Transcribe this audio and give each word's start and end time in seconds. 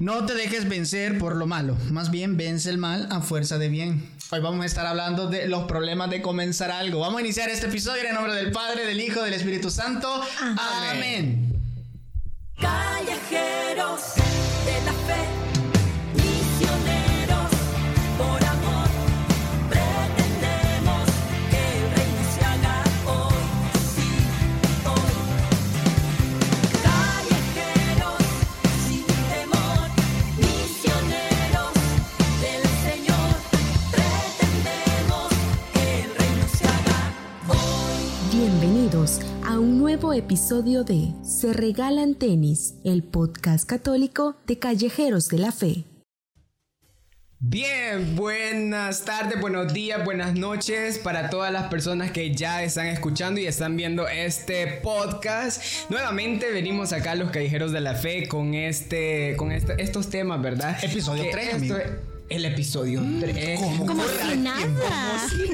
No 0.00 0.24
te 0.24 0.32
dejes 0.32 0.66
vencer 0.66 1.18
por 1.18 1.36
lo 1.36 1.46
malo, 1.46 1.76
más 1.90 2.10
bien 2.10 2.38
vence 2.38 2.70
el 2.70 2.78
mal 2.78 3.06
a 3.10 3.20
fuerza 3.20 3.58
de 3.58 3.68
bien. 3.68 4.10
Hoy 4.30 4.40
vamos 4.40 4.62
a 4.62 4.64
estar 4.64 4.86
hablando 4.86 5.26
de 5.26 5.46
los 5.46 5.64
problemas 5.64 6.08
de 6.08 6.22
comenzar 6.22 6.70
algo. 6.70 7.00
Vamos 7.00 7.18
a 7.18 7.20
iniciar 7.20 7.50
este 7.50 7.66
episodio 7.66 8.00
en 8.00 8.08
el 8.08 8.14
nombre 8.14 8.32
del 8.32 8.50
Padre, 8.50 8.86
del 8.86 8.98
Hijo, 8.98 9.20
del 9.22 9.34
Espíritu 9.34 9.68
Santo. 9.68 10.22
Amén. 10.40 11.54
Callejeros 12.58 14.14
de 14.64 14.84
la 14.86 14.92
fe, 15.04 15.20
misioneros 16.14 16.99
un 39.60 39.78
nuevo 39.78 40.14
episodio 40.14 40.84
de 40.84 41.12
Se 41.22 41.52
Regalan 41.52 42.14
Tenis, 42.14 42.76
el 42.82 43.02
podcast 43.02 43.68
católico 43.68 44.36
de 44.46 44.58
Callejeros 44.58 45.28
de 45.28 45.36
la 45.38 45.52
Fe. 45.52 45.84
Bien, 47.42 48.16
buenas 48.16 49.04
tardes, 49.04 49.38
buenos 49.38 49.72
días, 49.74 50.02
buenas 50.02 50.34
noches 50.34 50.98
para 50.98 51.28
todas 51.28 51.52
las 51.52 51.64
personas 51.68 52.10
que 52.10 52.34
ya 52.34 52.62
están 52.62 52.86
escuchando 52.86 53.38
y 53.38 53.46
están 53.46 53.76
viendo 53.76 54.08
este 54.08 54.66
podcast. 54.82 55.62
Nuevamente 55.90 56.50
venimos 56.52 56.94
acá 56.94 57.14
los 57.14 57.30
callejeros 57.30 57.70
de 57.70 57.82
la 57.82 57.94
fe 57.94 58.28
con 58.28 58.54
este, 58.54 59.36
con 59.36 59.52
este- 59.52 59.82
estos 59.82 60.08
temas, 60.08 60.40
¿verdad? 60.40 60.82
Episodio 60.82 61.24
Que 61.24 61.30
tres, 61.32 61.62
esto 61.62 61.74
amigo. 61.74 61.90
El 62.30 62.44
episodio 62.44 63.02
3. 63.20 63.58
¿Cómo? 63.60 63.86
Como 63.86 64.02
corre 64.04 64.30
si 64.30 64.36
nada. 64.38 64.56
tiempo? 64.58 64.80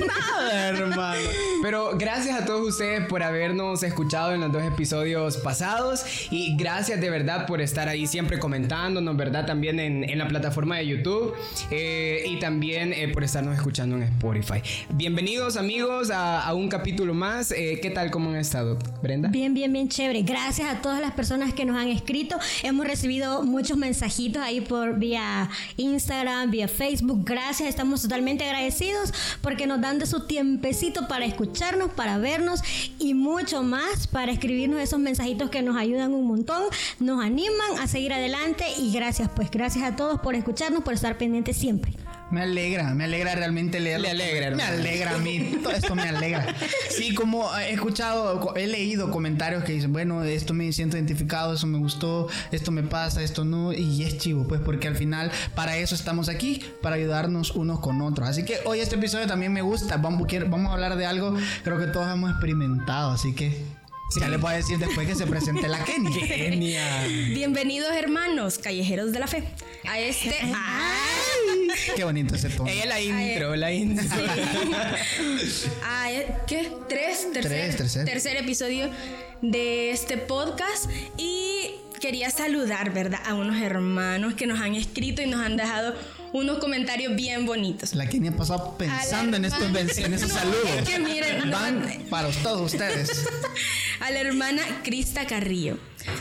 Nada, 0.06 0.68
hermano. 0.68 1.20
Pero 1.62 1.96
gracias 1.96 2.40
a 2.40 2.44
todos 2.44 2.68
ustedes 2.68 3.06
por 3.06 3.22
habernos 3.22 3.82
escuchado 3.82 4.34
en 4.34 4.42
los 4.42 4.52
dos 4.52 4.62
episodios 4.62 5.38
pasados 5.38 6.04
y 6.30 6.54
gracias 6.56 7.00
de 7.00 7.08
verdad 7.08 7.46
por 7.46 7.62
estar 7.62 7.88
ahí 7.88 8.06
siempre 8.06 8.38
comentándonos, 8.38 9.16
¿verdad? 9.16 9.46
También 9.46 9.80
en, 9.80 10.08
en 10.08 10.18
la 10.18 10.28
plataforma 10.28 10.76
de 10.76 10.86
YouTube 10.86 11.34
eh, 11.70 12.24
y 12.26 12.38
también 12.38 12.92
eh, 12.92 13.08
por 13.08 13.24
estarnos 13.24 13.56
escuchando 13.56 13.96
en 13.96 14.02
Spotify. 14.02 14.60
Bienvenidos 14.90 15.56
amigos 15.56 16.10
a, 16.10 16.42
a 16.42 16.52
un 16.52 16.68
capítulo 16.68 17.14
más. 17.14 17.52
Eh, 17.52 17.78
¿Qué 17.80 17.90
tal? 17.90 18.10
¿Cómo 18.10 18.30
han 18.30 18.36
estado? 18.36 18.78
Brenda. 19.02 19.30
Bien, 19.30 19.54
bien, 19.54 19.72
bien 19.72 19.88
chévere. 19.88 20.22
Gracias 20.22 20.68
a 20.68 20.82
todas 20.82 21.00
las 21.00 21.12
personas 21.12 21.54
que 21.54 21.64
nos 21.64 21.76
han 21.76 21.88
escrito. 21.88 22.38
Hemos 22.62 22.86
recibido 22.86 23.42
muchos 23.42 23.78
mensajitos 23.78 24.42
ahí 24.42 24.60
por 24.60 24.98
vía 24.98 25.48
Instagram, 25.78 26.50
vía 26.50 26.65
Facebook. 26.68 27.22
Gracias, 27.24 27.68
estamos 27.68 28.02
totalmente 28.02 28.44
agradecidos 28.44 29.12
porque 29.40 29.66
nos 29.66 29.80
dan 29.80 29.98
de 29.98 30.06
su 30.06 30.26
tiempecito 30.26 31.08
para 31.08 31.24
escucharnos, 31.24 31.90
para 31.92 32.18
vernos 32.18 32.60
y 32.98 33.14
mucho 33.14 33.62
más 33.62 34.06
para 34.06 34.32
escribirnos 34.32 34.80
esos 34.80 34.98
mensajitos 34.98 35.50
que 35.50 35.62
nos 35.62 35.76
ayudan 35.76 36.14
un 36.14 36.26
montón, 36.26 36.64
nos 36.98 37.24
animan 37.24 37.78
a 37.80 37.86
seguir 37.86 38.12
adelante 38.12 38.64
y 38.78 38.92
gracias, 38.92 39.30
pues 39.34 39.50
gracias 39.50 39.84
a 39.84 39.96
todos 39.96 40.20
por 40.20 40.34
escucharnos, 40.34 40.82
por 40.82 40.94
estar 40.94 41.18
pendientes 41.18 41.56
siempre. 41.56 41.92
Me 42.28 42.42
alegra, 42.42 42.92
me 42.92 43.04
alegra 43.04 43.36
realmente 43.36 43.78
leerlo. 43.78 44.02
Le 44.02 44.10
alegra, 44.10 44.56
Me 44.56 44.62
alegra 44.64 45.14
a 45.14 45.18
mí, 45.18 45.58
todo 45.62 45.72
esto 45.72 45.94
me 45.94 46.02
alegra. 46.08 46.56
Sí, 46.90 47.14
como 47.14 47.56
he 47.56 47.72
escuchado, 47.72 48.52
he 48.56 48.66
leído 48.66 49.12
comentarios 49.12 49.62
que 49.62 49.72
dicen, 49.74 49.92
bueno, 49.92 50.24
esto 50.24 50.52
me 50.52 50.72
siento 50.72 50.96
identificado, 50.96 51.54
eso 51.54 51.68
me 51.68 51.78
gustó, 51.78 52.28
esto 52.50 52.72
me 52.72 52.82
pasa, 52.82 53.22
esto 53.22 53.44
no, 53.44 53.72
y 53.72 54.02
es 54.02 54.18
chivo, 54.18 54.46
pues 54.48 54.60
porque 54.60 54.88
al 54.88 54.96
final 54.96 55.30
para 55.54 55.76
eso 55.76 55.94
estamos 55.94 56.28
aquí, 56.28 56.64
para 56.82 56.96
ayudarnos 56.96 57.52
unos 57.52 57.78
con 57.78 58.02
otros. 58.02 58.28
Así 58.28 58.44
que 58.44 58.58
hoy 58.64 58.80
este 58.80 58.96
episodio 58.96 59.28
también 59.28 59.52
me 59.52 59.62
gusta, 59.62 59.96
vamos, 59.96 60.26
quiero- 60.26 60.48
vamos 60.50 60.70
a 60.70 60.74
hablar 60.74 60.96
de 60.96 61.06
algo, 61.06 61.36
creo 61.62 61.78
que 61.78 61.86
todos 61.86 62.12
hemos 62.12 62.30
experimentado, 62.32 63.12
así 63.12 63.36
que 63.36 63.56
ya 64.20 64.28
les 64.28 64.40
voy 64.40 64.52
a 64.52 64.56
decir 64.56 64.78
después 64.78 65.06
que 65.06 65.14
se 65.14 65.26
presente 65.28 65.68
la 65.68 65.84
Kenny. 65.84 66.12
Genial. 66.26 67.08
Bienvenidos 67.34 67.92
hermanos, 67.94 68.58
callejeros 68.58 69.12
de 69.12 69.20
la 69.20 69.28
fe, 69.28 69.44
a 69.88 70.00
este... 70.00 70.34
Qué 71.94 72.04
bonito 72.04 72.34
ese 72.34 72.48
tono. 72.50 72.68
Ella 72.70 72.86
la 72.86 73.00
intro, 73.00 73.56
la 73.56 73.72
intro. 73.72 74.04
a, 75.84 76.10
e- 76.12 76.26
¿Qué? 76.46 76.70
¿Tres? 76.88 77.32
Tercer, 77.32 77.74
Tres, 77.76 78.04
tercer. 78.04 78.36
episodio 78.36 78.90
de 79.42 79.90
este 79.90 80.16
podcast 80.16 80.90
y 81.18 81.70
quería 82.00 82.30
saludar, 82.30 82.92
¿verdad? 82.92 83.20
A 83.26 83.34
unos 83.34 83.60
hermanos 83.60 84.34
que 84.34 84.46
nos 84.46 84.60
han 84.60 84.74
escrito 84.74 85.22
y 85.22 85.26
nos 85.26 85.40
han 85.40 85.56
dejado 85.56 85.94
unos 86.32 86.58
comentarios 86.58 87.14
bien 87.16 87.46
bonitos. 87.46 87.94
La 87.94 88.06
Kenny 88.08 88.28
ha 88.28 88.36
pasado 88.36 88.76
pensando 88.76 89.36
en 89.36 89.44
estos, 89.46 89.62
en 89.98 90.14
esos 90.14 90.28
No, 90.32 90.34
saludos. 90.34 90.70
es 90.82 90.88
que 90.88 90.98
miren, 90.98 91.50
no, 91.50 91.52
Van 91.56 92.04
para 92.10 92.28
todos 92.30 92.72
ustedes. 92.72 93.10
a 94.00 94.10
la 94.10 94.20
hermana 94.20 94.62
Crista 94.84 95.26
Carrillo, 95.26 95.78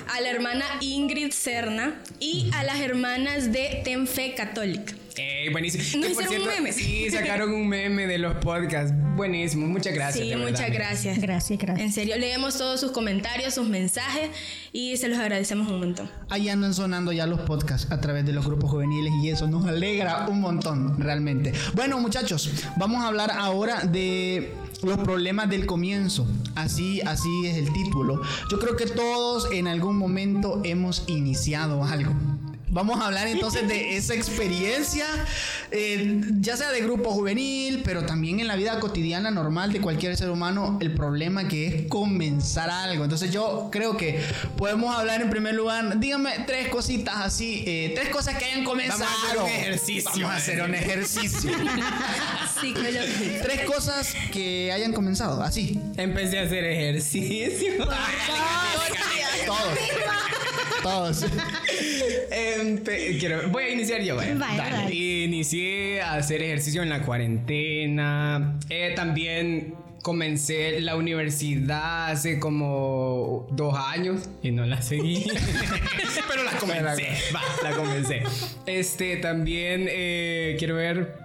a 0.07 0.21
la 0.21 0.29
hermana 0.29 0.65
Ingrid 0.81 1.31
Serna 1.31 2.01
y 2.19 2.49
a 2.53 2.63
las 2.63 2.79
hermanas 2.79 3.51
de 3.51 3.81
Tenfe 3.83 4.33
Católica. 4.35 4.93
Ey, 5.17 5.49
buenísimo. 5.49 5.83
¿No 6.01 6.07
hicieron 6.07 6.41
un 6.41 6.47
meme? 6.47 6.73
Sí, 6.73 7.09
sacaron 7.11 7.53
un 7.53 7.67
meme 7.67 8.05
de 8.05 8.17
los 8.17 8.35
podcasts. 8.35 8.93
Buenísimo. 9.15 9.65
Muchas 9.67 9.93
gracias. 9.93 10.27
Sí, 10.27 10.35
muchas 10.35 10.69
gracias. 10.71 11.19
Gracias, 11.19 11.57
gracias. 11.57 11.85
En 11.85 11.93
serio, 11.93 12.17
leemos 12.17 12.57
todos 12.57 12.81
sus 12.81 12.91
comentarios, 12.91 13.53
sus 13.53 13.67
mensajes 13.67 14.29
y 14.73 14.97
se 14.97 15.07
los 15.07 15.17
agradecemos 15.17 15.69
un 15.69 15.79
montón. 15.79 16.11
Ahí 16.29 16.49
andan 16.49 16.73
sonando 16.73 17.13
ya 17.13 17.25
los 17.27 17.39
podcasts 17.41 17.91
a 17.91 18.01
través 18.01 18.25
de 18.25 18.33
los 18.33 18.45
grupos 18.45 18.69
juveniles 18.69 19.13
y 19.23 19.29
eso 19.29 19.47
nos 19.47 19.65
alegra 19.65 20.27
un 20.27 20.41
montón, 20.41 20.99
realmente. 20.99 21.53
Bueno, 21.73 21.99
muchachos, 21.99 22.51
vamos 22.75 23.01
a 23.03 23.07
hablar 23.07 23.31
ahora 23.31 23.81
de 23.85 24.53
los 24.85 24.97
problemas 24.99 25.49
del 25.49 25.65
comienzo. 25.65 26.25
Así, 26.55 27.01
así 27.01 27.47
es 27.47 27.57
el 27.57 27.73
título. 27.73 28.21
Yo 28.49 28.59
creo 28.59 28.75
que 28.75 28.85
todos 28.85 29.51
en 29.51 29.67
algún 29.67 29.97
momento 29.97 30.61
hemos 30.63 31.03
iniciado 31.07 31.83
algo. 31.83 32.13
Vamos 32.75 32.99
a 32.99 33.05
hablar 33.05 33.25
entonces 33.27 33.65
de 33.69 33.95
esa 33.95 34.15
experiencia, 34.15 35.05
eh, 35.71 36.19
ya 36.41 36.57
sea 36.57 36.73
de 36.73 36.81
grupo 36.81 37.11
juvenil, 37.11 37.83
pero 37.85 38.05
también 38.05 38.41
en 38.41 38.49
la 38.49 38.57
vida 38.57 38.81
cotidiana 38.81 39.31
normal 39.31 39.71
de 39.71 39.79
cualquier 39.79 40.17
ser 40.17 40.29
humano, 40.29 40.77
el 40.81 40.93
problema 40.93 41.47
que 41.47 41.67
es 41.67 41.87
comenzar 41.87 42.69
algo. 42.69 43.05
Entonces 43.05 43.31
yo 43.31 43.69
creo 43.71 43.95
que 43.95 44.21
podemos 44.57 44.93
hablar 44.93 45.21
en 45.21 45.29
primer 45.29 45.55
lugar, 45.55 46.01
dígame 46.01 46.31
tres 46.45 46.67
cositas 46.67 47.15
así, 47.15 47.63
eh, 47.65 47.93
tres 47.95 48.09
cosas 48.09 48.35
que 48.35 48.43
hayan 48.43 48.65
comenzado. 48.65 49.05
Vamos 49.05 49.23
a 49.23 49.27
hacer 49.29 49.41
un 49.41 49.49
ejercicio. 49.49 50.11
Vamos 50.11 50.29
a 50.31 50.35
hacer 50.35 50.61
un 50.61 50.75
ejercicio. 50.75 51.51
Sí, 52.61 52.73
que 52.73 53.39
tres 53.43 53.61
cosas 53.65 54.15
que 54.31 54.71
hayan 54.71 54.91
comenzado, 54.91 55.43
así. 55.43 55.79
Empecé 55.97 56.39
a 56.39 56.43
hacer 56.43 56.63
ejercicio. 56.63 57.85
Todos. 59.45 60.44
Todos. 60.83 61.25
Empe- 62.31 63.19
quiero- 63.19 63.49
voy 63.49 63.63
a 63.63 63.69
iniciar 63.69 64.01
yo. 64.01 64.15
vaya. 64.15 64.35
Vaya, 64.35 64.57
Dale. 64.63 64.75
dale. 64.77 64.95
Inicié 64.95 66.01
a 66.01 66.15
hacer 66.15 66.41
ejercicio 66.41 66.81
en 66.83 66.89
la 66.89 67.01
cuarentena. 67.03 68.59
Eh, 68.69 68.93
también 68.95 69.75
comencé 70.03 70.81
la 70.81 70.95
universidad 70.95 72.11
hace 72.11 72.39
como 72.39 73.47
dos 73.51 73.75
años 73.75 74.21
y 74.43 74.51
no 74.51 74.65
la 74.65 74.81
seguí. 74.83 75.25
Pero 76.29 76.43
la 76.43 76.51
comencé. 76.57 77.07
Va, 77.33 77.41
la 77.63 77.71
comencé. 77.75 78.21
Este 78.67 79.17
también 79.17 79.87
eh, 79.89 80.55
quiero 80.59 80.75
ver. 80.75 81.15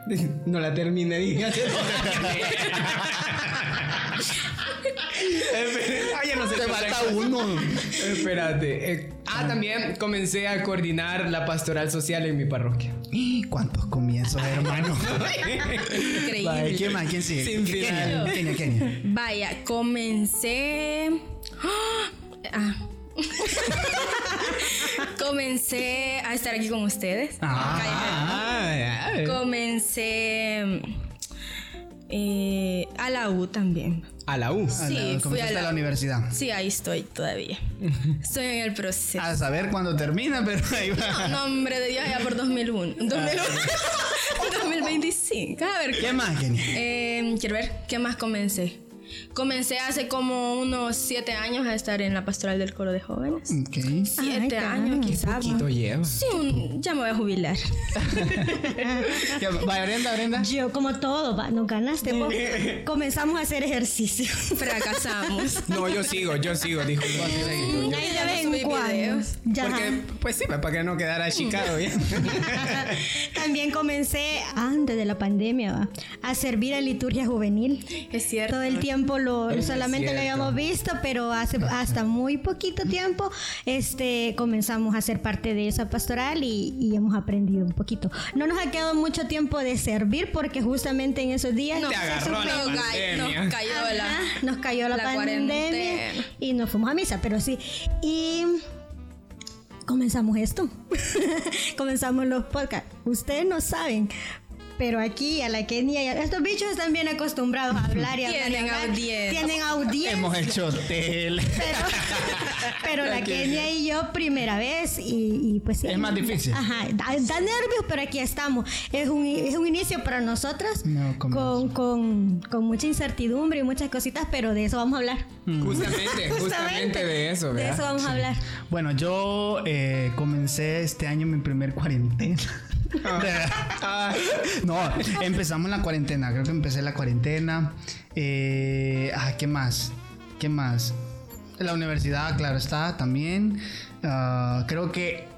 No 0.47 0.61
la 0.61 0.73
terminé. 0.73 1.19
dije. 1.19 1.45
Ah, 6.15 6.21
ya 6.27 6.37
no 6.37 6.49
sé 6.49 6.57
Te 6.57 6.63
falta 6.69 7.03
uno. 7.13 7.61
Espérate. 7.93 8.93
eh, 8.93 9.11
ah, 9.45 9.49
también 9.49 9.97
comencé 9.97 10.49
a 10.49 10.63
coordinar 10.63 11.31
la 11.31 11.47
pastoral 11.47 11.91
social 11.91 12.27
en 12.27 12.37
mi 12.37 12.45
parroquia. 12.45 12.95
¿Cuántos 13.49 13.87
comienzos, 13.87 14.43
hermano? 14.43 14.89
increíble. 15.39 16.45
Vale, 16.45 16.75
¿Quién 16.77 16.93
más? 16.93 17.09
¿Quién 17.09 17.23
sigue? 17.23 17.45
Sin 17.45 17.65
Kenia, 17.65 17.89
final. 17.89 18.33
Kenia, 18.33 18.55
Kenia. 18.55 19.01
Vaya, 19.05 19.65
comencé. 19.65 21.11
Ah. 22.53 22.75
comencé 25.19 26.21
a 26.25 26.35
estar 26.35 26.55
aquí 26.55 26.69
con 26.69 26.83
ustedes. 26.85 27.39
Ah. 27.41 27.81
Ah, 27.83 29.13
Comencé 29.27 30.81
eh, 32.09 32.89
a 32.99 33.11
la 33.11 33.31
U 33.31 33.47
también. 33.47 34.05
A 34.33 34.39
la 34.39 34.53
U. 34.53 34.67
A 34.67 34.71
Sí, 34.71 34.95
la- 34.95 35.01
fui 35.01 35.21
comenzaste 35.21 35.55
a 35.55 35.59
a 35.59 35.63
la- 35.63 35.63
la 35.69 35.71
universidad. 35.71 36.33
Sí, 36.33 36.51
ahí 36.51 36.69
estoy 36.69 37.03
todavía. 37.03 37.59
Estoy 38.23 38.45
en 38.47 38.61
el 38.65 38.75
proceso. 38.75 39.21
A 39.21 39.35
saber 39.37 39.71
cuándo 39.71 39.97
termina, 39.97 40.45
pero 40.45 40.63
ahí 40.77 40.91
va. 40.91 41.29
No, 41.29 41.47
nombre 41.47 41.79
de 41.81 41.89
Dios, 41.89 42.05
ya 42.09 42.19
por 42.21 42.37
2001. 42.37 42.95
2001. 42.99 43.43
2025. 44.63 45.65
A 45.65 45.79
ver, 45.87 45.99
¿Qué 46.01 46.13
más, 46.13 46.39
Kenia? 46.39 46.63
Eh, 46.69 47.35
quiero 47.39 47.55
ver, 47.57 47.71
¿qué 47.89 47.99
más 47.99 48.17
comencé? 48.17 48.79
Comencé 49.35 49.79
hace 49.79 50.09
como 50.09 50.55
unos 50.61 50.97
siete 50.97 51.33
años 51.33 51.67
a 51.67 51.75
estar 51.75 52.03
en 52.03 52.15
la 52.15 52.25
pastoral 52.25 52.59
del 52.59 52.75
coro 52.75 52.93
de 52.93 53.01
jóvenes. 53.01 53.51
Ok. 53.51 53.77
Siete 54.05 54.59
Ay, 54.59 54.65
años 54.65 55.05
quizás. 55.07 55.37
Poquito 55.45 55.69
lleva. 55.69 56.05
Sí, 56.05 56.25
un- 56.35 56.83
ya 56.83 56.95
me 56.95 57.01
voy 57.01 57.11
a 57.11 57.15
jubilar. 57.15 57.57
Vaya, 59.67 59.85
Brenda, 59.85 60.15
Brenda. 60.15 60.43
Yo, 60.43 60.73
como 60.73 60.99
todo, 61.01 61.37
va, 61.37 61.51
nos 61.51 61.67
ganaste. 61.67 62.13
vos. 62.13 62.33
Comenzamos 62.85 63.39
a 63.39 63.43
hacer 63.43 63.63
ejercicio. 63.63 64.27
Fracasamos. 64.27 65.59
No, 65.71 65.89
yo 65.89 66.03
sigo, 66.03 66.37
yo 66.37 66.55
sigo, 66.57 66.83
ya 66.83 66.89
no. 69.15 69.21
Ya. 69.45 69.65
Porque, 69.67 70.01
pues 70.21 70.37
sí, 70.37 70.45
para 70.47 70.71
que 70.71 70.83
no 70.83 70.97
quedara 70.97 71.31
chicado 71.31 71.79
ya. 71.79 71.91
También 73.35 73.71
comencé 73.71 74.41
antes 74.55 74.97
de 74.97 75.05
la 75.05 75.19
pandemia 75.19 75.73
va, 75.73 75.89
a 76.23 76.35
servir 76.35 76.73
en 76.75 76.85
liturgia 76.85 77.27
juvenil. 77.27 77.85
Es 78.13 78.25
cierto. 78.29 78.55
Todo 78.55 78.63
el 78.63 78.79
tiempo 78.81 79.00
lo 79.07 79.51
Es 79.51 79.67
solamente 79.67 80.07
lo 80.07 80.13
cierto. 80.13 80.21
habíamos 80.21 80.55
visto, 80.55 80.93
pero 81.03 81.33
hace 81.33 81.59
hasta 81.71 82.05
muy 82.05 82.39
poquito 82.39 82.85
tiempo 82.85 83.31
este 83.67 84.35
comenzamos 84.37 84.95
a 84.95 85.01
ser 85.01 85.21
parte 85.23 85.55
de 85.55 85.69
esa 85.69 85.91
pastoral 85.91 86.43
y, 86.45 86.75
y 86.79 86.95
hemos 86.97 87.15
aprendido 87.15 87.65
un 87.65 87.73
poquito. 87.73 88.11
No 88.35 88.47
nos 88.47 88.59
ha 88.59 88.71
quedado 88.71 88.95
mucho 88.95 89.27
tiempo 89.27 89.59
de 89.59 89.77
servir 89.77 90.31
porque 90.33 90.63
justamente 90.63 91.23
en 91.23 91.31
esos 91.31 91.55
días 91.55 91.81
Nos 91.81 91.95
agarró 91.95 92.33
la 92.45 92.65
pandemia. 92.65 93.45
Nos 93.45 93.55
cayó 93.55 93.71
la. 93.97 94.05
Ajá, 94.05 94.21
nos 94.43 94.57
cayó 94.59 94.89
la, 94.89 94.97
la 94.97 95.03
pandemia 95.05 95.47
cuarentena. 95.55 96.25
y 96.39 96.53
nos 96.53 96.71
fuimos 96.71 96.91
a 96.91 96.95
misa, 96.95 97.19
pero 97.23 97.41
sí. 97.41 97.59
Y 98.03 98.45
comenzamos 99.87 100.37
esto. 100.37 100.69
comenzamos 101.77 102.27
los 102.27 102.45
podcasts. 102.47 102.89
Ustedes 103.05 103.47
no 103.47 103.61
saben. 103.61 104.09
Pero 104.81 104.99
aquí 104.99 105.43
a 105.43 105.51
la 105.51 105.67
Kenia, 105.67 106.03
y 106.03 106.07
a- 106.09 106.23
estos 106.23 106.43
bichos 106.43 106.71
están 106.71 106.91
bien 106.95 107.07
acostumbrados 107.07 107.77
a 107.77 107.85
hablar 107.85 108.19
y 108.19 108.25
a 108.25 108.29
hablar. 108.29 108.47
Tienen 108.47 108.71
hablar. 108.71 108.89
audiencia. 108.89 109.31
Tienen 109.31 109.61
audiencia. 109.63 110.13
Hemos 110.13 110.39
hecho 110.39 110.73
tele. 110.89 111.43
Pero, 111.55 111.79
pero 112.83 113.05
la 113.05 113.23
Kenia 113.23 113.71
y 113.71 113.87
yo 113.87 114.11
primera 114.15 114.57
vez 114.57 114.99
y, 114.99 115.57
y 115.57 115.61
pues 115.61 115.81
sí. 115.81 115.87
Es 115.87 115.99
más 115.99 116.15
difícil. 116.15 116.55
Ajá, 116.55 116.87
da, 116.95 117.05
da 117.05 117.41
nervios, 117.41 117.85
pero 117.89 118.01
aquí 118.01 118.21
estamos. 118.21 118.67
Es 118.91 119.11
un, 119.11 119.27
es 119.27 119.55
un 119.55 119.67
inicio 119.67 120.03
para 120.03 120.23
nosotras 120.23 120.87
No, 120.87 121.15
con, 121.19 121.69
con, 121.69 122.41
con 122.51 122.65
mucha 122.65 122.87
incertidumbre 122.87 123.61
y 123.61 123.63
muchas 123.63 123.91
cositas, 123.91 124.29
pero 124.31 124.55
de 124.55 124.65
eso 124.65 124.79
vamos 124.79 124.95
a 124.95 124.99
hablar. 125.01 125.19
Justamente, 125.47 126.31
justamente 126.39 127.05
de 127.05 127.31
eso, 127.33 127.53
De 127.53 127.69
eso 127.69 127.83
vamos 127.83 128.05
a 128.07 128.13
hablar. 128.13 128.35
Bueno, 128.71 128.93
yo 128.93 129.63
eh, 129.67 130.11
comencé 130.17 130.83
este 130.83 131.07
año 131.07 131.27
mi 131.27 131.39
primer 131.43 131.75
cuarentena. 131.75 132.39
No, 134.65 134.79
empezamos 135.23 135.71
la 135.71 135.83
cuarentena. 135.83 136.31
Creo 136.31 136.45
que 136.45 136.51
empecé 136.51 136.83
la 136.83 136.95
cuarentena. 136.95 137.73
Eh, 138.15 139.13
ah, 139.15 139.33
¿Qué 139.39 139.47
más? 139.47 139.93
¿Qué 140.39 140.49
más? 140.49 140.95
La 141.59 141.75
universidad, 141.75 142.37
claro 142.37 142.57
está, 142.57 142.97
también. 142.97 143.61
Ah, 144.03 144.65
creo 144.67 144.93
que 144.93 145.29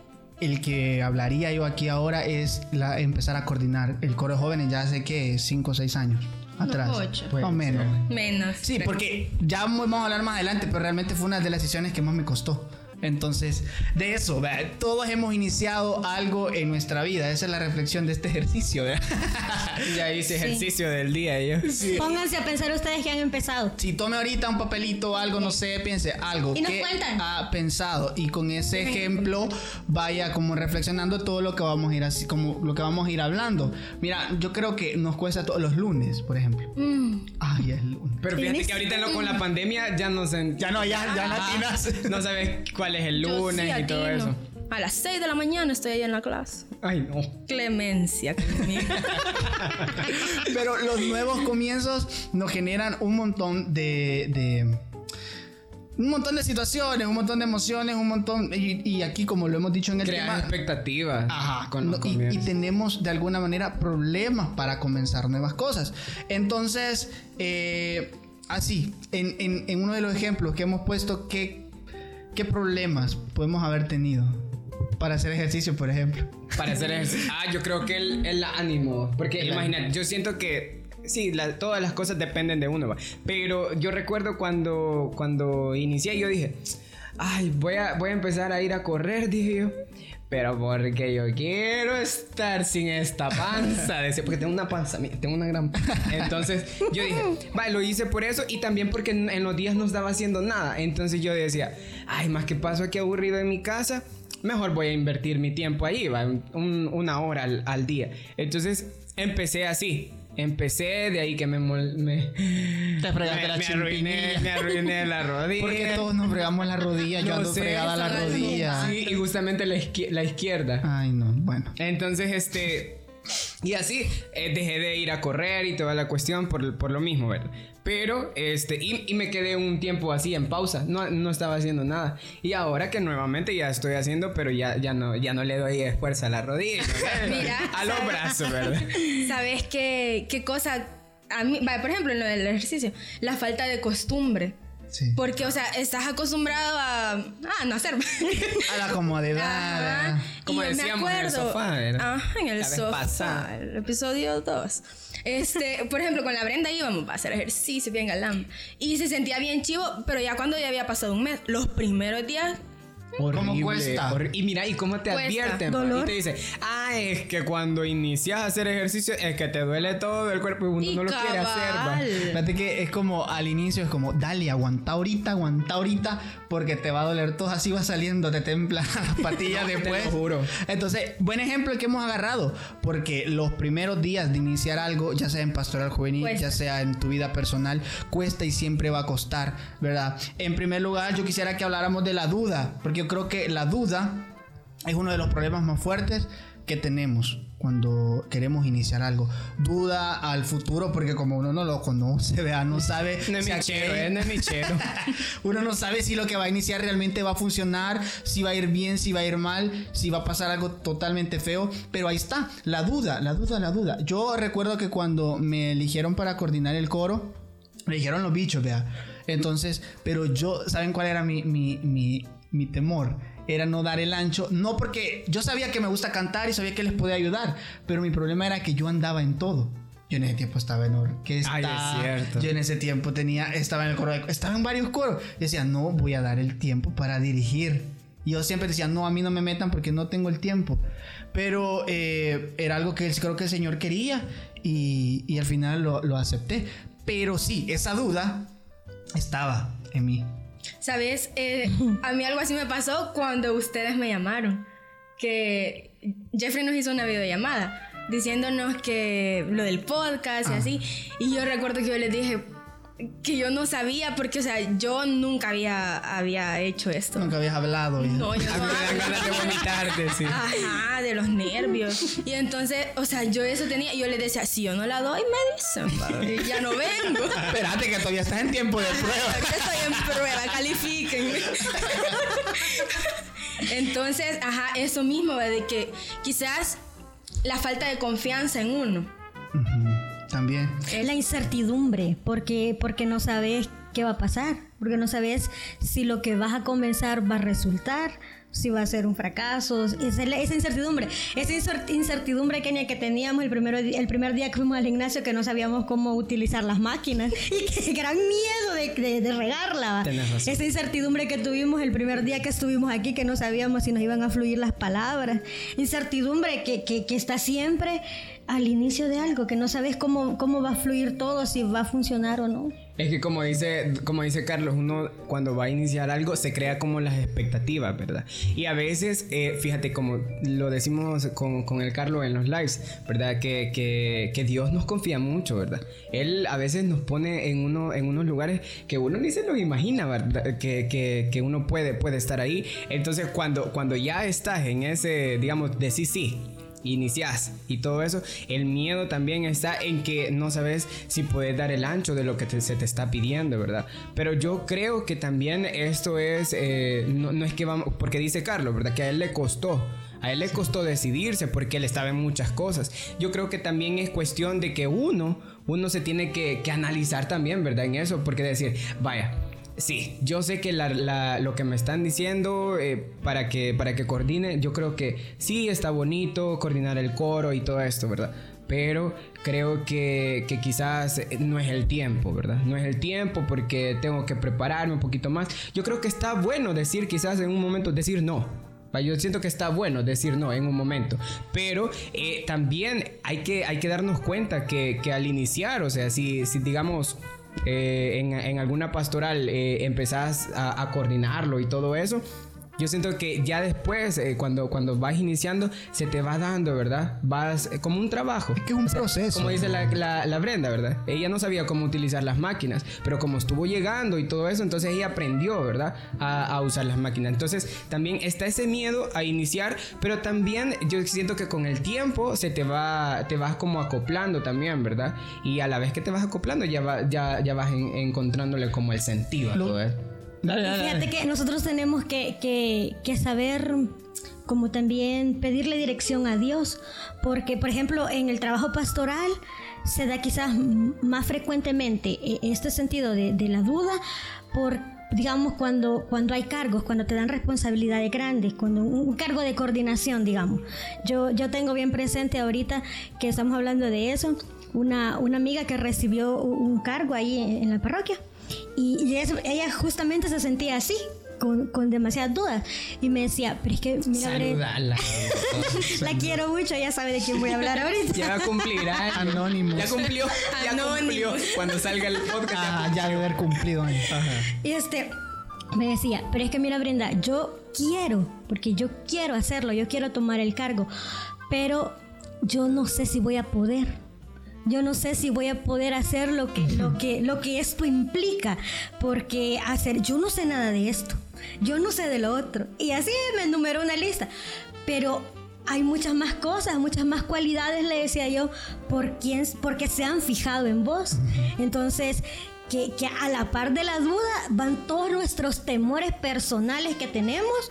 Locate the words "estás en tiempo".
278.23-278.81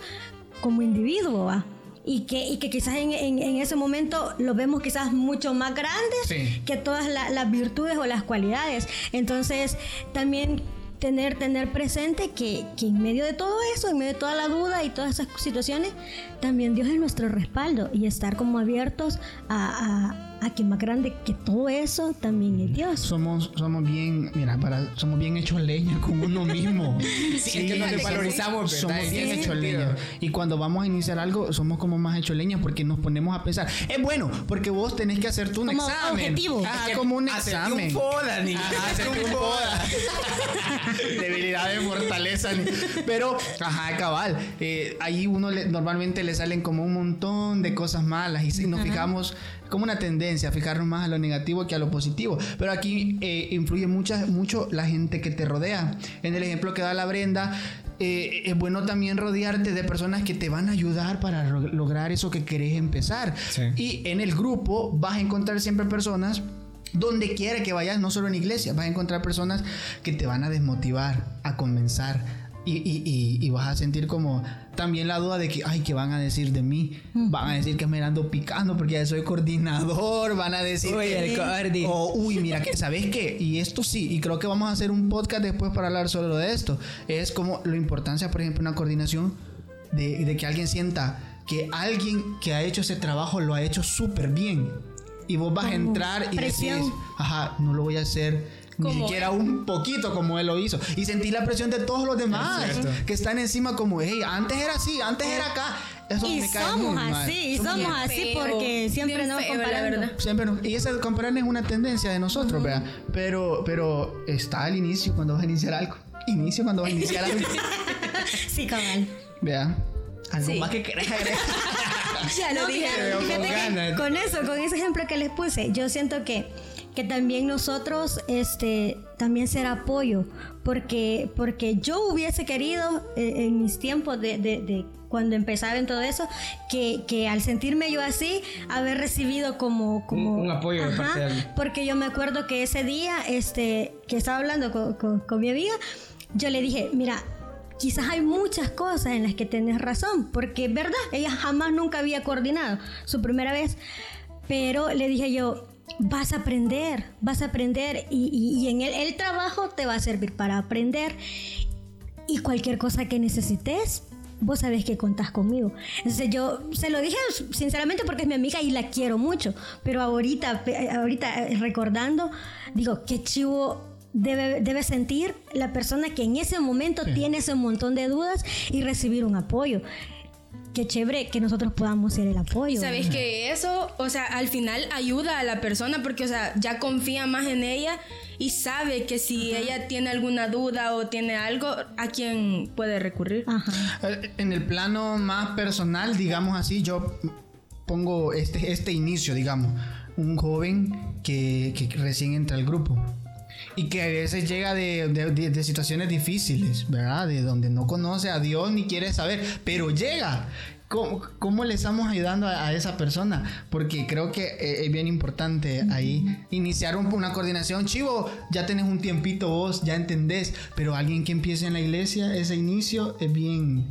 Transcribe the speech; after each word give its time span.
como 0.60 0.80
individuo, 0.80 1.46
¿va? 1.46 1.64
Y 2.04 2.22
que, 2.22 2.48
y 2.48 2.56
que 2.58 2.68
quizás 2.68 2.96
en, 2.96 3.12
en- 3.12 3.38
en 3.38 3.56
ese 3.58 3.76
momento 3.76 4.34
lo 4.38 4.54
vemos 4.54 4.82
quizás 4.82 5.12
mucho 5.12 5.54
más 5.54 5.74
grandes 5.74 6.18
Sí. 6.26 6.60
que 6.66 6.76
todas 6.76 7.06
la- 7.06 7.30
las 7.30 7.50
virtudes 7.50 7.96
o 7.96 8.06
las 8.06 8.22
cualidades. 8.24 8.88
Entonces, 9.12 9.76
también 10.12 10.62
tener, 10.98 11.38
tener 11.38 11.70
presente 11.72 12.30
que, 12.30 12.64
que 12.76 12.86
en 12.86 13.00
medio 13.02 13.24
de 13.24 13.32
todo 13.32 13.56
eso, 13.74 13.88
en 13.88 13.98
medio 13.98 14.12
de 14.14 14.18
toda 14.18 14.34
la 14.34 14.48
duda 14.48 14.82
y 14.84 14.90
todas 14.90 15.10
esas 15.18 15.28
situaciones, 15.40 15.92
también 16.40 16.74
Dios 16.74 16.88
es 16.88 16.98
nuestro 16.98 17.28
respaldo 17.28 17.88
y 17.92 18.06
estar 18.06 18.36
como 18.36 18.58
abiertos 18.58 19.18
a, 19.48 20.10
a, 20.10 20.31
a 20.44 20.50
que 20.50 20.64
más 20.64 20.78
grande 20.78 21.14
que 21.24 21.32
todo 21.34 21.68
eso 21.68 22.14
también 22.20 22.60
es 22.60 22.74
Dios. 22.74 23.00
Somos, 23.00 23.50
somos 23.56 23.84
bien, 23.84 24.30
mira, 24.34 24.58
para, 24.58 24.94
somos 24.96 25.18
bien 25.18 25.36
hechos 25.36 25.60
leña 25.60 26.00
con 26.00 26.20
uno 26.20 26.44
mismo. 26.44 26.98
Sí, 27.42 27.58
es 27.58 27.72
que 27.72 27.78
nos 27.78 27.90
desvalorizamos, 27.90 28.70
¿verdad? 28.70 28.80
Somos 28.80 28.96
En 29.04 29.10
bien 29.10 29.28
hechos 29.38 29.56
leña. 29.56 29.96
Y 30.20 30.28
cuando 30.30 30.56
vamos 30.58 30.84
a 30.84 30.86
iniciar 30.86 31.18
algo, 31.18 31.52
somos 31.52 31.78
como 31.78 31.98
más 31.98 32.16
hechos 32.18 32.36
leña 32.36 32.58
porque 32.60 32.84
nos 32.84 32.98
ponemos 33.00 33.36
a 33.36 33.42
pensar. 33.42 33.68
Es 33.88 34.00
bueno, 34.00 34.30
porque 34.46 34.70
vos 34.70 34.94
tenés 34.96 35.18
que 35.18 35.28
hacerte 35.28 35.58
un 35.60 35.66
Como 35.68 35.82
examen. 35.88 36.12
objetivo. 36.24 36.62
Ah, 36.66 36.84
Es 36.84 36.90
que 36.92 36.96
como 36.98 37.16
un 37.16 37.28
examen. 37.28 37.86
un 37.86 37.92
foda, 37.92 38.40
niño. 38.42 38.58
Ajá, 38.60 38.90
Hacerte 38.92 39.24
un 39.24 39.30
foda. 39.32 39.84
Debilidades, 41.20 41.80
fortaleza. 41.84 42.52
ni- 42.52 42.64
Pero, 43.06 43.36
ajá, 43.60 43.96
cabal. 43.96 44.38
eh, 44.60 44.96
ahí 45.00 45.26
uno 45.26 45.50
le- 45.50 45.66
normalmente 45.66 46.22
le 46.24 46.34
salen 46.34 46.60
como 46.60 46.84
un 46.84 46.94
montón 46.94 47.62
de 47.62 47.74
cosas 47.74 48.02
malas 48.04 48.44
y 48.44 48.50
si 48.50 48.66
nos 48.66 48.80
fijamos 48.82 49.34
como 49.72 49.84
una 49.84 49.98
tendencia, 49.98 50.52
fijarnos 50.52 50.86
más 50.86 51.06
a 51.06 51.08
lo 51.08 51.18
negativo 51.18 51.66
que 51.66 51.74
a 51.74 51.78
lo 51.78 51.90
positivo. 51.90 52.36
Pero 52.58 52.70
aquí 52.70 53.16
eh, 53.22 53.48
influye 53.52 53.86
mucha, 53.86 54.26
mucho 54.26 54.68
la 54.70 54.84
gente 54.84 55.22
que 55.22 55.30
te 55.30 55.46
rodea. 55.46 55.96
En 56.22 56.34
el 56.34 56.42
ejemplo 56.42 56.74
que 56.74 56.82
da 56.82 56.92
la 56.92 57.06
Brenda, 57.06 57.58
eh, 57.98 58.42
es 58.44 58.56
bueno 58.56 58.84
también 58.84 59.16
rodearte 59.16 59.72
de 59.72 59.82
personas 59.82 60.24
que 60.24 60.34
te 60.34 60.50
van 60.50 60.68
a 60.68 60.72
ayudar 60.72 61.20
para 61.20 61.48
lograr 61.48 62.12
eso 62.12 62.30
que 62.30 62.44
querés 62.44 62.74
empezar. 62.74 63.34
Sí. 63.50 63.62
Y 63.76 64.02
en 64.04 64.20
el 64.20 64.34
grupo 64.34 64.92
vas 64.92 65.14
a 65.14 65.20
encontrar 65.20 65.58
siempre 65.58 65.86
personas 65.86 66.42
donde 66.92 67.34
quiera 67.34 67.62
que 67.62 67.72
vayas, 67.72 67.98
no 67.98 68.10
solo 68.10 68.28
en 68.28 68.34
iglesia, 68.34 68.74
vas 68.74 68.84
a 68.84 68.88
encontrar 68.88 69.22
personas 69.22 69.64
que 70.02 70.12
te 70.12 70.26
van 70.26 70.44
a 70.44 70.50
desmotivar, 70.50 71.24
a 71.42 71.56
comenzar. 71.56 72.41
Y, 72.64 72.76
y- 72.76 73.02
y- 73.04 73.38
y 73.44 73.50
vas 73.50 73.66
a 73.66 73.74
sentir 73.76 74.06
como 74.06 74.40
también 74.76 75.08
la 75.08 75.18
duda 75.18 75.36
de 75.36 75.48
que, 75.48 75.62
ay, 75.66 75.80
¿qué 75.80 75.94
van 75.94 76.12
a 76.12 76.20
decir 76.20 76.52
de 76.52 76.62
mí? 76.62 77.00
Van 77.12 77.50
a 77.50 77.54
decir 77.54 77.76
que 77.76 77.88
me 77.88 78.00
ando 78.02 78.30
picando 78.30 78.76
porque 78.76 78.94
ya 78.94 79.04
soy 79.06 79.24
coordinador, 79.24 80.36
van 80.36 80.54
a 80.54 80.62
decir... 80.62 80.94
Uy, 80.94 81.06
el 81.06 81.84
o, 81.86 82.12
uy, 82.14 82.38
mira, 82.38 82.62
que, 82.62 82.76
¿sabes 82.76 83.06
qué? 83.06 83.36
Y 83.40 83.58
esto 83.58 83.82
sí, 83.82 84.08
y 84.12 84.20
creo 84.20 84.38
que 84.38 84.46
vamos 84.46 84.68
a 84.68 84.72
hacer 84.72 84.90
un 84.92 85.08
podcast 85.08 85.42
después 85.42 85.72
para 85.72 85.88
hablar 85.88 86.08
solo 86.08 86.36
de 86.36 86.52
esto. 86.52 86.78
Es 87.08 87.32
como 87.32 87.60
la 87.64 87.76
importancia, 87.76 88.30
por 88.30 88.40
ejemplo, 88.40 88.60
una 88.60 88.74
coordinación 88.76 89.34
de, 89.90 90.24
de 90.24 90.36
que 90.36 90.46
alguien 90.46 90.68
sienta 90.68 91.18
que 91.48 91.68
alguien 91.72 92.22
que 92.40 92.54
ha 92.54 92.62
hecho 92.62 92.82
ese 92.82 92.94
trabajo 92.94 93.40
lo 93.40 93.54
ha 93.54 93.62
hecho 93.62 93.82
súper 93.82 94.28
bien. 94.28 94.70
Y 95.26 95.36
vos 95.36 95.52
vas 95.52 95.66
a 95.66 95.74
entrar 95.74 96.28
y 96.32 96.36
presión. 96.36 96.78
decís, 96.78 96.92
ajá, 97.18 97.56
no 97.58 97.74
lo 97.74 97.82
voy 97.82 97.96
a 97.96 98.02
hacer 98.02 98.61
ni 98.82 99.00
siquiera 99.02 99.30
un 99.30 99.64
poquito 99.64 100.14
como 100.14 100.38
él 100.38 100.46
lo 100.46 100.58
hizo. 100.58 100.78
Y 100.96 101.04
sentir 101.04 101.32
la 101.32 101.44
presión 101.44 101.70
de 101.70 101.78
todos 101.80 102.04
los 102.06 102.16
demás 102.18 102.70
que 103.06 103.12
están 103.12 103.38
encima 103.38 103.76
como, 103.76 104.00
hey, 104.00 104.20
antes 104.26 104.56
era 104.58 104.74
así, 104.74 105.00
antes 105.00 105.26
era 105.26 105.46
acá. 105.50 105.76
Eso 106.08 106.26
Y 106.26 106.40
me 106.40 106.50
cae 106.50 106.62
somos 106.64 106.86
muy 106.86 106.94
mal. 106.94 107.14
así, 107.14 107.32
y 107.52 107.56
Somos 107.56 107.76
bien 107.76 107.90
así 107.90 108.32
feo, 108.34 108.40
porque 108.50 108.90
siempre 108.92 109.26
nos 109.26 109.40
verdad. 109.48 110.12
Siempre 110.18 110.44
no- 110.46 110.58
y 110.62 110.74
esa 110.74 110.98
comparar 111.00 111.34
es 111.36 111.42
una 111.44 111.62
tendencia 111.62 112.10
de 112.10 112.18
nosotros, 112.18 112.62
¿verdad? 112.62 112.82
Pero, 113.12 113.62
pero 113.64 114.22
está 114.26 114.64
al 114.64 114.76
inicio 114.76 115.14
cuando 115.14 115.34
vas 115.34 115.42
a 115.42 115.46
iniciar 115.46 115.72
algo. 115.74 115.96
Inicio 116.26 116.64
cuando 116.64 116.82
vas 116.82 116.90
a 116.92 116.94
iniciar 116.94 117.24
algo. 117.24 117.38
Sí, 118.48 118.66
cabal. 118.66 119.06
¿Verdad? 119.40 119.76
Algo 120.32 120.46
Sí. 120.46 120.58
más 120.58 120.70
que 120.70 120.82
querés 120.82 121.10
agregar. 121.10 121.38
Ya 122.38 122.52
lo 122.52 122.62
No, 122.62 122.66
dije. 122.68 123.94
con 123.96 124.16
eso, 124.16 124.38
con 124.46 124.58
ese 124.58 124.76
ejemplo 124.76 125.04
que 125.08 125.16
les 125.16 125.30
puse, 125.30 125.70
yo 125.72 125.88
siento 125.88 126.24
que, 126.24 126.46
que 126.94 127.04
también 127.04 127.46
nosotros, 127.46 128.20
este, 128.28 128.98
también 129.16 129.48
ser 129.48 129.66
apoyo, 129.66 130.24
porque, 130.62 131.30
porque 131.36 131.76
yo 131.76 132.06
hubiese 132.08 132.44
querido 132.44 133.02
eh, 133.16 133.46
en 133.46 133.62
mis 133.62 133.78
tiempos 133.78 134.20
de, 134.20 134.38
de- 134.38 134.60
de 134.60 134.84
cuando 135.08 135.36
empezaba 135.36 135.76
en 135.76 135.86
todo 135.86 136.00
eso, 136.00 136.26
que, 136.70 137.02
que 137.06 137.28
al 137.28 137.42
sentirme 137.42 137.90
yo 137.92 138.00
así, 138.02 138.40
haber 138.70 138.96
recibido 138.98 139.58
como... 139.58 140.06
como 140.06 140.34
Un- 140.36 140.40
un 140.42 140.50
apoyo 140.50 140.82
alguien. 141.24 141.46
Porque 141.54 141.84
yo 141.84 141.94
me 141.96 142.06
acuerdo 142.06 142.46
que 142.46 142.62
ese 142.62 142.82
día, 142.82 143.16
este, 143.28 143.94
que 144.08 144.16
estaba 144.16 144.38
hablando 144.38 144.72
con, 144.72 144.94
con- 144.94 145.20
con 145.20 145.40
mi 145.40 145.50
amiga, 145.50 145.72
yo 146.34 146.48
le 146.48 146.62
dije, 146.62 146.88
mira, 146.94 147.22
quizás 147.78 148.08
hay 148.08 148.22
muchas 148.22 148.70
cosas 148.70 149.12
en 149.12 149.24
las 149.24 149.34
que 149.34 149.44
tenés 149.44 149.80
razón, 149.82 150.30
porque 150.32 150.64
es 150.66 150.72
verdad, 150.72 150.92
ella 151.12 151.30
jamás 151.30 151.72
nunca 151.72 151.98
había 151.98 152.22
coordinado 152.22 152.78
su 153.04 153.20
primera 153.20 153.52
vez, 153.52 153.76
pero 154.48 154.92
le 154.94 155.08
dije 155.08 155.30
yo, 155.32 155.66
vas 155.98 156.32
a 156.32 156.36
aprender, 156.36 157.04
vas 157.20 157.42
a 157.42 157.46
aprender 157.46 158.06
y, 158.10 158.28
y- 158.32 158.64
y 158.64 158.68
en 158.68 158.80
el, 158.82 158.92
el 158.94 159.16
trabajo 159.16 159.68
te 159.68 159.86
va 159.86 159.94
a 159.94 160.00
servir 160.00 160.32
para 160.32 160.58
aprender 160.58 161.12
y 162.28 162.38
cualquier 162.38 162.78
cosa 162.78 163.06
que 163.08 163.18
necesites. 163.18 164.04
Vos 164.44 164.60
sabés 164.60 164.84
que 164.84 164.96
contás 164.96 165.30
conmigo. 165.30 165.72
Entonces 165.98 166.28
yo 166.30 166.58
se 166.72 166.90
lo 166.90 167.00
dije 167.00 167.16
sinceramente 167.52 168.02
porque 168.04 168.22
es 168.22 168.28
mi 168.28 168.34
amiga 168.34 168.60
y 168.60 168.70
la 168.72 168.90
quiero 168.90 169.16
mucho. 169.16 169.54
Pero 169.84 170.02
ahorita, 170.02 170.64
ahorita 170.98 171.46
eh, 171.46 171.56
recordando, 171.58 172.28
digo, 172.74 173.04
qué 173.06 173.22
chivo 173.22 173.86
debe, 174.12 174.60
debe 174.60 174.82
sentir 174.82 175.36
la 175.54 175.72
persona 175.72 176.12
que 176.14 176.24
en 176.24 176.36
ese 176.36 176.58
momento 176.58 177.04
tiene 177.04 177.38
ese 177.38 177.54
montón 177.54 177.94
de 177.94 178.08
dudas 178.08 178.44
y 178.70 178.82
recibir 178.82 179.24
un 179.24 179.36
apoyo. 179.36 179.80
Qué 180.74 180.86
chévere 180.86 181.28
que 181.28 181.40
nosotros 181.40 181.72
podamos 181.74 182.14
ser 182.14 182.28
el 182.28 182.38
apoyo. 182.38 182.80
Sabes 182.80 183.08
que 183.08 183.50
eso, 183.52 183.90
o 183.98 184.08
sea, 184.08 184.24
al 184.24 184.48
final 184.48 184.88
ayuda 184.94 185.38
a 185.38 185.44
la 185.44 185.60
persona 185.60 186.02
porque, 186.02 186.24
o 186.24 186.28
sea, 186.28 186.54
ya 186.58 186.78
confía 186.78 187.26
más 187.26 187.46
en 187.46 187.62
ella 187.62 187.98
y 188.38 188.50
sabe 188.50 189.04
que 189.04 189.18
si 189.18 189.54
ella 189.54 189.86
tiene 189.86 190.10
alguna 190.10 190.48
duda 190.48 190.94
o 190.94 191.08
tiene 191.08 191.36
algo, 191.36 191.68
a 191.68 192.08
quién 192.08 192.70
puede 192.74 192.98
recurrir. 192.98 193.44
Ajá. 193.46 193.72
Eh, 194.08 194.32
En 194.38 194.52
el 194.52 194.64
plano 194.64 195.18
más 195.18 195.50
personal, 195.50 196.16
digamos 196.16 196.58
así, 196.58 196.82
yo 196.82 197.18
pongo 197.86 198.32
este, 198.32 198.72
este 198.72 198.92
inicio, 198.92 199.34
digamos, 199.34 199.78
un 200.16 200.36
joven 200.36 201.20
que, 201.22 201.74
que 201.76 201.94
recién 201.98 202.32
entra 202.32 202.56
al 202.56 202.64
grupo 202.64 202.96
y 203.76 203.88
que 203.88 204.02
a 204.02 204.06
veces 204.06 204.48
llega 204.48 204.74
de, 204.74 205.08
de- 205.08 205.50
de- 205.50 205.64
situaciones 205.64 206.08
difíciles, 206.08 206.90
¿verdad? 206.90 207.26
De 207.28 207.42
donde 207.42 207.70
no 207.70 207.86
conoce 207.86 208.30
a 208.30 208.38
Dios 208.40 208.72
ni 208.72 208.84
quiere 208.86 209.12
saber, 209.12 209.42
pero 209.64 209.90
llega. 209.90 210.48
¿Cómo, 210.88 211.22
cómo 211.38 211.64
le 211.64 211.72
estamos 211.72 212.06
ayudando 212.08 212.46
a, 212.46 212.66
a 212.66 212.72
esa 212.74 212.98
persona? 212.98 213.64
Porque 213.70 214.06
creo 214.06 214.30
que 214.30 214.42
eh, 214.44 214.84
es 214.84 214.92
bien 214.92 215.06
importante 215.06 215.86
ahí 215.90 216.22
iniciar 216.50 216.96
un- 216.98 217.06
una 217.14 217.32
coordinación. 217.32 217.86
Chivo, 217.86 218.30
ya 218.50 218.66
tenés 218.66 218.84
un 218.84 218.98
tiempito 219.00 219.48
vos, 219.48 219.82
ya 219.84 219.94
entendés, 219.94 220.52
pero 220.76 220.94
alguien 220.94 221.24
que 221.24 221.32
empiece 221.32 221.66
en 221.66 221.72
la 221.72 221.80
iglesia, 221.80 222.36
ese 222.36 222.56
inicio 222.56 223.16
es 223.20 223.32
bien, 223.32 223.86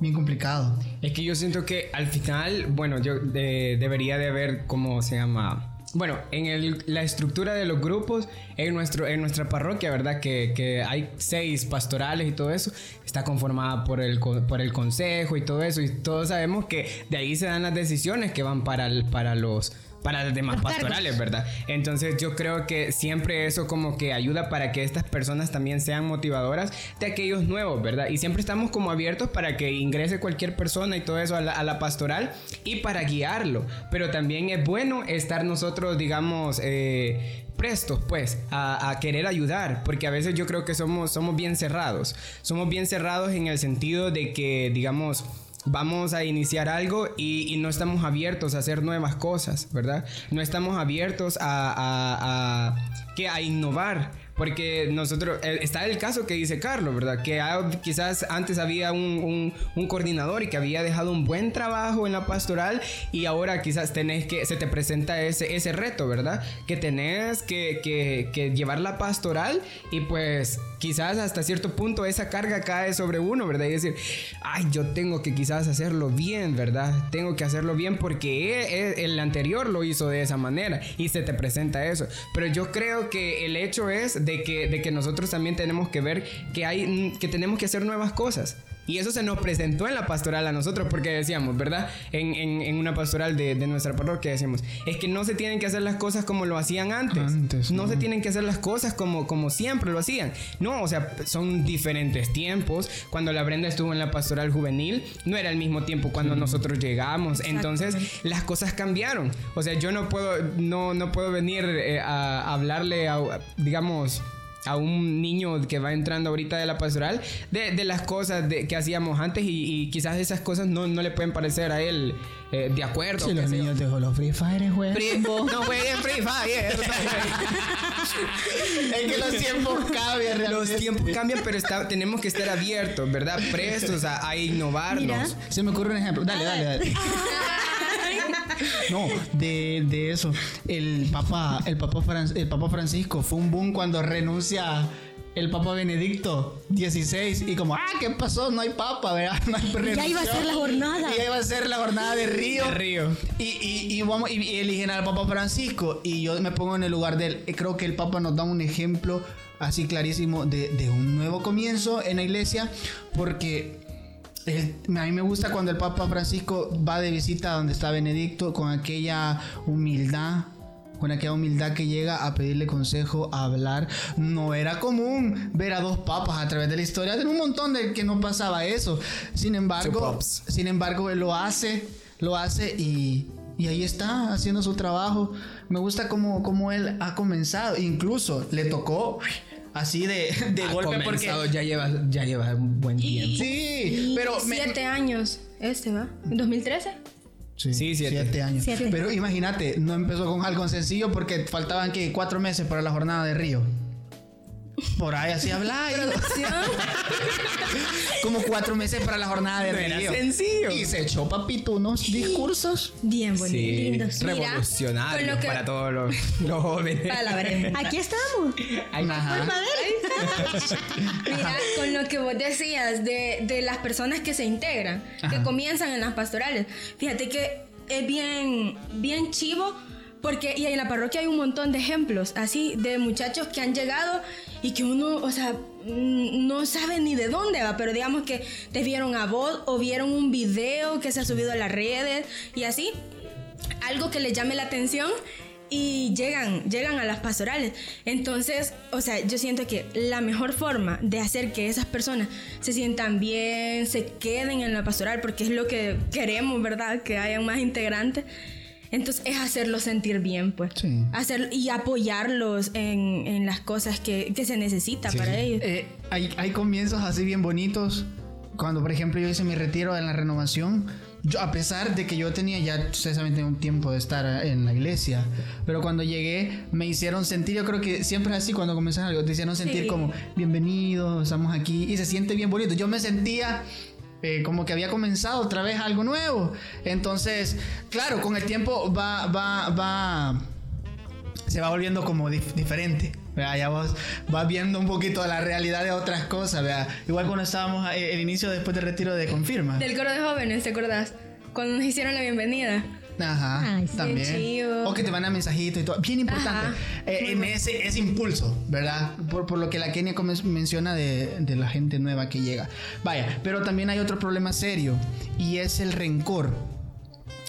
bien 0.00 0.12
complicado. 0.12 0.76
Es 1.02 1.12
que 1.12 1.22
yo 1.22 1.36
siento 1.36 1.64
que 1.64 1.88
al 1.92 2.08
final, 2.08 2.66
bueno, 2.66 2.98
yo 3.00 3.20
de- 3.20 3.76
debería 3.78 4.18
de 4.18 4.26
haber, 4.30 4.66
¿cómo 4.66 5.02
se 5.02 5.14
llama? 5.14 5.69
Bueno, 5.92 6.18
en 6.30 6.46
el- 6.46 6.84
la 6.86 7.02
estructura 7.02 7.52
de 7.54 7.64
los 7.64 7.80
grupos, 7.80 8.28
en, 8.56 8.74
nuestro, 8.74 9.08
en 9.08 9.20
nuestra 9.20 9.48
parroquia, 9.48 9.90
¿verdad? 9.90 10.20
Que, 10.20 10.52
que 10.54 10.84
hay 10.84 11.10
seis 11.16 11.64
pastorales 11.64 12.28
y 12.28 12.32
todo 12.32 12.52
eso, 12.52 12.70
está 13.04 13.24
conformada 13.24 13.82
por 13.82 14.00
el, 14.00 14.20
por 14.20 14.60
el 14.60 14.72
consejo 14.72 15.36
y 15.36 15.40
todo 15.44 15.64
eso, 15.64 15.80
y 15.80 15.88
todos 15.88 16.28
sabemos 16.28 16.66
que 16.66 16.88
de 17.10 17.16
ahí 17.16 17.34
se 17.34 17.46
dan 17.46 17.62
las 17.64 17.74
decisiones 17.74 18.30
que 18.30 18.44
van 18.44 18.62
para, 18.62 18.86
el- 18.86 19.04
para 19.06 19.34
los 19.34 19.72
para 20.02 20.24
los 20.24 20.34
demás 20.34 20.56
Los 20.56 20.64
cargos. 20.64 20.80
pastorales, 20.82 21.18
¿verdad? 21.18 21.46
Entonces 21.68 22.16
yo 22.18 22.34
creo 22.34 22.66
que 22.66 22.92
siempre 22.92 23.46
eso 23.46 23.66
como 23.66 23.98
que 23.98 24.12
ayuda 24.12 24.48
para 24.48 24.72
que 24.72 24.82
estas 24.84 25.04
personas 25.04 25.50
también 25.50 25.80
sean 25.80 26.06
motivadoras 26.06 26.72
de 26.98 27.06
aquellos 27.06 27.44
nuevos, 27.44 27.82
¿verdad? 27.82 28.08
Y 28.08 28.18
siempre 28.18 28.40
estamos 28.40 28.70
como 28.70 28.90
abiertos 28.90 29.28
para 29.28 29.56
que 29.56 29.72
ingrese 29.72 30.20
cualquier 30.20 30.56
persona 30.56 30.96
y 30.96 31.00
todo 31.00 31.18
eso 31.20 31.36
a 31.36 31.40
la, 31.40 31.52
a 31.52 31.64
la 31.64 31.78
pastoral 31.78 32.32
y 32.64 32.76
para 32.76 33.02
guiarlo. 33.02 33.64
Pero 33.90 34.10
también 34.10 34.50
es 34.50 34.64
bueno 34.64 35.02
estar 35.04 35.44
nosotros, 35.44 35.98
digamos, 35.98 36.60
eh, 36.62 37.44
prestos 37.56 38.00
pues 38.08 38.38
a, 38.50 38.88
a 38.88 39.00
querer 39.00 39.26
ayudar 39.26 39.82
porque 39.84 40.06
a 40.06 40.10
veces 40.10 40.34
yo 40.34 40.46
creo 40.46 40.64
que 40.64 40.74
somos, 40.74 41.12
somos 41.12 41.36
bien 41.36 41.56
cerrados 41.56 42.16
somos 42.40 42.70
bien 42.70 42.86
cerrados 42.86 43.32
en 43.32 43.48
el 43.48 43.58
sentido 43.58 44.10
de 44.10 44.32
que 44.32 44.70
digamos 44.72 45.26
vamos 45.66 46.14
a 46.14 46.24
iniciar 46.24 46.68
algo 46.68 47.08
y, 47.16 47.56
no 47.58 47.68
estamos 47.68 48.04
abiertos 48.04 48.54
a 48.54 48.58
hacer 48.58 48.82
nuevas 48.82 49.14
cosas, 49.16 49.68
¿verdad? 49.72 50.04
No 50.30 50.40
estamos 50.40 50.78
abiertos 50.78 51.36
a, 51.40 51.70
a- 51.70 52.68
a 52.68 53.14
que 53.14 53.28
a 53.28 53.40
innovar. 53.40 54.12
Porque 54.36 54.88
nosotros, 54.90 55.38
eh, 55.42 55.58
está 55.60 55.84
el 55.84 55.98
caso 55.98 56.26
que 56.26 56.32
dice 56.32 56.58
Carlos, 56.60 56.94
¿verdad? 56.94 57.22
Que 57.22 57.42
quizás 57.82 58.24
antes 58.30 58.58
había 58.58 58.90
un, 58.90 59.20
un- 59.22 59.52
un 59.76 59.86
coordinador 59.86 60.42
y 60.42 60.48
que 60.48 60.56
había 60.56 60.82
dejado 60.82 61.12
un 61.12 61.26
buen 61.26 61.52
trabajo 61.52 62.06
en 62.06 62.14
la 62.14 62.24
pastoral 62.24 62.80
y 63.12 63.26
ahora 63.26 63.60
quizás 63.60 63.92
tenés 63.92 64.24
que, 64.24 64.46
se 64.46 64.56
te 64.56 64.66
presenta 64.66 65.20
ese, 65.20 65.56
ese 65.56 65.72
reto, 65.72 66.08
¿verdad? 66.08 66.42
Que 66.66 66.78
tenés 66.78 67.42
que, 67.42 67.80
que- 67.84 68.30
que 68.32 68.52
llevar 68.56 68.80
la 68.80 68.96
pastoral 68.96 69.60
y 69.92 70.00
pues 70.00 70.58
quizás 70.80 71.18
hasta 71.18 71.44
cierto 71.44 71.76
punto 71.76 72.04
esa 72.04 72.28
carga 72.28 72.62
cae 72.62 72.92
sobre 72.94 73.20
uno, 73.20 73.46
¿verdad? 73.46 73.66
Y 73.66 73.70
decir, 73.70 73.94
ay, 74.40 74.66
yo 74.72 74.88
tengo 74.88 75.22
que 75.22 75.34
quizás 75.34 75.68
hacerlo 75.68 76.08
bien, 76.08 76.56
¿verdad? 76.56 77.10
Tengo 77.10 77.36
que 77.36 77.44
hacerlo 77.44 77.76
bien 77.76 77.98
porque 77.98 78.60
e- 78.62 78.88
e- 78.90 79.04
el 79.04 79.20
anterior 79.20 79.68
lo 79.68 79.84
hizo 79.84 80.08
de 80.08 80.22
esa 80.22 80.36
manera 80.36 80.80
y 80.96 81.08
se 81.10 81.22
te 81.22 81.34
presenta 81.34 81.86
eso. 81.86 82.08
Pero 82.34 82.46
yo 82.46 82.72
creo 82.72 83.10
que 83.10 83.46
el 83.46 83.56
hecho 83.56 83.90
es 83.90 84.24
de 84.24 84.42
que, 84.42 84.68
de 84.68 84.82
que 84.82 84.90
nosotros 84.90 85.30
también 85.30 85.54
tenemos 85.54 85.90
que 85.90 86.00
ver 86.00 86.24
que, 86.54 86.64
hay, 86.66 87.12
que 87.20 87.28
tenemos 87.28 87.58
que 87.58 87.66
hacer 87.66 87.84
nuevas 87.84 88.12
cosas. 88.12 88.56
Y 88.86 88.98
eso 88.98 89.12
se 89.12 89.22
nos 89.22 89.38
presentó 89.38 89.86
en 89.86 89.94
la 89.94 90.06
pastoral 90.06 90.46
a 90.46 90.52
nosotros 90.52 90.88
porque 90.90 91.10
decíamos, 91.10 91.56
¿verdad? 91.56 91.88
En, 92.12 92.34
en- 92.34 92.60
en 92.62 92.76
una 92.76 92.92
pastoral 92.94 93.36
de, 93.36 93.54
de 93.54 93.66
nuestra 93.66 93.94
parroquia 93.94 94.32
decíamos, 94.32 94.64
es 94.86 94.96
que 94.96 95.06
no 95.06 95.24
se 95.24 95.34
tienen 95.34 95.58
que 95.60 95.66
hacer 95.66 95.82
las 95.82 95.96
cosas 95.96 96.24
como 96.24 96.44
lo 96.46 96.58
hacían 96.58 96.90
antes. 96.92 97.22
Antes, 97.22 97.70
no, 97.70 97.84
no. 97.84 97.88
se 97.88 97.96
tienen 97.96 98.20
que 98.20 98.30
hacer 98.30 98.42
las 98.42 98.58
cosas 98.58 98.92
como, 98.94 99.26
como 99.26 99.50
siempre 99.50 99.92
lo 99.92 99.98
hacían. 100.00 100.32
No, 100.58 100.82
o 100.82 100.88
sea, 100.88 101.14
son 101.24 101.64
diferentes 101.64 102.32
tiempos. 102.32 102.90
Cuando 103.10 103.32
la 103.32 103.42
Brenda 103.44 103.68
estuvo 103.68 103.92
en 103.92 103.98
la 103.98 104.10
pastoral 104.10 104.50
juvenil, 104.50 105.04
no 105.24 105.36
era 105.36 105.50
el 105.50 105.56
mismo 105.56 105.84
tiempo 105.84 106.10
cuando 106.10 106.34
nosotros 106.34 106.78
llegamos. 106.78 107.40
Entonces, 107.44 107.96
las 108.24 108.42
cosas 108.42 108.72
cambiaron. 108.72 109.30
O 109.54 109.62
sea, 109.62 109.74
yo 109.74 109.92
no 109.92 110.08
puedo, 110.08 110.42
no, 110.56 110.94
no 110.94 111.12
puedo 111.12 111.30
venir 111.30 111.64
eh, 111.64 112.00
a 112.00 112.52
hablarle 112.52 113.08
a, 113.08 113.20
digamos, 113.56 114.22
a 114.66 114.76
un 114.76 115.22
niño 115.22 115.66
que 115.66 115.78
va 115.78 115.92
entrando 115.92 116.30
ahorita 116.30 116.56
de 116.58 116.66
la 116.66 116.76
pastoral 116.78 117.20
de, 117.50 117.72
de 117.72 117.84
las 117.84 118.02
cosas 118.02 118.48
de- 118.48 118.68
que 118.68 118.76
hacíamos 118.76 119.18
antes 119.18 119.42
y, 119.44 119.82
y 119.84 119.90
quizás 119.90 120.18
esas 120.18 120.40
cosas 120.40 120.66
no, 120.66 120.86
no 120.86 121.00
le 121.02 121.10
pueden 121.10 121.32
parecer 121.32 121.72
a 121.72 121.80
él 121.80 122.14
eh, 122.52 122.70
de 122.74 122.82
acuerdo. 122.84 123.26
Si 123.28 123.32
los 123.34 123.44
yo. 123.50 123.56
niños 123.56 123.78
de 123.78 123.86
los 123.88 124.14
Free 124.16 124.32
Fire 124.32 124.70
juegan. 124.70 124.94
Free- 124.96 125.18
no 125.20 125.62
jueguen 125.62 125.96
Free 125.98 126.20
Fire. 126.22 126.78
es 128.94 129.12
que 129.12 129.18
los 129.18 129.30
tiempos 129.36 129.78
cambian 129.92 130.38
realmente. 130.38 130.50
Los 130.50 130.76
tiempos 130.76 131.10
cambian, 131.14 131.40
pero 131.44 131.56
está- 131.56 131.88
tenemos 131.88 132.20
que 132.20 132.28
estar 132.28 132.48
abiertos, 132.48 133.10
¿verdad? 133.10 133.38
Prestos 133.50 134.04
a, 134.04 134.28
a 134.28 134.36
innovarnos. 134.36 135.02
Mira. 135.02 135.26
Se 135.48 135.62
me 135.62 135.70
ocurre 135.70 135.90
un 135.92 135.96
ejemplo. 135.98 136.24
Dale, 136.24 136.44
dale, 136.44 136.64
dale. 136.64 136.94
No, 138.90 139.06
de, 139.32 139.84
de 139.88 140.10
eso. 140.10 140.32
El 140.68 141.08
Papa, 141.12 141.60
el, 141.66 141.76
Papa 141.76 142.00
Fran- 142.00 142.36
el 142.36 142.48
Papa 142.48 142.68
Francisco 142.70 143.22
fue 143.22 143.38
un 143.38 143.50
boom 143.50 143.72
cuando 143.72 144.02
renuncia 144.02 144.88
el 145.36 145.48
Papa 145.48 145.74
Benedicto 145.74 146.60
XVI 146.74 147.44
y 147.46 147.54
como, 147.54 147.76
ah, 147.76 147.86
¿qué 148.00 148.10
pasó? 148.10 148.50
No 148.50 148.60
hay 148.62 148.70
Papa, 148.70 149.12
¿verdad? 149.12 149.40
No 149.46 149.56
hay 149.56 149.94
Ya 149.96 150.06
iba 150.06 150.20
a 150.22 150.24
ser 150.26 150.44
la 150.44 150.54
jornada. 150.54 151.14
Y 151.14 151.18
ya 151.18 151.24
iba 151.26 151.36
a 151.36 151.42
ser 151.42 151.68
la 151.68 151.76
jornada 151.76 152.16
de 152.16 152.26
Río. 152.26 152.64
De 152.64 152.70
Río. 152.72 153.16
Y, 153.38 153.44
y, 153.44 153.86
y 153.94 154.02
vamos, 154.02 154.28
y, 154.30 154.34
y 154.42 154.56
eligen 154.58 154.90
al 154.90 155.04
Papa 155.04 155.26
Francisco. 155.26 156.00
Y 156.02 156.22
yo 156.22 156.40
me 156.40 156.50
pongo 156.50 156.74
en 156.76 156.82
el 156.82 156.90
lugar 156.90 157.16
de 157.16 157.26
él. 157.26 157.40
Y 157.46 157.52
Creo 157.52 157.76
que 157.76 157.84
el 157.84 157.94
Papa 157.94 158.18
nos 158.20 158.34
da 158.34 158.42
un 158.42 158.60
ejemplo 158.60 159.22
así 159.60 159.86
clarísimo 159.86 160.46
de, 160.46 160.68
de 160.70 160.90
un 160.90 161.16
nuevo 161.16 161.42
comienzo 161.42 162.02
en 162.02 162.16
la 162.16 162.22
iglesia. 162.24 162.70
Porque 163.14 163.79
él- 164.46 164.74
a 164.96 165.04
mí 165.04 165.12
me 165.12 165.22
gusta 165.22 165.50
cuando 165.50 165.70
el 165.70 165.76
Papa 165.76 166.08
Francisco 166.08 166.70
va 166.86 167.00
de 167.00 167.10
visita 167.10 167.52
donde 167.52 167.72
está 167.72 167.90
Benedicto 167.90 168.52
con 168.52 168.70
aquella 168.70 169.40
humildad. 169.66 170.44
Con 170.98 171.10
aquella 171.10 171.32
humildad 171.32 171.72
que 171.72 171.86
llega 171.86 172.26
a 172.26 172.34
pedirle 172.34 172.66
consejo, 172.66 173.30
a 173.32 173.44
hablar. 173.44 173.88
No 174.18 174.52
era 174.52 174.80
común 174.80 175.50
ver 175.54 175.72
a 175.72 175.80
dos 175.80 175.96
papas 176.00 176.38
a 176.38 176.46
través 176.48 176.68
de 176.68 176.76
la 176.76 176.82
historia. 176.82 177.16
De 177.16 177.24
un 177.24 177.38
montón 177.38 177.72
de 177.72 177.94
que 177.94 178.04
no 178.04 178.20
pasaba 178.20 178.66
eso. 178.66 179.00
Sin 179.32 179.54
embargo, 179.54 180.18
sin 180.20 180.66
embargo, 180.66 181.08
él 181.08 181.20
lo 181.20 181.34
hace, 181.34 181.88
lo 182.18 182.36
hace 182.36 182.74
y, 182.76 183.28
y 183.56 183.68
ahí 183.68 183.82
está 183.82 184.30
haciendo 184.34 184.62
su 184.62 184.74
trabajo. 184.74 185.32
Me 185.70 185.78
gusta 185.78 186.06
cómo, 186.06 186.42
cómo 186.42 186.70
él 186.70 186.98
ha 187.00 187.14
comenzado. 187.14 187.78
Incluso 187.78 188.46
le 188.50 188.66
tocó 188.66 189.20
así 189.74 190.06
de, 190.06 190.30
de 190.54 190.62
Ha 190.62 190.72
golpe 190.72 191.02
comenzado, 191.02 191.40
porque... 191.42 191.54
ya 191.54 191.62
lleva, 191.62 191.90
ya 192.08 192.24
lleva 192.24 192.54
un 192.54 192.80
buen 192.80 192.96
tiempo. 192.96 193.42
Sí, 193.42 194.14
pero... 194.16 194.42
me- 194.44 194.56
Siete 194.56 194.84
años. 194.84 195.40
Este 195.60 195.92
va. 195.92 196.08
¿En 196.24 196.36
2013? 196.36 196.90
Sí, 197.56 197.74
Sí, 197.74 197.94
siete. 197.94 198.22
siete. 198.22 198.42
años. 198.42 198.64
Siete. 198.64 198.88
Pero 198.90 199.10
imagínate, 199.12 199.74
no 199.78 199.92
empezó 199.94 200.24
con 200.24 200.44
algo 200.46 200.66
sencillo 200.68 201.12
porque 201.12 201.44
faltaban 201.46 201.92
que 201.92 202.10
cuatro 202.12 202.40
meses 202.40 202.66
para 202.66 202.80
la 202.80 202.90
jornada 202.90 203.24
de 203.26 203.34
Río. 203.34 203.62
Por 204.98 205.14
ahí 205.14 205.32
así 205.32 205.50
habla. 205.50 205.88
Como 208.22 208.42
cuatro 208.42 208.76
meses 208.76 209.02
para 209.04 209.16
la 209.18 209.26
jornada 209.28 209.62
de 209.64 209.88
No 209.88 209.96
Río. 209.98 210.12
sencillo. 210.12 210.70
Y 210.70 210.84
se 210.84 211.02
echó 211.02 211.28
papito 211.28 211.72
unos 211.72 212.02
discursos. 212.10 212.92
Bien 213.02 213.36
bonito. 213.38 213.56
Sí, 213.58 213.72
lindos. 213.90 214.22
Mira, 214.22 214.34
revolucionario 214.34 215.26
con 215.26 215.34
lo 215.36 215.40
que- 215.40 215.46
para 215.46 215.64
todos 215.64 215.92
los, 215.92 216.14
los 216.40 216.62
jóvenes. 216.62 217.06
Para 217.08 217.22
la 217.22 217.36
Brenda. 217.36 217.78
Aquí 217.80 217.96
estamos. 217.96 218.54
Ay, 218.92 219.06
Ajá. 219.10 219.48
Mira, 221.24 221.56
con 221.76 221.92
lo 221.94 222.08
que 222.08 222.18
vos 222.18 222.34
decías 222.36 223.04
de, 223.04 223.40
de 223.42 223.62
las 223.62 223.78
personas 223.78 224.20
que 224.20 224.34
se 224.34 224.44
integran, 224.44 225.02
que 225.30 225.42
comienzan 225.42 225.90
en 225.92 226.00
las 226.00 226.14
pastorales. 226.14 226.66
Fíjate 226.98 227.28
que 227.28 227.62
es 227.88 228.06
bien, 228.06 228.76
bien 228.94 229.30
chivo. 229.30 229.74
Porque 230.22 230.52
y 230.54 230.66
en 230.66 230.76
la 230.76 230.86
parroquia 230.86 231.22
hay 231.22 231.26
un 231.26 231.38
montón 231.38 231.72
de 231.72 231.78
ejemplos 231.78 232.34
así 232.36 232.74
de 232.76 232.98
muchachos 232.98 233.48
que 233.48 233.62
han 233.62 233.74
llegado 233.74 234.20
y 234.62 234.72
que 234.72 234.84
uno, 234.84 235.16
o 235.16 235.30
sea, 235.30 235.52
mm, 235.52 236.46
no 236.46 236.66
sabe 236.66 237.00
ni 237.00 237.14
de 237.14 237.28
dónde 237.28 237.62
va, 237.62 237.76
pero 237.76 237.92
digamos 237.92 238.22
que 238.22 238.44
te 238.72 238.82
vieron 238.82 239.14
a 239.14 239.26
vos 239.26 239.60
o 239.66 239.78
vieron 239.78 240.12
un 240.12 240.30
video 240.30 241.00
que 241.00 241.12
se 241.12 241.20
ha 241.20 241.24
subido 241.24 241.52
a 241.52 241.56
las 241.56 241.72
redes 241.72 242.26
y 242.54 242.64
así, 242.64 242.90
algo 243.82 244.10
que 244.10 244.20
les 244.20 244.32
llame 244.32 244.54
la 244.54 244.64
atención 244.64 245.10
y 245.70 246.12
llegan, 246.14 246.68
llegan 246.68 246.98
a 246.98 247.04
las 247.04 247.20
pastorales. 247.20 247.72
Entonces, 248.04 248.74
o 248.90 249.00
sea, 249.00 249.20
yo 249.20 249.38
siento 249.38 249.66
que 249.66 249.86
la 249.94 250.20
mejor 250.20 250.52
forma 250.52 250.98
de 251.00 251.20
hacer 251.20 251.52
que 251.52 251.68
esas 251.68 251.86
personas 251.86 252.28
se 252.60 252.72
sientan 252.72 253.20
bien, 253.20 253.86
se 253.86 254.06
queden 254.06 254.60
en 254.60 254.74
la 254.74 254.82
pastoral, 254.82 255.20
porque 255.20 255.44
es 255.44 255.50
lo 255.50 255.68
que 255.68 255.96
queremos, 256.12 256.60
¿verdad? 256.60 257.02
Que 257.02 257.18
hayan 257.18 257.44
más 257.46 257.58
integrantes. 257.58 258.24
Entonces 258.92 259.22
es 259.24 259.38
hacerlos 259.38 259.82
sentir 259.84 260.18
bien, 260.20 260.52
pues. 260.52 260.72
Sí. 260.74 261.04
Hacer, 261.12 261.50
y 261.52 261.68
apoyarlos 261.68 262.70
en, 262.74 263.26
en 263.26 263.46
las 263.46 263.60
cosas 263.60 264.00
que, 264.00 264.32
que 264.34 264.44
se 264.44 264.56
necesita 264.56 265.12
para 265.12 265.38
ellos. 265.38 265.60
Eh, 265.62 265.86
hay, 266.10 266.30
hay 266.36 266.50
comienzos 266.50 267.00
así 267.02 267.24
bien 267.24 267.42
bonitos. 267.42 268.04
Cuando, 268.56 268.82
por 268.82 268.90
ejemplo, 268.92 269.20
yo 269.20 269.28
hice 269.28 269.44
mi 269.44 269.54
retiro 269.54 269.96
en 269.96 270.04
la 270.06 270.12
renovación, 270.12 270.86
yo, 271.22 271.40
a 271.40 271.50
pesar 271.50 271.94
de 271.94 272.06
que 272.06 272.16
yo 272.16 272.32
tenía 272.32 272.58
ya, 272.58 272.88
ustedes 272.90 273.16
saben, 273.16 273.42
un 273.44 273.56
tiempo 273.56 273.92
de 273.92 273.98
estar 273.98 274.44
en 274.44 274.64
la 274.66 274.74
iglesia, 274.74 275.24
pero 275.64 275.80
cuando 275.80 276.02
llegué 276.02 276.64
me 276.72 276.86
hicieron 276.86 277.24
sentir, 277.24 277.56
yo 277.56 277.64
creo 277.64 277.80
que 277.80 278.04
siempre 278.04 278.32
es 278.36 278.42
así 278.42 278.52
cuando 278.52 278.74
comienzan 278.74 279.04
algo, 279.04 279.24
te 279.24 279.32
hicieron 279.32 279.56
sentir 279.56 279.82
Sí. 279.82 279.86
como, 279.86 280.12
bienvenidos, 280.36 281.22
estamos 281.22 281.54
aquí, 281.54 281.84
y 281.84 281.96
se 281.96 282.04
siente 282.04 282.34
bien 282.34 282.50
bonito. 282.50 282.74
Yo 282.74 282.86
me 282.88 283.00
sentía 283.00 283.62
eh, 284.22 284.42
como 284.42 284.64
que 284.64 284.72
había 284.72 284.88
comenzado 284.88 285.40
otra 285.40 285.62
vez 285.62 285.80
algo 285.80 286.04
nuevo. 286.04 286.52
Entonces, 286.84 287.56
claro, 287.90 288.20
con 288.20 288.36
el 288.36 288.44
tiempo 288.44 288.92
va, 288.92 289.26
va, 289.26 289.70
va, 289.70 290.40
se 291.46 291.60
va 291.60 291.70
volviendo 291.70 292.04
como 292.04 292.28
dif- 292.30 292.54
diferente. 292.54 293.12
¿verdad? 293.34 293.56
Ya 293.56 293.68
vos 293.68 293.94
vas 294.28 294.46
viendo 294.48 294.78
un 294.80 294.86
poquito 294.86 295.24
la 295.26 295.40
realidad 295.40 295.84
de 295.84 295.92
otras 295.92 296.24
cosas. 296.24 296.62
¿verdad? 296.62 296.88
Igual 297.08 297.26
cuando 297.26 297.44
estábamos 297.44 297.88
eh, 297.92 298.12
el 298.14 298.20
inicio 298.20 298.50
después 298.50 298.74
del 298.74 298.84
retiro 298.84 299.14
de 299.14 299.26
confirma. 299.26 299.78
Del 299.78 299.96
coro 299.96 300.10
de 300.12 300.18
jóvenes, 300.20 300.62
¿te 300.64 300.70
acordás? 300.70 301.14
Cuando 301.52 301.76
nos 301.76 301.84
hicieron 301.84 302.14
la 302.14 302.20
bienvenida. 302.20 302.82
Ajá, 303.22 303.76
Ay, 303.76 303.86
también. 303.86 304.26
chivo. 304.26 304.88
O 304.88 304.94
que 304.94 305.02
te 305.02 305.10
mandan 305.10 305.32
mensajitos 305.32 305.82
y 305.82 305.84
todo. 305.84 306.00
Bien 306.00 306.20
importante. 306.20 306.76
Eh, 307.06 307.32
en 307.32 307.44
ese, 307.44 307.86
ese 307.86 307.98
impulso, 307.98 308.56
¿verdad? 308.68 309.12
Por, 309.30 309.46
por 309.46 309.58
lo 309.58 309.70
que 309.70 309.78
la 309.78 309.92
Kenia 309.92 310.14
menciona 310.44 310.94
de, 310.94 311.36
de 311.40 311.56
la 311.56 311.68
gente 311.68 311.98
nueva 311.98 312.28
que 312.28 312.40
llega. 312.40 312.68
Vaya, 313.04 313.38
pero 313.42 313.62
también 313.62 313.90
hay 313.90 313.98
otro 313.98 314.18
problema 314.18 314.52
serio 314.52 314.96
y 315.38 315.58
es 315.58 315.80
el 315.80 315.92
rencor. 315.92 316.54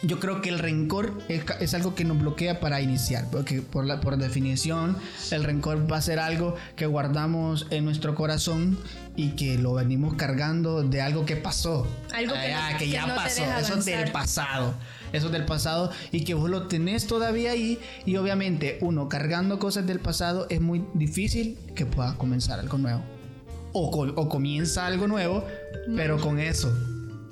Yo 0.03 0.19
creo 0.19 0.41
que 0.41 0.49
el 0.49 0.57
rencor 0.57 1.21
es, 1.29 1.73
algo 1.75 1.93
que 1.93 2.03
nos 2.05 2.17
bloquea 2.19 2.59
para 2.59 2.81
iniciar, 2.81 3.27
porque 3.31 3.61
por, 3.61 3.85
la, 3.85 4.01
por 4.01 4.17
definición 4.17 4.97
el 5.29 5.43
rencor 5.43 5.91
va 5.91 5.97
a 5.97 6.01
ser 6.01 6.17
algo 6.17 6.55
que 6.75 6.87
guardamos 6.87 7.67
en 7.69 7.85
nuestro 7.85 8.15
corazón 8.15 8.79
y 9.15 9.33
que 9.35 9.59
lo 9.59 9.75
venimos 9.75 10.15
cargando 10.15 10.81
de 10.81 11.03
algo 11.03 11.27
que 11.27 11.35
pasó. 11.35 11.85
Algo 12.15 12.33
que 12.33 12.39
Ah, 12.51 12.71
no- 12.71 12.77
que 12.79 12.85
que 12.85 12.91
ya 12.91 13.01
no 13.05 13.13
te 13.13 13.19
pasó, 13.19 13.41
deja 13.43 13.59
eso 13.59 13.75
del 13.75 14.11
pasado. 14.11 14.73
Eso 15.13 15.29
del 15.29 15.45
pasado 15.45 15.91
y 16.11 16.23
que 16.23 16.33
vos 16.33 16.49
lo 16.49 16.67
tenés 16.67 17.07
todavía 17.07 17.51
ahí 17.51 17.79
y 18.05 18.15
obviamente 18.15 18.77
uno 18.81 19.09
cargando 19.09 19.59
cosas 19.59 19.85
del 19.87 19.99
pasado 19.99 20.47
es 20.49 20.61
muy 20.61 20.85
difícil 20.93 21.57
que 21.75 21.85
pueda 21.85 22.15
comenzar 22.15 22.59
algo 22.59 22.77
nuevo. 22.77 23.01
O, 23.73 23.89
o 23.89 24.29
comienza 24.29 24.85
algo 24.85 25.07
nuevo, 25.07 25.45
pero 25.95 26.19
con 26.19 26.39
eso. 26.39 26.73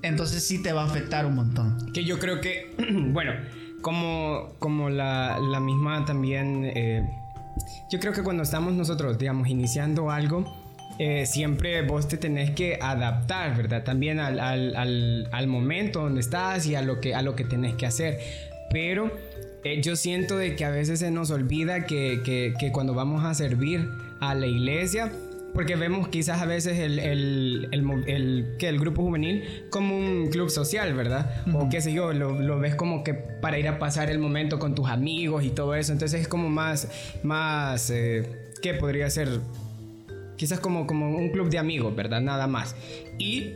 Entonces 0.02 0.46
sí 0.46 0.62
te 0.62 0.72
va 0.72 0.84
a 0.84 0.86
afectar 0.86 1.26
un 1.26 1.36
montón. 1.36 1.92
Que 1.94 2.06
yo 2.06 2.20
creo 2.20 2.40
que, 2.40 2.76
bueno, 3.12 3.34
como, 3.82 4.54
como 4.60 4.90
la, 4.90 5.40
la 5.40 5.60
misma 5.60 6.06
también 6.06 6.72
eh, 6.74 7.04
yo 7.90 8.00
creo 8.00 8.14
que 8.14 8.24
cuando 8.24 8.44
estamos 8.44 8.74
nosotros, 8.74 9.18
digamos, 9.18 9.48
iniciando 9.48 10.12
algo, 10.12 10.46
eh, 11.00 11.26
siempre 11.26 11.82
vos 11.82 12.08
te 12.08 12.18
tenés 12.18 12.52
que 12.52 12.78
adaptar, 12.82 13.56
¿verdad? 13.58 13.84
También 13.84 14.20
al, 14.20 14.40
al- 14.40 14.76
al- 14.76 15.28
al 15.32 15.48
momento 15.48 16.02
donde 16.02 16.20
estás 16.22 16.66
y 16.68 16.76
a 16.76 16.82
lo 16.82 17.00
que, 17.00 17.16
a 17.16 17.22
lo 17.22 17.36
que 17.36 17.46
tenés 17.46 17.74
que 17.76 17.86
hacer. 17.86 18.20
Pero 18.70 19.12
eh, 19.64 19.82
yo 19.82 19.96
siento 19.96 20.38
de 20.38 20.56
que 20.56 20.66
a 20.66 20.70
veces 20.70 21.00
se 21.00 21.10
nos 21.10 21.32
olvida 21.32 21.86
que, 21.86 22.20
que- 22.24 22.54
que 22.60 22.72
cuando 22.72 22.94
vamos 22.94 23.24
a 23.26 23.34
servir 23.34 23.88
a 24.20 24.36
la 24.36 24.46
iglesia, 24.46 25.12
porque 25.54 25.76
vemos 25.76 26.10
quizás 26.10 26.42
a 26.42 26.46
veces 26.46 26.78
el, 26.78 27.00
el, 27.00 27.70
el 28.06 28.56
que 28.60 28.68
el 28.70 28.78
grupo 28.80 29.02
juvenil 29.02 29.66
como 29.72 29.98
un 29.98 30.28
club 30.30 30.50
social, 30.52 30.94
¿verdad? 30.94 31.44
O 31.56 31.70
qué 31.70 31.82
sé 31.82 31.92
yo, 31.92 32.14
lo, 32.14 32.40
lo 32.40 32.60
ves 32.60 32.76
como 32.76 33.04
que 33.04 33.14
para 33.16 33.58
ir 33.58 33.68
a 33.68 33.80
pasar 33.80 34.12
el 34.12 34.20
momento 34.20 34.60
con 34.60 34.76
tus 34.76 34.88
amigos 34.90 35.44
y 35.44 35.50
todo 35.50 35.74
eso. 35.74 35.92
Entonces 35.92 36.22
es 36.22 36.28
como 36.28 36.50
más, 36.50 36.88
más, 37.24 37.90
eh, 37.90 38.30
¿qué 38.62 38.76
podría 38.76 39.10
ser? 39.10 39.40
Quizás 40.40 40.60
como, 40.60 40.88
como 40.88 41.10
un 41.16 41.30
club 41.30 41.50
de 41.50 41.60
amigos, 41.60 41.94
¿verdad? 41.96 42.22
Nada 42.22 42.48
más. 42.48 42.76
Y 43.20 43.52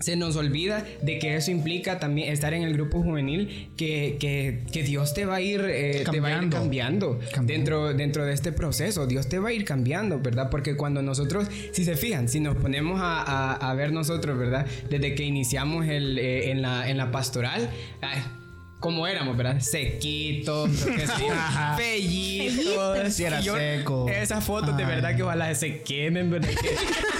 se 0.00 0.14
nos 0.16 0.36
olvida 0.36 0.84
de 1.02 1.18
que 1.18 1.34
eso 1.34 1.50
implica 1.50 1.98
también 1.98 2.32
estar 2.32 2.54
en 2.54 2.62
el 2.62 2.72
grupo 2.74 3.02
juvenil, 3.02 3.70
que, 3.76 4.16
que, 4.20 4.62
que 4.72 4.82
Dios 4.82 5.14
te 5.14 5.24
va 5.24 5.36
a 5.36 5.40
ir, 5.40 5.60
eh, 5.68 6.04
te 6.10 6.20
va 6.20 6.28
a 6.28 6.30
ir 6.32 6.36
Cambiando. 6.50 6.56
cambiando, 6.56 7.18
Cambiando. 7.32 7.46
Dentro, 7.52 7.94
dentro 7.94 8.24
de 8.26 8.32
este 8.32 8.52
proceso. 8.52 9.06
Dios 9.06 9.28
te 9.28 9.38
va 9.38 9.48
a 9.48 9.52
ir 9.52 9.64
cambiando, 9.64 10.20
¿verdad? 10.20 10.50
Porque 10.50 10.76
cuando 10.76 11.02
nosotros, 11.02 11.48
si 11.72 11.84
se 11.84 11.96
fijan, 11.96 12.28
si 12.28 12.38
nos 12.40 12.56
ponemos 12.56 13.00
a, 13.00 13.22
a- 13.22 13.70
a 13.70 13.74
ver 13.74 13.92
nosotros, 13.92 14.38
¿verdad? 14.38 14.66
Desde 14.90 15.14
que 15.14 15.24
iniciamos 15.24 15.86
el, 15.86 16.18
eh, 16.18 16.50
en, 16.50 16.62
la, 16.62 16.88
en 16.90 16.96
la 16.96 17.10
pastoral, 17.10 17.68
ay, 18.00 18.22
como 18.80 19.06
éramos, 19.06 19.36
¿verdad? 19.36 19.60
Sequitos, 19.60 20.70
que 20.70 21.06
pellitos. 21.76 23.12
Sí, 23.12 23.24
era 23.24 23.40
yo- 23.40 23.56
seco. 23.56 24.08
Esas 24.08 24.44
fotos 24.44 24.76
de 24.76 24.84
verdad 24.84 25.16
que 25.16 25.22
ojalá 25.22 25.54
se 25.54 25.82
quemen, 25.82 26.30
¿verdad? 26.30 26.48
Que, 26.50 26.76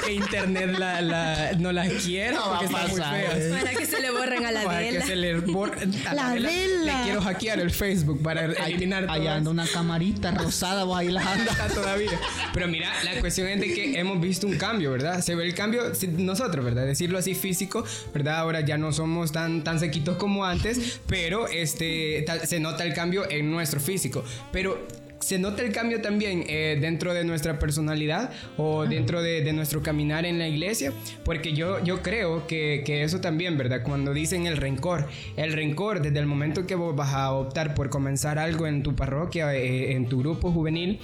que 0.06 0.12
internet 0.12 0.76
la, 0.78 1.00
la- 1.00 1.52
no 1.58 1.72
las 1.72 1.88
quiera 1.94 2.32
No 2.36 2.50
va 2.50 2.58
porque 2.60 2.74
a 2.74 2.84
están 2.86 2.90
muy 2.90 3.00
feas. 3.00 3.62
Para 3.64 3.70
que 3.78 3.86
se 3.86 4.00
le 4.00 4.10
borren 4.10 4.46
a 4.46 4.52
la 4.52 4.62
Para 4.62 4.78
que 4.80 4.92
vela. 4.92 5.06
se 5.06 5.16
le 5.16 5.34
borre 5.40 5.78
a 6.06 6.14
La 6.14 6.32
vela. 6.34 6.48
vela. 6.48 6.98
Le 6.98 7.04
quiero 7.04 7.20
hackear 7.22 7.60
el 7.60 7.70
Facebook 7.70 8.22
para 8.22 8.44
eliminar 8.44 9.04
todo 9.06 9.12
Allá 9.14 9.34
anda 9.34 9.50
una 9.50 9.66
camarita 9.66 10.30
rosada, 10.30 10.84
vos 10.84 10.96
ahí 10.98 11.08
las 11.08 11.26
andas. 11.26 11.56
Todavía. 11.74 12.10
Pero 12.54 12.68
mira, 12.68 12.90
la 13.04 13.20
cuestión 13.20 13.48
es 13.48 13.60
de 13.60 13.74
que 13.74 13.98
hemos 13.98 14.20
visto 14.20 14.46
un 14.46 14.56
cambio, 14.56 14.92
¿verdad? 14.92 15.20
Se 15.22 15.34
ve 15.34 15.44
el 15.44 15.54
cambio 15.54 15.94
si- 15.94 16.06
nosotros, 16.08 16.64
¿verdad? 16.64 16.86
Decirlo 16.86 17.18
así 17.18 17.34
físico, 17.34 17.84
¿verdad? 18.14 18.36
Ahora 18.38 18.60
ya 18.60 18.78
no 18.78 18.92
somos 18.92 19.32
tan, 19.32 19.64
tan 19.64 19.80
sequitos 19.80 20.16
como 20.16 20.44
antes, 20.44 21.00
pero 21.06 21.47
este, 21.52 22.24
se 22.44 22.60
nota 22.60 22.84
el 22.84 22.94
cambio 22.94 23.30
en 23.30 23.50
nuestro 23.50 23.80
físico. 23.80 24.24
Pero 24.52 24.86
se 25.20 25.38
nota 25.38 25.62
el 25.62 25.72
cambio 25.72 26.00
también 26.00 26.44
eh, 26.48 26.78
dentro 26.80 27.12
de 27.12 27.24
nuestra 27.24 27.58
personalidad 27.58 28.30
o 28.56 28.86
dentro 28.86 29.22
de, 29.22 29.42
de 29.42 29.52
nuestro 29.52 29.82
caminar 29.82 30.24
en 30.24 30.38
la 30.38 30.48
iglesia, 30.48 30.92
porque 31.24 31.52
yo, 31.52 31.82
yo 31.82 32.02
creo 32.02 32.46
que, 32.46 32.82
que 32.84 33.02
eso 33.02 33.20
también, 33.20 33.58
¿verdad? 33.58 33.82
Cuando 33.82 34.14
dicen 34.14 34.46
el 34.46 34.56
rencor, 34.56 35.06
el 35.36 35.52
rencor 35.52 36.00
desde 36.02 36.18
el 36.18 36.26
momento 36.26 36.66
que 36.66 36.74
vos 36.74 36.94
vas 36.94 37.12
a 37.14 37.32
optar 37.32 37.74
por 37.74 37.90
comenzar 37.90 38.38
algo 38.38 38.66
en 38.66 38.82
tu 38.82 38.94
parroquia, 38.94 39.54
eh, 39.54 39.92
en 39.92 40.08
tu 40.08 40.20
grupo 40.20 40.52
juvenil, 40.52 41.00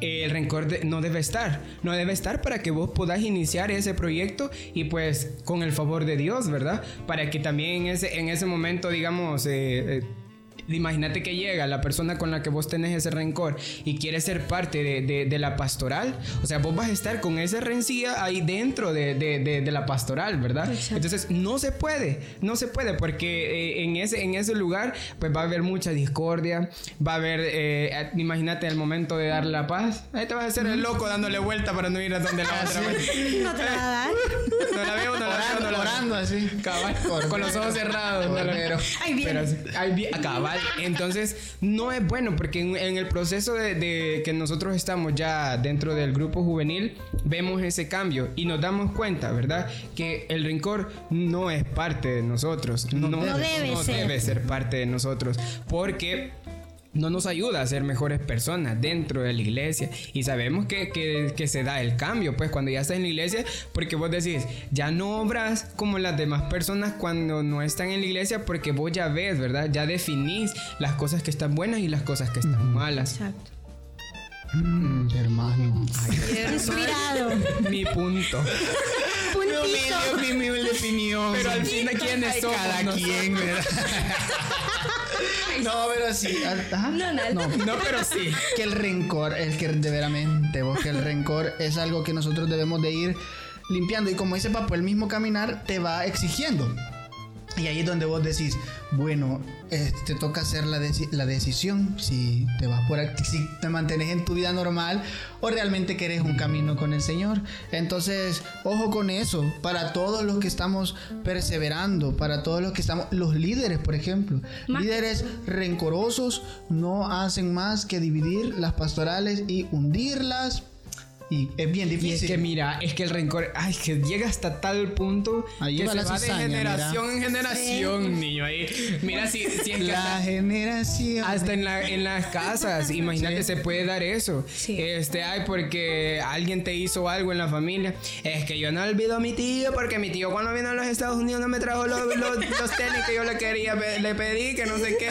el 0.00 0.30
rencor 0.30 0.66
de- 0.68 0.84
no 0.84 1.00
debe 1.00 1.18
estar, 1.20 1.60
no 1.82 1.92
debe 1.92 2.12
estar 2.12 2.42
para 2.42 2.62
que 2.62 2.70
vos 2.70 2.90
puedas 2.94 3.20
iniciar 3.22 3.70
ese 3.70 3.94
proyecto 3.94 4.50
y 4.74 4.84
pues 4.84 5.36
con 5.44 5.62
el 5.62 5.72
favor 5.72 6.04
de 6.04 6.16
Dios, 6.16 6.48
¿verdad? 6.50 6.82
Para 7.06 7.30
que 7.30 7.38
también 7.38 7.82
en 7.82 7.86
ese, 7.94 8.18
en 8.18 8.28
ese 8.28 8.46
momento, 8.46 8.90
digamos, 8.90 9.46
eh, 9.46 9.98
eh, 9.98 10.02
Imagínate 10.68 11.22
que 11.22 11.36
llega 11.36 11.66
la 11.66 11.80
persona 11.80 12.18
con 12.18 12.30
la 12.30 12.42
que 12.42 12.50
vos 12.50 12.68
tenés 12.68 12.96
ese 12.96 13.10
rencor 13.10 13.56
y 13.84 13.98
quiere 13.98 14.20
ser 14.20 14.40
parte 14.46 14.82
de, 14.82 15.00
de- 15.02 15.24
de 15.26 15.38
la 15.38 15.56
pastoral. 15.56 16.18
O 16.42 16.46
sea, 16.46 16.58
vos 16.58 16.74
vas 16.74 16.88
a 16.88 16.92
estar 16.92 17.20
con 17.20 17.38
esa 17.38 17.60
rencilla 17.60 18.22
ahí 18.24 18.40
dentro 18.40 18.92
de, 18.92 19.14
de- 19.14 19.38
de- 19.38 19.60
de 19.60 19.72
la 19.72 19.86
pastoral, 19.86 20.38
¿verdad? 20.40 20.70
Entonces, 20.90 21.28
no 21.30 21.58
se 21.58 21.72
puede, 21.72 22.20
no 22.40 22.56
se 22.56 22.66
puede 22.68 22.94
porque 22.94 23.80
eh, 23.80 23.84
en, 23.84 23.96
ese, 23.96 24.22
en 24.22 24.34
ese 24.34 24.54
lugar 24.54 24.94
pues 25.18 25.34
va 25.34 25.42
a 25.42 25.44
haber 25.44 25.62
mucha 25.62 25.90
discordia, 25.90 26.68
va 27.06 27.12
a 27.12 27.16
haber, 27.16 27.40
eh, 27.42 28.10
imagínate 28.16 28.66
el 28.66 28.76
momento 28.76 29.16
de 29.16 29.28
dar 29.28 29.46
la 29.46 29.66
paz. 29.66 30.04
Ahí 30.12 30.26
te 30.26 30.34
vas 30.34 30.44
a 30.44 30.46
hacer 30.48 30.66
el 30.66 30.80
loco 30.82 31.08
dándole 31.08 31.38
vuelta 31.38 31.72
para 31.72 31.90
no 31.90 32.00
ir 32.00 32.14
a 32.14 32.20
donde 32.20 32.44
la 32.44 32.62
otra 32.64 32.80
vez. 32.80 33.10
No 33.42 33.54
te 33.54 33.62
la 33.64 33.70
va 33.76 33.82
a 34.04 34.06
dar. 34.06 34.10
No 34.76 34.84
la 34.84 34.94
veo, 34.94 35.12
no 35.18 35.26
la 35.26 35.36
veo, 35.38 35.54
no 35.60 35.70
la 35.70 35.70
veo. 35.70 35.80
Orando 35.80 36.14
así. 36.16 36.48
Cabal, 36.62 36.94
con 37.30 37.40
los 37.40 37.54
ojos 37.56 37.72
cerrados. 37.74 38.28
no 38.28 38.44
la-. 38.44 38.52
Pero 38.52 38.78
Entonces, 40.80 41.54
no 41.60 41.92
es 41.92 42.06
bueno 42.06 42.36
porque 42.36 42.60
en, 42.60 42.76
en 42.76 42.96
el 42.98 43.08
proceso 43.08 43.54
de, 43.54 43.74
de 43.74 44.22
que 44.24 44.32
nosotros 44.32 44.74
estamos 44.76 45.14
ya 45.14 45.56
dentro 45.56 45.94
del 45.94 46.12
grupo 46.12 46.42
juvenil, 46.42 46.96
vemos 47.24 47.62
ese 47.62 47.88
cambio 47.88 48.28
y 48.36 48.44
nos 48.46 48.60
damos 48.60 48.92
cuenta, 48.92 49.32
¿verdad? 49.32 49.68
Que 49.94 50.26
el 50.28 50.44
rencor 50.44 50.90
no 51.10 51.50
es 51.50 51.64
parte 51.64 52.08
de 52.08 52.22
nosotros. 52.22 52.92
No, 52.92 53.08
No 53.08 53.36
debe 53.38 53.70
no 53.70 53.82
ser. 53.82 53.96
debe 53.96 54.20
ser 54.20 54.42
parte 54.42 54.76
de 54.78 54.86
nosotros. 54.86 55.38
Porque 55.68 56.30
no 56.96 57.10
nos 57.10 57.26
ayuda 57.26 57.60
a 57.62 57.66
ser 57.66 57.84
mejores 57.84 58.18
personas 58.20 58.80
dentro 58.80 59.22
de 59.22 59.32
la 59.32 59.42
iglesia. 59.42 59.90
Y 60.12 60.22
sabemos 60.24 60.66
que, 60.66 60.88
que- 60.90 61.32
que 61.36 61.46
se 61.48 61.62
da 61.62 61.80
el 61.80 61.96
cambio, 61.96 62.36
pues 62.36 62.50
cuando 62.50 62.70
ya 62.70 62.80
estás 62.80 62.96
en 62.96 63.02
la 63.02 63.08
iglesia, 63.08 63.44
porque 63.72 63.96
vos 63.96 64.10
decís, 64.10 64.44
ya 64.70 64.90
no 64.90 65.20
obras 65.20 65.68
como 65.76 65.98
las 65.98 66.16
demás 66.16 66.42
personas 66.50 66.94
cuando 66.94 67.42
no 67.42 67.62
están 67.62 67.90
en 67.90 68.00
la 68.00 68.06
iglesia, 68.06 68.44
porque 68.44 68.72
vos 68.72 68.90
ya 68.92 69.08
ves, 69.08 69.38
¿verdad? 69.38 69.70
Ya 69.70 69.86
definís 69.86 70.52
las 70.78 70.92
cosas 70.94 71.22
que 71.22 71.30
están 71.30 71.54
buenas 71.54 71.80
y 71.80 71.88
las 71.88 72.02
cosas 72.02 72.30
que 72.30 72.40
están 72.40 72.72
malas. 72.74 73.12
Exacto. 73.12 73.50
Mm, 74.54 75.08
hermano. 75.16 75.86
Inspirado. 76.52 77.30
Mi 77.70 77.84
punto. 77.84 78.42
Puntito. 79.66 80.34
mi 80.38 80.50
humilde 80.50 80.70
opinión. 80.70 81.32
Pero 81.32 81.50
al 81.50 81.66
fin, 81.66 81.88
¿quiénes 81.98 82.40
somos 82.40 82.56
Cada 82.56 82.82
nosotros? 82.82 83.04
quien, 83.04 83.34
¿verdad? 83.34 83.64
No, 85.62 85.86
pero 85.94 86.14
sí. 86.14 86.36
ajá. 86.44 86.88
No, 86.90 87.12
no, 87.12 87.22
No, 87.32 87.48
No, 87.64 87.74
pero 87.82 88.04
sí. 88.04 88.30
que 88.56 88.62
el 88.62 88.72
rencor, 88.72 89.34
es 89.36 89.56
que 89.56 89.68
de 89.68 89.90
veramente, 89.90 90.62
vos, 90.62 90.78
que 90.80 90.90
el 90.90 91.02
rencor 91.02 91.54
es 91.58 91.76
algo 91.78 92.04
que 92.04 92.12
nosotros 92.12 92.48
debemos 92.48 92.82
de 92.82 92.90
ir 92.92 93.16
limpiando. 93.70 94.10
Y 94.10 94.14
como 94.14 94.34
dice 94.34 94.50
Papo, 94.50 94.74
el 94.74 94.82
mismo 94.82 95.08
caminar 95.08 95.64
te 95.64 95.78
va 95.78 96.04
exigiendo. 96.04 96.72
Y 97.56 97.68
ahí 97.68 97.80
es 97.80 97.86
donde 97.86 98.04
vos 98.04 98.22
decís, 98.22 98.54
bueno, 98.92 99.40
eh, 99.70 99.90
te 100.06 100.14
toca 100.14 100.42
hacer 100.42 100.66
la, 100.66 100.78
deci- 100.78 101.10
la 101.10 101.24
decisión 101.24 101.96
si 101.98 102.46
te 102.58 102.66
vas 102.66 102.86
por 102.86 103.00
aquí, 103.00 103.24
si 103.24 103.48
te 103.60 103.68
mantienes 103.70 104.10
en 104.10 104.24
tu 104.26 104.34
vida 104.34 104.52
normal 104.52 105.02
o 105.40 105.48
realmente 105.48 105.96
querés 105.96 106.20
un 106.20 106.36
camino 106.36 106.76
con 106.76 106.92
el 106.92 107.00
Señor. 107.00 107.40
Entonces, 107.72 108.42
ojo 108.64 108.90
con 108.90 109.08
eso, 109.08 109.42
para 109.62 109.94
todos 109.94 110.22
los 110.22 110.38
que 110.38 110.48
estamos 110.48 110.94
perseverando, 111.24 112.16
para 112.16 112.42
todos 112.42 112.60
los 112.62 112.72
que 112.72 112.82
estamos, 112.82 113.06
los 113.10 113.34
líderes, 113.34 113.78
por 113.78 113.94
ejemplo, 113.94 114.40
líderes 114.66 115.24
rencorosos 115.46 116.42
no 116.68 117.10
hacen 117.10 117.54
más 117.54 117.86
que 117.86 118.00
dividir 118.00 118.54
las 118.58 118.74
pastorales 118.74 119.44
y 119.48 119.66
hundirlas. 119.72 120.62
Y 121.28 121.50
es 121.56 121.72
bien 121.72 121.88
Y 121.90 121.94
es 121.94 122.00
difícil. 122.00 122.28
que 122.28 122.38
mira, 122.38 122.78
es 122.80 122.94
que 122.94 123.02
el 123.02 123.10
rencor, 123.10 123.50
ay, 123.56 123.74
que 123.74 123.96
llega 123.96 124.28
hasta 124.28 124.60
tal 124.60 124.92
punto 124.92 125.44
Ahí 125.58 125.78
que 125.78 125.84
va 125.86 125.90
se 125.90 125.96
la 125.96 126.04
va 126.04 126.18
de 126.20 126.26
generación 126.28 127.10
en 127.10 127.20
generación, 127.22 128.20
niño. 128.20 128.44
Ahí, 128.44 128.66
mira 129.02 129.26
si, 129.26 129.40
si 129.42 129.72
es 129.72 129.78
que 129.78 129.78
la 129.78 130.18
hasta, 130.18 130.22
generación. 130.24 131.24
hasta 131.26 131.52
en, 131.52 131.64
la- 131.64 131.88
en 131.88 132.04
las 132.04 132.26
casas, 132.26 132.90
imagínate, 132.92 133.42
se 133.42 133.56
puede 133.56 133.84
dar 133.84 134.02
eso. 134.04 134.44
Sí. 134.54 134.80
Este, 134.80 135.24
ay, 135.24 135.42
porque 135.46 136.20
alguien 136.24 136.62
te 136.62 136.74
hizo 136.74 137.08
algo 137.08 137.32
en 137.32 137.38
la 137.38 137.48
familia. 137.48 137.94
Es 138.22 138.44
que 138.44 138.58
yo 138.58 138.70
no 138.70 138.82
olvido 138.84 139.16
a 139.16 139.20
mi 139.20 139.32
tío, 139.32 139.72
porque 139.72 139.98
mi 139.98 140.10
tío 140.10 140.30
cuando 140.30 140.54
vino 140.54 140.68
a 140.70 140.74
los 140.74 140.86
Estados 140.86 141.16
Unidos 141.16 141.40
no 141.40 141.48
me 141.48 141.58
trajo 141.58 141.86
los, 141.88 142.06
los, 142.16 142.36
los 142.36 142.70
tenis 142.76 143.04
que 143.06 143.14
yo 143.16 143.24
le 143.24 143.36
quería, 143.36 143.74
le 143.74 144.14
pedí, 144.14 144.54
que 144.54 144.66
no 144.66 144.78
sé 144.78 144.96
qué. 144.96 145.08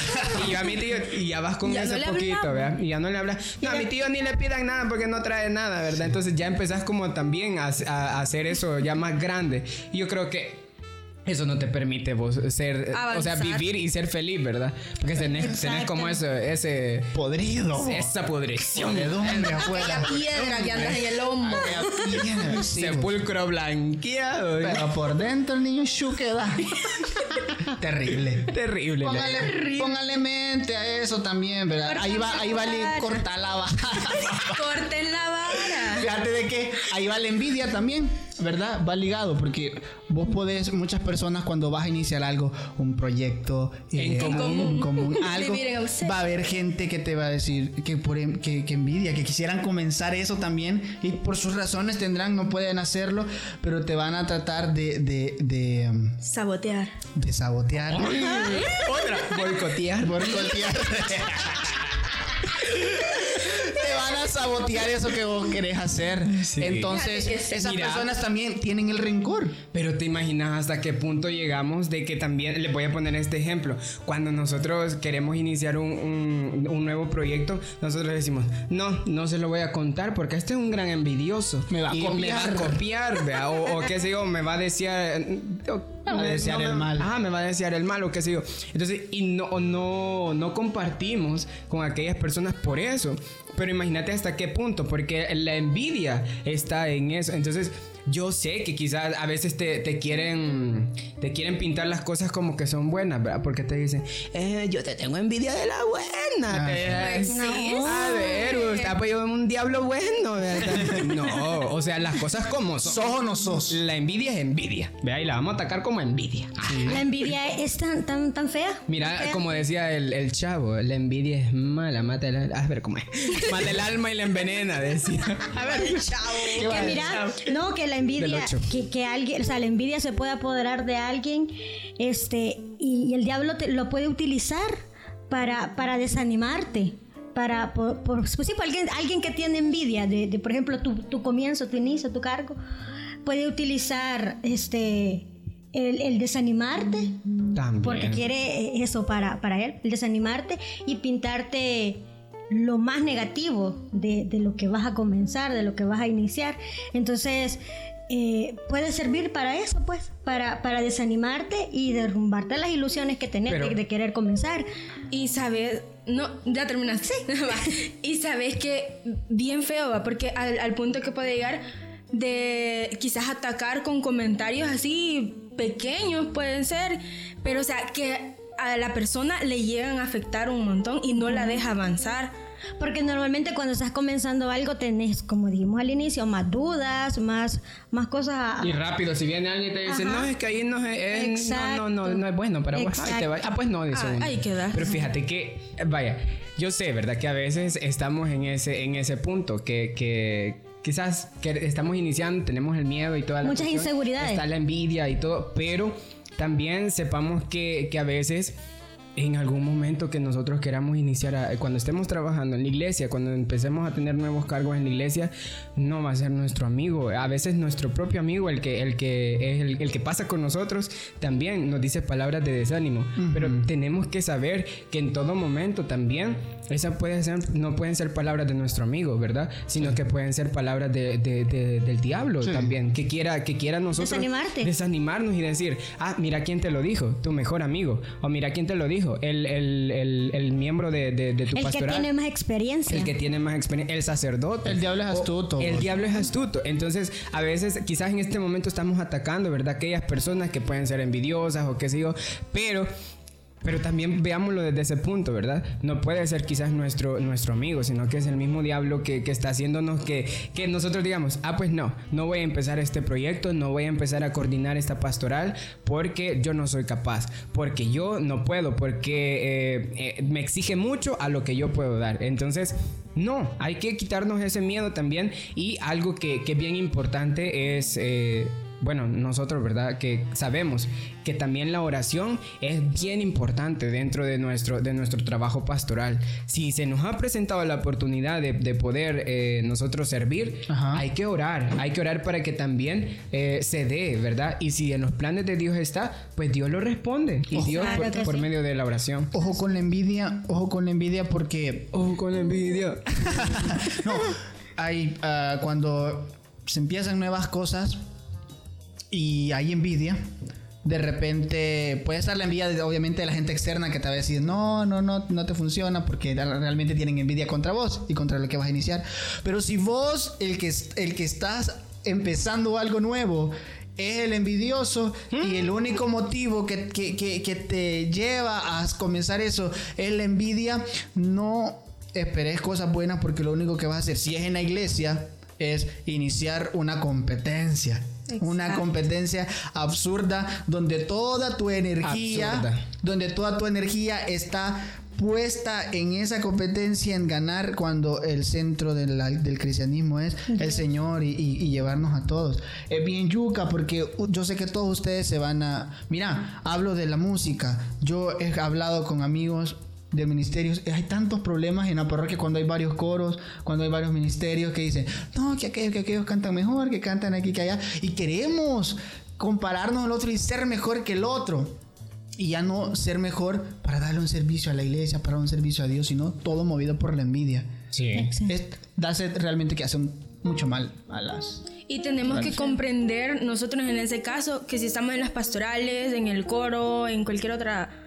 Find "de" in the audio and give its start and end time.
36.29-36.47, 54.73-54.99, 54.99-55.35, 55.39-55.89, 57.15-57.33, 71.89-72.05, 105.53-105.65, 130.85-130.95, 140.07-140.27, 140.27-140.39, 153.91-154.25, 154.25-154.39, 155.53-155.63, 163.69-163.75, 163.75-163.87, 172.11-172.95, 222.43-222.51, 228.47-228.53, 230.91-231.17, 231.19-231.45, 231.45-231.79, 240.91-241.11, 241.11-241.33, 241.33-241.45, 284.25-284.37, 284.81-284.93, 288.41-288.53, 288.53-288.75, 295.45-295.55, 298.61-298.75, 310.83-310.97, 313.21-313.25, 348.93-349.07, 356.95-357.05, 360.15-360.25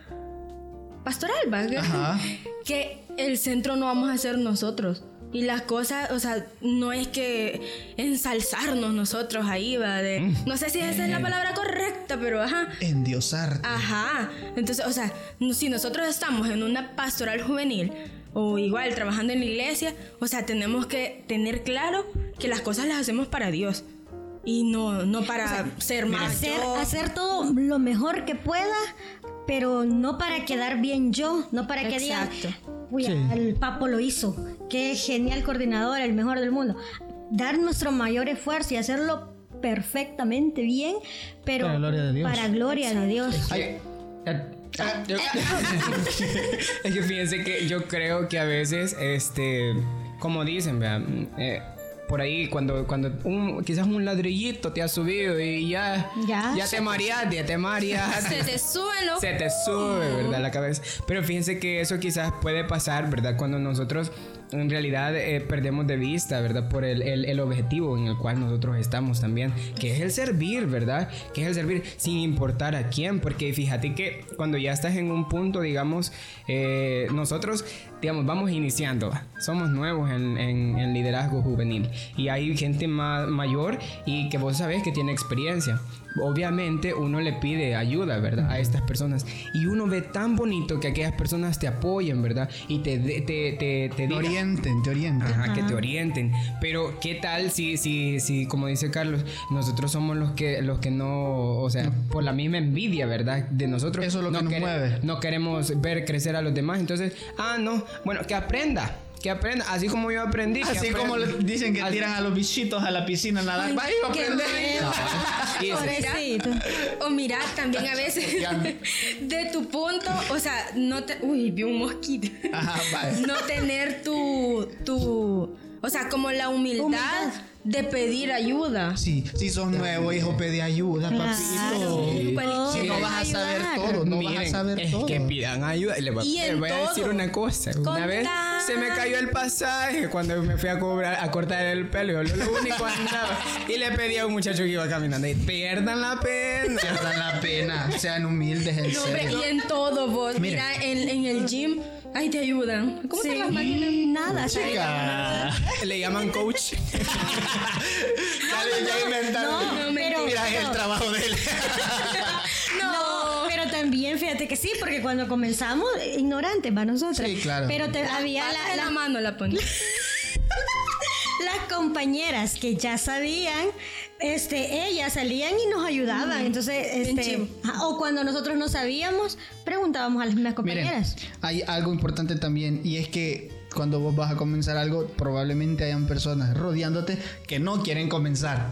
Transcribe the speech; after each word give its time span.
pastoral, 1.05 1.53
¿va? 1.53 1.61
Ajá. 1.81 2.21
que 2.65 3.05
el 3.17 3.39
centro 3.39 3.77
no 3.77 3.87
vamos 3.87 4.11
a 4.11 4.19
ser 4.19 4.39
nosotros. 4.39 5.05
Y 5.31 5.43
las 5.43 5.63
cosas, 5.63 6.11
o 6.11 6.19
sea, 6.19 6.47
no 6.63 6.91
es 6.93 7.07
que 7.09 7.93
ensalzarnos 7.99 8.95
nosotros 8.95 9.45
ahí, 9.47 9.77
va, 9.77 9.97
de, 9.97 10.21
no 10.47 10.57
sé 10.57 10.71
si 10.71 10.79
esa 10.79 11.05
es 11.05 11.11
la 11.11 11.21
palabra 11.21 11.53
correcta, 11.53 12.19
pero 12.19 12.43
ajá. 12.43 12.69
Endiosarte. 12.81 13.61
Ajá. 13.69 14.31
Entonces, 14.57 14.87
o 14.87 14.93
sea, 14.93 15.13
si 15.53 15.69
nosotros 15.69 16.09
estamos 16.09 16.49
en 16.49 16.63
una 16.63 16.97
pastoral 16.97 17.43
juvenil 17.43 17.93
o 18.33 18.59
igual 18.59 18.95
trabajando 18.95 19.35
en 19.35 19.41
la 19.41 19.45
iglesia, 19.45 19.95
o 20.19 20.27
sea, 20.27 20.47
tenemos 20.47 20.87
que 20.87 21.25
tener 21.29 21.63
claro 21.63 22.07
que 22.39 22.49
las 22.49 22.63
cosas 22.63 22.87
las 22.87 22.99
hacemos 22.99 23.27
para 23.27 23.51
Dios 23.51 23.85
y 24.49 24.65
no, 24.65 25.05
no 25.05 25.25
para 25.25 25.67
ser 25.79 26.07
más. 26.07 26.33
hacer, 26.33 26.57
yo. 26.57 26.75
hacer 26.77 27.13
todo 27.13 27.53
lo 27.53 27.79
mejor 27.79 28.25
que 28.25 28.35
pueda, 28.35 28.77
pero 29.49 29.85
no 29.85 30.19
para 30.19 30.45
quedar 30.45 30.81
bien 30.81 31.13
yo, 31.13 31.49
no 31.53 31.67
para 31.67 31.89
que 31.89 31.99
digan, 31.99 32.29
Exacto. 32.29 32.57
"Uy, 32.91 33.05
Sí. 33.05 33.13
el 33.33 33.55
papo 33.55 33.89
lo 33.89 33.99
hizo, 33.99 34.37
qué 34.71 34.95
genial 34.95 35.43
coordinador, 35.43 36.01
el 36.01 36.13
mejor 36.13 36.39
del 36.39 36.53
mundo. 36.53 36.77
Dar 37.31 37.59
nuestro 37.59 37.91
mayor 37.91 38.29
esfuerzo 38.29 38.75
y 38.75 38.77
hacerlo 38.77 39.33
perfectamente 39.63 40.63
bien, 40.63 40.97
pero 41.45 41.67
Para 41.67 41.79
gloria 41.79 42.03
de 42.05 42.13
Dios. 42.13 42.31
para 42.31 42.49
gloria 42.49 42.95
de 42.95 43.07
Dios. 43.07 43.51
Ay, 43.51 43.79
yo- 45.07 45.17
es 46.85 46.95
que 46.95 47.03
fíjense 47.03 47.43
que 47.43 47.67
yo 47.67 47.85
creo 47.89 48.29
que 48.29 48.39
a 48.39 48.45
veces, 48.45 48.95
este, 49.01 49.75
como 50.19 50.45
dicen, 50.45 50.79
vean, 50.79 51.29
eh, 51.39 51.63
por 52.09 52.21
ahí 52.21 52.49
cuando, 52.49 52.87
cuando 52.87 53.13
un, 53.25 53.63
quizás 53.65 53.87
un 53.87 54.05
ladrillito 54.05 54.73
te 54.73 54.83
ha 54.83 54.89
subido 54.89 55.39
y 55.39 55.69
ya, 55.69 56.11
Ya. 56.27 56.55
ya 56.57 56.67
te 56.67 56.81
mareaste, 56.81 57.37
ya 57.37 57.47
te 57.47 57.59
mareaste. 57.59 58.43
Se 58.43 58.45
te 58.53 58.59
suben 58.59 59.07
los 59.07 59.21
se 59.21 59.35
te 59.35 59.49
sube, 59.65 59.99
¿verdad? 60.23 60.41
La 60.41 60.51
cabeza. 60.51 60.83
Pero 61.07 61.23
fíjense 61.23 61.59
que 61.61 61.81
eso 61.81 61.99
quizás 62.01 62.33
puede 62.41 62.65
pasar, 62.65 63.09
¿verdad? 63.11 63.37
Cuando 63.37 63.59
nosotros 63.59 64.11
en 64.53 64.71
realidad 64.71 65.15
eh, 65.17 65.41
perdemos 65.41 65.87
de 65.87 65.97
vista, 65.97 66.41
¿verdad? 66.41 66.69
Por 66.69 66.85
el, 66.85 67.03
el- 67.03 67.25
el 67.27 67.41
objetivo 67.41 67.97
en 67.99 68.07
el 68.07 68.17
cual 68.17 68.41
nosotros 68.41 68.77
estamos 68.79 69.21
también, 69.21 69.53
que 69.79 69.95
es 69.95 70.01
el 70.01 70.11
servir, 70.11 70.67
¿verdad? 70.67 71.11
Que 71.35 71.43
es 71.43 71.49
el 71.49 71.55
servir 71.55 71.83
sin 71.97 72.19
importar 72.19 72.75
a 72.75 72.89
quién, 72.89 73.21
porque 73.21 73.53
fíjate 73.53 73.95
que 73.95 74.25
cuando 74.37 74.57
ya 74.59 74.73
estás 74.73 74.97
en 74.97 75.11
un 75.11 75.29
punto, 75.29 75.61
digamos, 75.61 76.13
eh, 76.47 77.09
nosotros, 77.13 77.65
digamos, 78.01 78.25
vamos 78.27 78.51
iniciando, 78.51 79.13
somos 79.41 79.71
nuevos 79.71 80.11
en, 80.11 80.39
en- 80.39 80.79
en 80.79 80.95
liderazgo 80.95 81.43
juvenil 81.43 81.89
y 82.17 82.29
hay 82.29 82.57
gente 82.57 82.89
ma- 82.89 83.27
mayor 83.27 83.79
y 84.07 84.29
que 84.31 84.39
vos 84.39 84.57
sabés 84.57 84.83
que 84.83 84.93
tiene 84.93 85.13
experiencia 85.13 85.81
obviamente 86.17 86.95
uno 86.95 87.21
le 87.21 87.33
pide 87.35 87.77
ayuda, 87.77 88.19
¿verdad? 88.19 88.51
A 88.51 88.59
estas 88.59 88.83
personas. 88.83 89.27
Y 89.55 89.67
uno 89.67 89.87
ve 89.87 90.03
tan 90.03 90.37
bonito 90.37 90.81
que 90.81 90.89
aquellas 90.89 91.13
personas 91.13 91.59
te 91.59 91.69
apoyen, 91.69 92.23
¿verdad? 92.23 92.49
Y 92.69 92.81
te, 92.81 92.99
te, 92.99 93.21
te, 93.23 93.91
te, 93.95 94.07
te 94.09 94.15
orienten, 94.15 94.83
te 94.83 94.91
orienten. 94.91 95.29
Ajá, 95.29 95.53
que 95.55 95.63
te 95.63 95.75
orienten. 95.75 96.33
Pero 96.61 96.99
¿qué 97.01 97.15
tal 97.17 97.51
si, 97.51 97.77
si, 97.77 98.21
si, 98.21 98.47
como 98.47 98.67
dice 98.67 98.91
Carlos, 98.91 99.25
nosotros 99.51 99.93
somos 99.93 100.17
los 100.17 100.33
que, 100.33 100.63
los 100.63 100.79
que 100.79 100.91
no, 100.91 101.59
o 101.59 101.71
sea, 101.71 101.91
por 102.11 102.25
la 102.25 102.33
misma 102.33 102.59
envidia, 102.59 103.07
¿verdad? 103.07 103.45
De 103.49 103.67
nosotros. 103.69 104.05
Eso 104.05 104.19
es 104.19 104.25
lo 104.25 104.31
que 104.31 104.37
no 104.39 104.43
nos 104.43 104.53
quere- 104.53 104.61
mueve. 104.61 104.99
No 105.03 105.21
queremos 105.21 105.81
ver 105.81 106.05
crecer 106.05 106.37
a 106.37 106.43
los 106.43 106.55
demás. 106.55 106.81
Entonces, 106.81 107.13
ah, 107.39 107.57
no, 107.61 107.85
bueno, 108.05 108.21
que 108.27 108.35
aprenda. 108.35 108.97
Que 109.23 109.31
aprenda, 109.31 109.65
así 109.71 109.89
como 109.89 110.11
yo 110.13 110.23
aprendí. 110.23 110.63
que 110.63 110.71
Así 110.71 110.91
como 110.91 111.17
dicen 111.17 111.75
que 111.75 111.83
Así- 111.83 111.93
tiran 111.95 112.13
a 112.15 112.21
los 112.21 112.35
bichitos 112.35 112.83
a 112.85 112.91
la 112.91 113.05
piscina 113.05 113.41
a 113.41 113.45
nadar. 113.45 113.75
Vaya 113.75 113.93
a 114.05 114.07
aprender. 114.09 114.83
O 117.01 117.11
mirar 117.11 117.43
también 117.57 117.87
a 117.89 117.95
veces 117.95 118.27
de 119.21 119.45
tu 119.53 119.69
punto, 119.69 120.09
o 120.31 120.39
sea, 120.39 120.71
no 120.77 121.03
te. 121.05 121.19
Uy, 121.23 121.51
vi 121.51 121.63
un 121.65 121.79
mosquito. 121.79 122.29
Ajá, 122.53 122.81
vaya. 122.93 123.19
No 123.27 123.35
tener 123.47 124.03
tu. 124.03 124.69
tu 124.85 125.57
o 125.83 125.89
sea, 125.91 126.09
como 126.09 126.31
la 126.31 126.49
humildad, 126.49 126.85
Humildad. 126.85 127.43
de 127.65 127.85
pedir 127.85 128.33
ayuda. 128.33 128.97
Sí, 128.97 129.25
si 129.37 129.51
sos 129.51 129.69
nuevo, 129.71 130.13
hijo, 130.13 130.37
pedí 130.37 130.61
ayuda, 130.61 131.09
Claro. 131.11 131.25
papito. 131.33 132.35
Cualquier- 132.35 132.83
Si 132.83 132.87
no 132.89 133.01
vas 133.01 133.23
a 133.23 133.25
saber 133.25 133.63
todo, 133.75 134.05
no 134.05 134.17
vas 134.17 134.27
a 134.27 134.31
Miren, 134.31 134.51
saber 134.51 134.81
es 134.81 134.91
todo. 134.91 135.07
que 135.07 135.21
pidan 135.21 135.65
ayuda. 135.65 135.99
Y 135.99 136.03
le 136.03 136.11
voy, 136.11 136.27
Y 136.27 136.39
le 136.41 136.55
voy 136.55 136.71
a 136.71 136.89
decir 136.89 137.05
una 137.09 137.31
cosa. 137.33 137.73
Con 137.73 137.89
Una 137.89 138.07
vez 138.07 138.29
se 138.67 138.77
me 138.77 138.89
cayó 138.89 139.19
el 139.19 139.31
pasaje 139.31 140.09
cuando 140.09 140.41
me 140.43 140.57
fui 140.57 140.69
a 140.69 140.79
cobrar, 140.79 141.19
a 141.23 141.31
cortar 141.31 141.65
el 141.67 141.89
pelo. 141.89 142.23
Yo 142.23 142.37
lo 142.37 142.53
único 142.59 142.85
andaba. 142.87 143.39
Y 143.69 143.77
le 143.79 143.91
pedí 143.93 144.17
a 144.19 144.27
un 144.27 144.33
muchacho 144.33 144.63
que 144.63 144.69
iba 144.69 144.89
caminando. 144.89 145.27
Y 145.27 145.35
pierdan 145.35 146.01
la 146.01 146.21
pena. 146.21 146.81
Pierdan 146.81 147.19
la 147.19 147.41
pena, 147.41 147.91
sean 147.99 148.25
humildes, 148.27 148.77
en 148.79 148.93
No, 148.93 149.03
hombre, 149.05 149.23
serio. 149.23 149.41
y 149.45 149.49
en 149.51 149.61
todo 149.69 150.09
vos. 150.09 150.39
Mire. 150.39 150.57
Mira, 150.57 150.75
en, 150.85 151.09
en 151.09 151.25
el 151.25 151.47
gym, 151.47 151.81
ahí 152.15 152.29
te 152.31 152.39
ayudan. 152.41 153.07
¿Cómo 153.09 153.23
Sí, 153.23 153.31
se 153.31 153.37
las 153.37 153.51
máquinas? 153.51 153.91
nada. 153.93 154.47
Chica. 154.49 155.55
Le 155.85 155.99
llaman 155.99 156.31
coach. 156.31 156.73
Dale, 156.93 158.87
ya 158.87 159.01
inventaron. 159.05 159.79
No, 159.89 159.95
pero- 159.95 160.25
Mira, 160.27 160.49
es 160.49 160.57
el 160.57 160.63
no. 160.65 160.71
trabajo 160.73 161.11
de 161.11 161.25
él. 161.27 161.37
No, 162.81 163.45
pero 163.49 163.71
también 163.71 164.19
fíjate 164.19 164.47
que 164.47 164.55
sí, 164.57 164.71
porque 164.79 165.01
cuando 165.01 165.27
comenzamos, 165.27 165.89
ignorantes 166.17 166.73
para 166.73 166.85
nosotros. 166.85 167.27
Sí, 167.29 167.37
claro. 167.37 167.67
Pero 167.69 167.91
te- 167.91 168.05
había 168.05 168.45
la- 168.53 168.69
la- 168.69 168.85
la 168.85 168.91
mano 168.91 169.21
la 169.21 169.37
pones. 169.37 169.61
las 171.45 171.59
compañeras 171.75 172.55
que 172.61 172.77
ya 172.77 172.99
sabían, 172.99 173.69
este, 174.21 174.89
ellas 174.89 175.13
salían 175.15 175.53
y 175.55 175.71
nos 175.71 175.85
ayudaban. 175.85 176.45
Entonces, 176.45 176.87
este, 176.93 177.49
o 177.83 177.97
cuando 177.99 178.25
nosotros 178.25 178.57
no 178.57 178.69
sabíamos, 178.69 179.39
preguntábamos 179.65 180.23
a 180.23 180.27
las 180.27 180.35
mismas 180.35 180.55
Miren, 180.65 180.85
compañeras. 180.85 181.17
hay 181.41 181.63
algo 181.67 181.93
importante 181.93 182.35
también 182.37 182.81
y 182.85 182.97
es 182.97 183.09
que 183.09 183.51
cuando 183.75 184.01
vos 184.01 184.17
vas 184.17 184.33
a 184.33 184.37
comenzar 184.37 184.77
algo, 184.77 185.07
probablemente 185.09 185.85
hayan 185.85 186.07
personas 186.07 186.57
rodeándote 186.57 187.19
que 187.47 187.59
no 187.59 187.83
quieren 187.83 188.09
comenzar. 188.09 188.71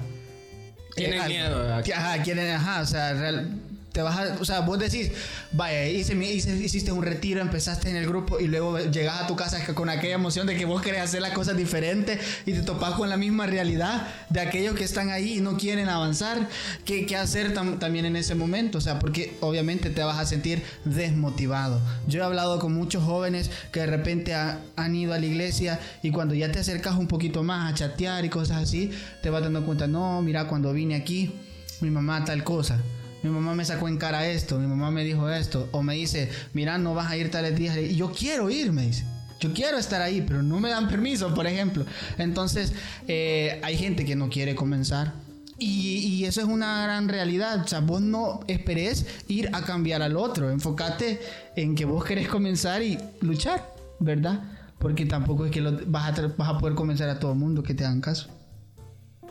Tienen 0.97 1.21
algo- 1.21 1.29
miedo 1.35 1.75
Ajá, 1.95 2.23
quieren, 2.23 2.51
ajá, 2.55 2.81
o 2.81 2.87
sea, 2.87 3.13
real- 3.13 3.61
te 3.97 4.03
vas 4.03 4.19
a, 4.19 4.37
o 4.39 4.45
sea, 4.45 4.61
vos 4.61 4.79
decís, 4.79 5.11
vaya, 5.53 5.87
hice, 5.89 6.15
hice- 6.15 6.55
hiciste 6.55 6.93
un 6.93 7.03
retiro, 7.03 7.41
empezaste 7.41 7.89
en 7.89 7.97
el 7.97 8.07
grupo 8.07 8.39
y 8.39 8.47
luego 8.47 8.79
llegas 8.79 9.23
a 9.23 9.27
tu 9.27 9.37
casa 9.37 9.65
con 9.73 9.89
aquella 9.89 10.17
emoción 10.17 10.47
de 10.47 10.55
que 10.55 10.67
vos 10.67 10.83
querés 10.83 11.01
hacer 11.01 11.23
las 11.23 11.33
cosas 11.33 11.57
diferentes 11.57 12.21
y 12.45 12.53
te 12.53 12.61
topas 12.61 12.93
con 12.93 13.09
la 13.09 13.17
misma 13.17 13.47
realidad 13.47 14.07
de 14.29 14.41
aquellos 14.41 14.75
que 14.75 14.85
están 14.85 15.09
ahí 15.09 15.39
y 15.39 15.41
no 15.41 15.57
quieren 15.57 15.89
avanzar. 15.89 16.47
¿Qué, 16.85 17.07
qué 17.07 17.17
hacer 17.17 17.55
tam- 17.55 17.79
también 17.79 18.05
en 18.05 18.17
ese 18.17 18.35
momento? 18.35 18.77
O 18.77 18.81
sea, 18.83 18.99
porque 18.99 19.35
obviamente 19.41 19.89
te 19.89 20.03
vas 20.05 20.19
a 20.19 20.27
sentir 20.27 20.63
desmotivado. 20.85 21.81
Yo 22.07 22.21
he 22.21 22.25
hablado 22.25 22.59
con 22.59 22.75
muchos 22.75 23.03
jóvenes 23.03 23.51
que 23.73 23.81
de 23.81 23.87
repente 23.87 24.35
ha- 24.35 24.61
han 24.77 24.95
ido 24.95 25.15
a 25.15 25.19
la 25.19 25.25
iglesia 25.25 25.81
y 26.03 26.11
cuando 26.11 26.35
ya 26.35 26.53
te 26.53 26.59
acercas 26.59 26.97
un 26.97 27.09
poquito 27.09 27.43
más 27.43 27.73
a 27.73 27.75
chatear 27.75 28.27
y 28.27 28.29
cosas 28.29 28.59
así, 28.63 28.91
te 29.23 29.31
vas 29.31 29.43
dando 29.43 29.65
cuenta, 29.65 29.87
no, 29.87 30.21
mira, 30.21 30.47
cuando 30.49 30.71
vine 30.75 30.97
aquí, 30.97 31.33
mi 31.81 31.89
mamá 31.91 32.25
tal 32.27 32.45
cosa. 32.45 32.79
Mi 33.23 33.31
mamá 33.31 33.55
me 33.55 33.65
sacó 33.65 33.89
en 33.89 33.97
cara 33.97 34.27
esto, 34.29 34.59
mi 34.59 34.67
mamá 34.67 34.91
me 34.91 35.03
dijo 35.05 35.29
esto, 35.31 35.69
o 35.73 35.83
me 35.83 35.95
dice, 35.95 36.31
mira, 36.53 36.79
no 36.79 36.95
vas 36.95 37.11
a 37.11 37.17
ir 37.17 37.31
tales 37.31 37.57
días. 37.57 37.77
Yo 37.97 38.13
quiero 38.13 38.51
ir, 38.51 38.73
me 38.73 38.87
dice. 38.87 39.05
Yo 39.41 39.53
quiero 39.53 39.79
estar 39.79 40.01
ahí, 40.01 40.23
pero 40.27 40.43
no 40.43 40.61
me 40.61 40.71
dan 40.71 40.89
permiso, 40.89 41.35
por 41.35 41.47
ejemplo. 41.47 41.85
Entonces, 42.19 42.73
eh, 43.09 43.61
hay 43.63 43.77
gente 43.77 44.05
que 44.05 44.17
no 44.17 44.29
quiere 44.31 44.55
comenzar. 44.55 45.13
Y, 45.59 46.25
eso 46.25 46.41
es 46.43 46.47
una 46.47 46.83
gran 46.83 47.09
realidad. 47.09 47.63
O 47.65 47.69
sea, 47.69 47.81
vos 47.81 48.01
no 48.01 48.41
esperes 48.47 49.07
ir 49.29 49.49
a 49.53 49.63
cambiar 49.63 50.03
al 50.03 50.17
otro. 50.17 50.51
Enfócate 50.51 51.21
en 51.57 51.75
que 51.75 51.85
vos 51.85 52.05
querés 52.05 52.29
comenzar 52.29 52.83
y 52.83 52.99
luchar, 53.21 53.75
¿verdad? 54.01 54.41
Porque 54.79 55.07
tampoco 55.07 55.47
es 55.47 55.51
que 55.53 55.61
lo- 55.63 55.79
vas, 55.87 56.11
a, 56.11 56.15
tra- 56.15 56.37
vas 56.37 56.49
a 56.51 56.59
poder 56.59 56.75
convencer 56.75 57.09
a 57.09 57.19
todo 57.19 57.33
el 57.33 57.39
mundo 57.39 57.63
que 57.63 57.75
te 57.75 57.85
hagan 57.85 58.01
caso. 58.03 58.29